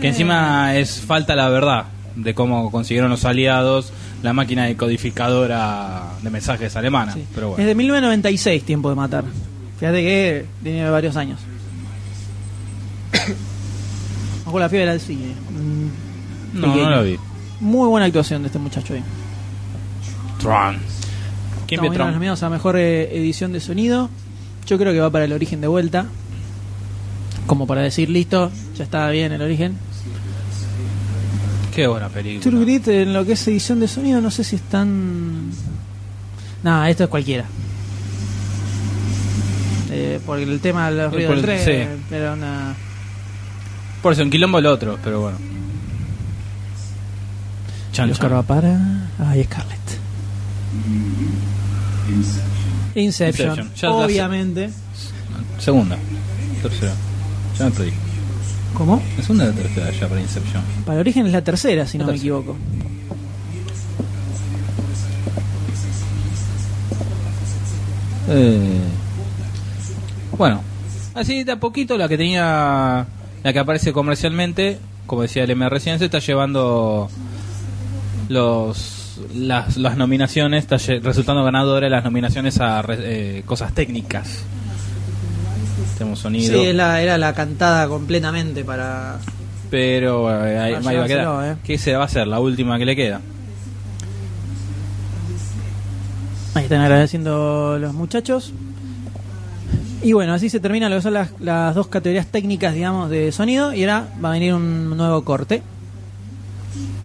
Que 0.00 0.08
encima 0.08 0.76
es 0.76 1.00
falta 1.00 1.36
la 1.36 1.48
verdad 1.48 1.84
de 2.16 2.34
cómo 2.34 2.70
consiguieron 2.70 3.10
los 3.10 3.24
aliados 3.24 3.92
la 4.22 4.32
máquina 4.32 4.64
decodificadora 4.64 6.02
de 6.22 6.30
mensajes 6.30 6.74
alemana. 6.76 7.12
Sí. 7.14 7.24
Pero 7.34 7.48
Es 7.48 7.56
bueno. 7.56 7.68
de 7.68 7.74
1996, 7.74 8.62
Tiempo 8.64 8.90
de 8.90 8.96
Matar. 8.96 9.24
Fíjate 9.78 10.02
que 10.02 10.46
tiene 10.62 10.88
varios 10.90 11.16
años. 11.16 11.40
Ojo 14.46 14.58
la 14.58 14.68
fiebre 14.68 14.90
del 14.90 15.00
cine. 15.00 15.32
No, 16.52 16.62
pequeño. 16.72 16.90
no 16.90 16.96
lo 16.96 17.02
vi. 17.04 17.16
Muy 17.60 17.88
buena 17.88 18.06
actuación 18.06 18.42
de 18.42 18.46
este 18.48 18.58
muchacho 18.58 18.94
ahí. 18.94 19.02
Tron. 20.40 20.78
¿Quién 21.66 21.80
vio 21.82 21.90
los 21.90 21.96
Tron? 21.96 22.12
nominados 22.12 22.42
a 22.42 22.50
mejor 22.50 22.76
eh, 22.76 23.16
edición 23.16 23.52
de 23.52 23.60
sonido. 23.60 24.08
Yo 24.66 24.78
creo 24.78 24.92
que 24.92 25.00
va 25.00 25.10
para 25.10 25.24
el 25.24 25.32
origen 25.32 25.60
de 25.60 25.66
vuelta. 25.68 26.06
Como 27.46 27.66
para 27.66 27.82
decir, 27.82 28.10
listo, 28.10 28.50
ya 28.76 28.84
estaba 28.84 29.10
bien 29.10 29.32
el 29.32 29.42
origen. 29.42 29.76
Qué 31.74 31.86
buena 31.86 32.08
película. 32.08 32.42
True 32.50 32.64
Grit 32.64 32.88
en 32.88 33.12
lo 33.12 33.24
que 33.24 33.32
es 33.32 33.48
edición 33.48 33.80
de 33.80 33.88
sonido, 33.88 34.20
no 34.20 34.30
sé 34.30 34.44
si 34.44 34.56
están. 34.56 35.50
Nada, 36.62 36.90
esto 36.90 37.04
es 37.04 37.10
cualquiera. 37.10 37.44
Eh, 39.90 40.20
porque 40.24 40.44
el 40.44 40.60
tema 40.60 40.90
de 40.90 40.96
los 40.96 41.12
Eh, 41.12 41.16
ruidos 41.16 41.30
del 41.36 41.40
por 41.40 41.44
tren, 41.64 41.88
sí. 41.98 42.02
pero 42.10 42.32
una. 42.34 42.74
Por 44.02 44.12
eso, 44.12 44.22
un 44.22 44.30
quilombo 44.30 44.58
el 44.58 44.66
otro, 44.66 44.98
pero 45.02 45.20
bueno. 45.20 45.38
Chan, 47.92 48.10
va 48.12 48.42
para. 48.42 49.08
Ay, 49.18 49.44
Scarlett. 49.44 49.78
Inception. 52.94 53.48
Inception. 53.54 53.92
Obviamente. 53.92 54.70
Segunda. 55.58 55.96
Tercera. 56.62 56.92
Ya 57.58 57.70
perdí. 57.70 57.92
¿Cómo? 58.74 59.02
Segunda 59.20 59.44
o 59.44 59.48
la 59.48 59.52
tercera 59.52 59.90
ya 59.90 60.08
para 60.08 60.20
Inception. 60.20 60.62
Para 60.86 61.00
origen 61.00 61.26
es 61.26 61.32
la 61.32 61.42
tercera, 61.42 61.86
si 61.86 61.98
no 61.98 62.04
me 62.06 62.12
tercera. 62.12 62.38
equivoco. 62.38 62.56
Eh, 68.28 68.80
bueno, 70.38 70.62
así 71.14 71.42
de 71.42 71.52
a 71.52 71.60
poquito 71.60 71.98
la 71.98 72.08
que 72.08 72.16
tenía, 72.16 73.06
la 73.42 73.52
que 73.52 73.58
aparece 73.58 73.92
comercialmente, 73.92 74.78
como 75.06 75.22
decía 75.22 75.42
el 75.44 75.50
M 75.50 75.68
recién, 75.68 75.98
se 75.98 76.04
está 76.04 76.20
llevando 76.20 77.10
los 78.28 79.00
las, 79.34 79.76
las 79.76 79.96
nominaciones, 79.96 80.64
está 80.64 80.76
resultando 81.00 81.44
ganadora 81.44 81.86
de 81.86 81.90
las 81.90 82.04
nominaciones 82.04 82.60
a 82.60 82.82
eh, 82.88 83.42
cosas 83.44 83.74
técnicas. 83.74 84.44
Tenemos 86.00 86.18
sonido, 86.20 86.58
Sí, 86.64 86.72
la- 86.72 87.02
era 87.02 87.18
la 87.18 87.34
cantada 87.34 87.86
completamente 87.86 88.64
para. 88.64 89.18
pero 89.68 90.30
eh, 90.46 90.58
ahí, 90.58 90.72
va 90.72 91.04
a 91.04 91.06
quedar. 91.06 91.44
eh. 91.52 91.56
¿Qué 91.62 91.76
se 91.76 91.92
va 91.94 92.04
a 92.04 92.06
hacer? 92.06 92.26
La 92.26 92.40
última 92.40 92.78
que 92.78 92.86
le 92.86 92.96
queda. 92.96 93.20
Ahí 96.54 96.62
están 96.64 96.80
agradeciendo 96.80 97.76
los 97.78 97.92
muchachos. 97.92 98.54
Y 100.02 100.14
bueno, 100.14 100.32
así 100.32 100.48
se 100.48 100.58
termina 100.58 100.88
lo 100.88 100.96
que 100.96 101.02
son 101.02 101.12
las, 101.12 101.32
las 101.38 101.74
dos 101.74 101.88
categorías 101.88 102.26
técnicas, 102.28 102.72
digamos, 102.72 103.10
de 103.10 103.30
sonido. 103.30 103.74
Y 103.74 103.82
ahora 103.82 104.08
va 104.24 104.30
a 104.30 104.32
venir 104.32 104.54
un 104.54 104.96
nuevo 104.96 105.22
corte. 105.22 105.62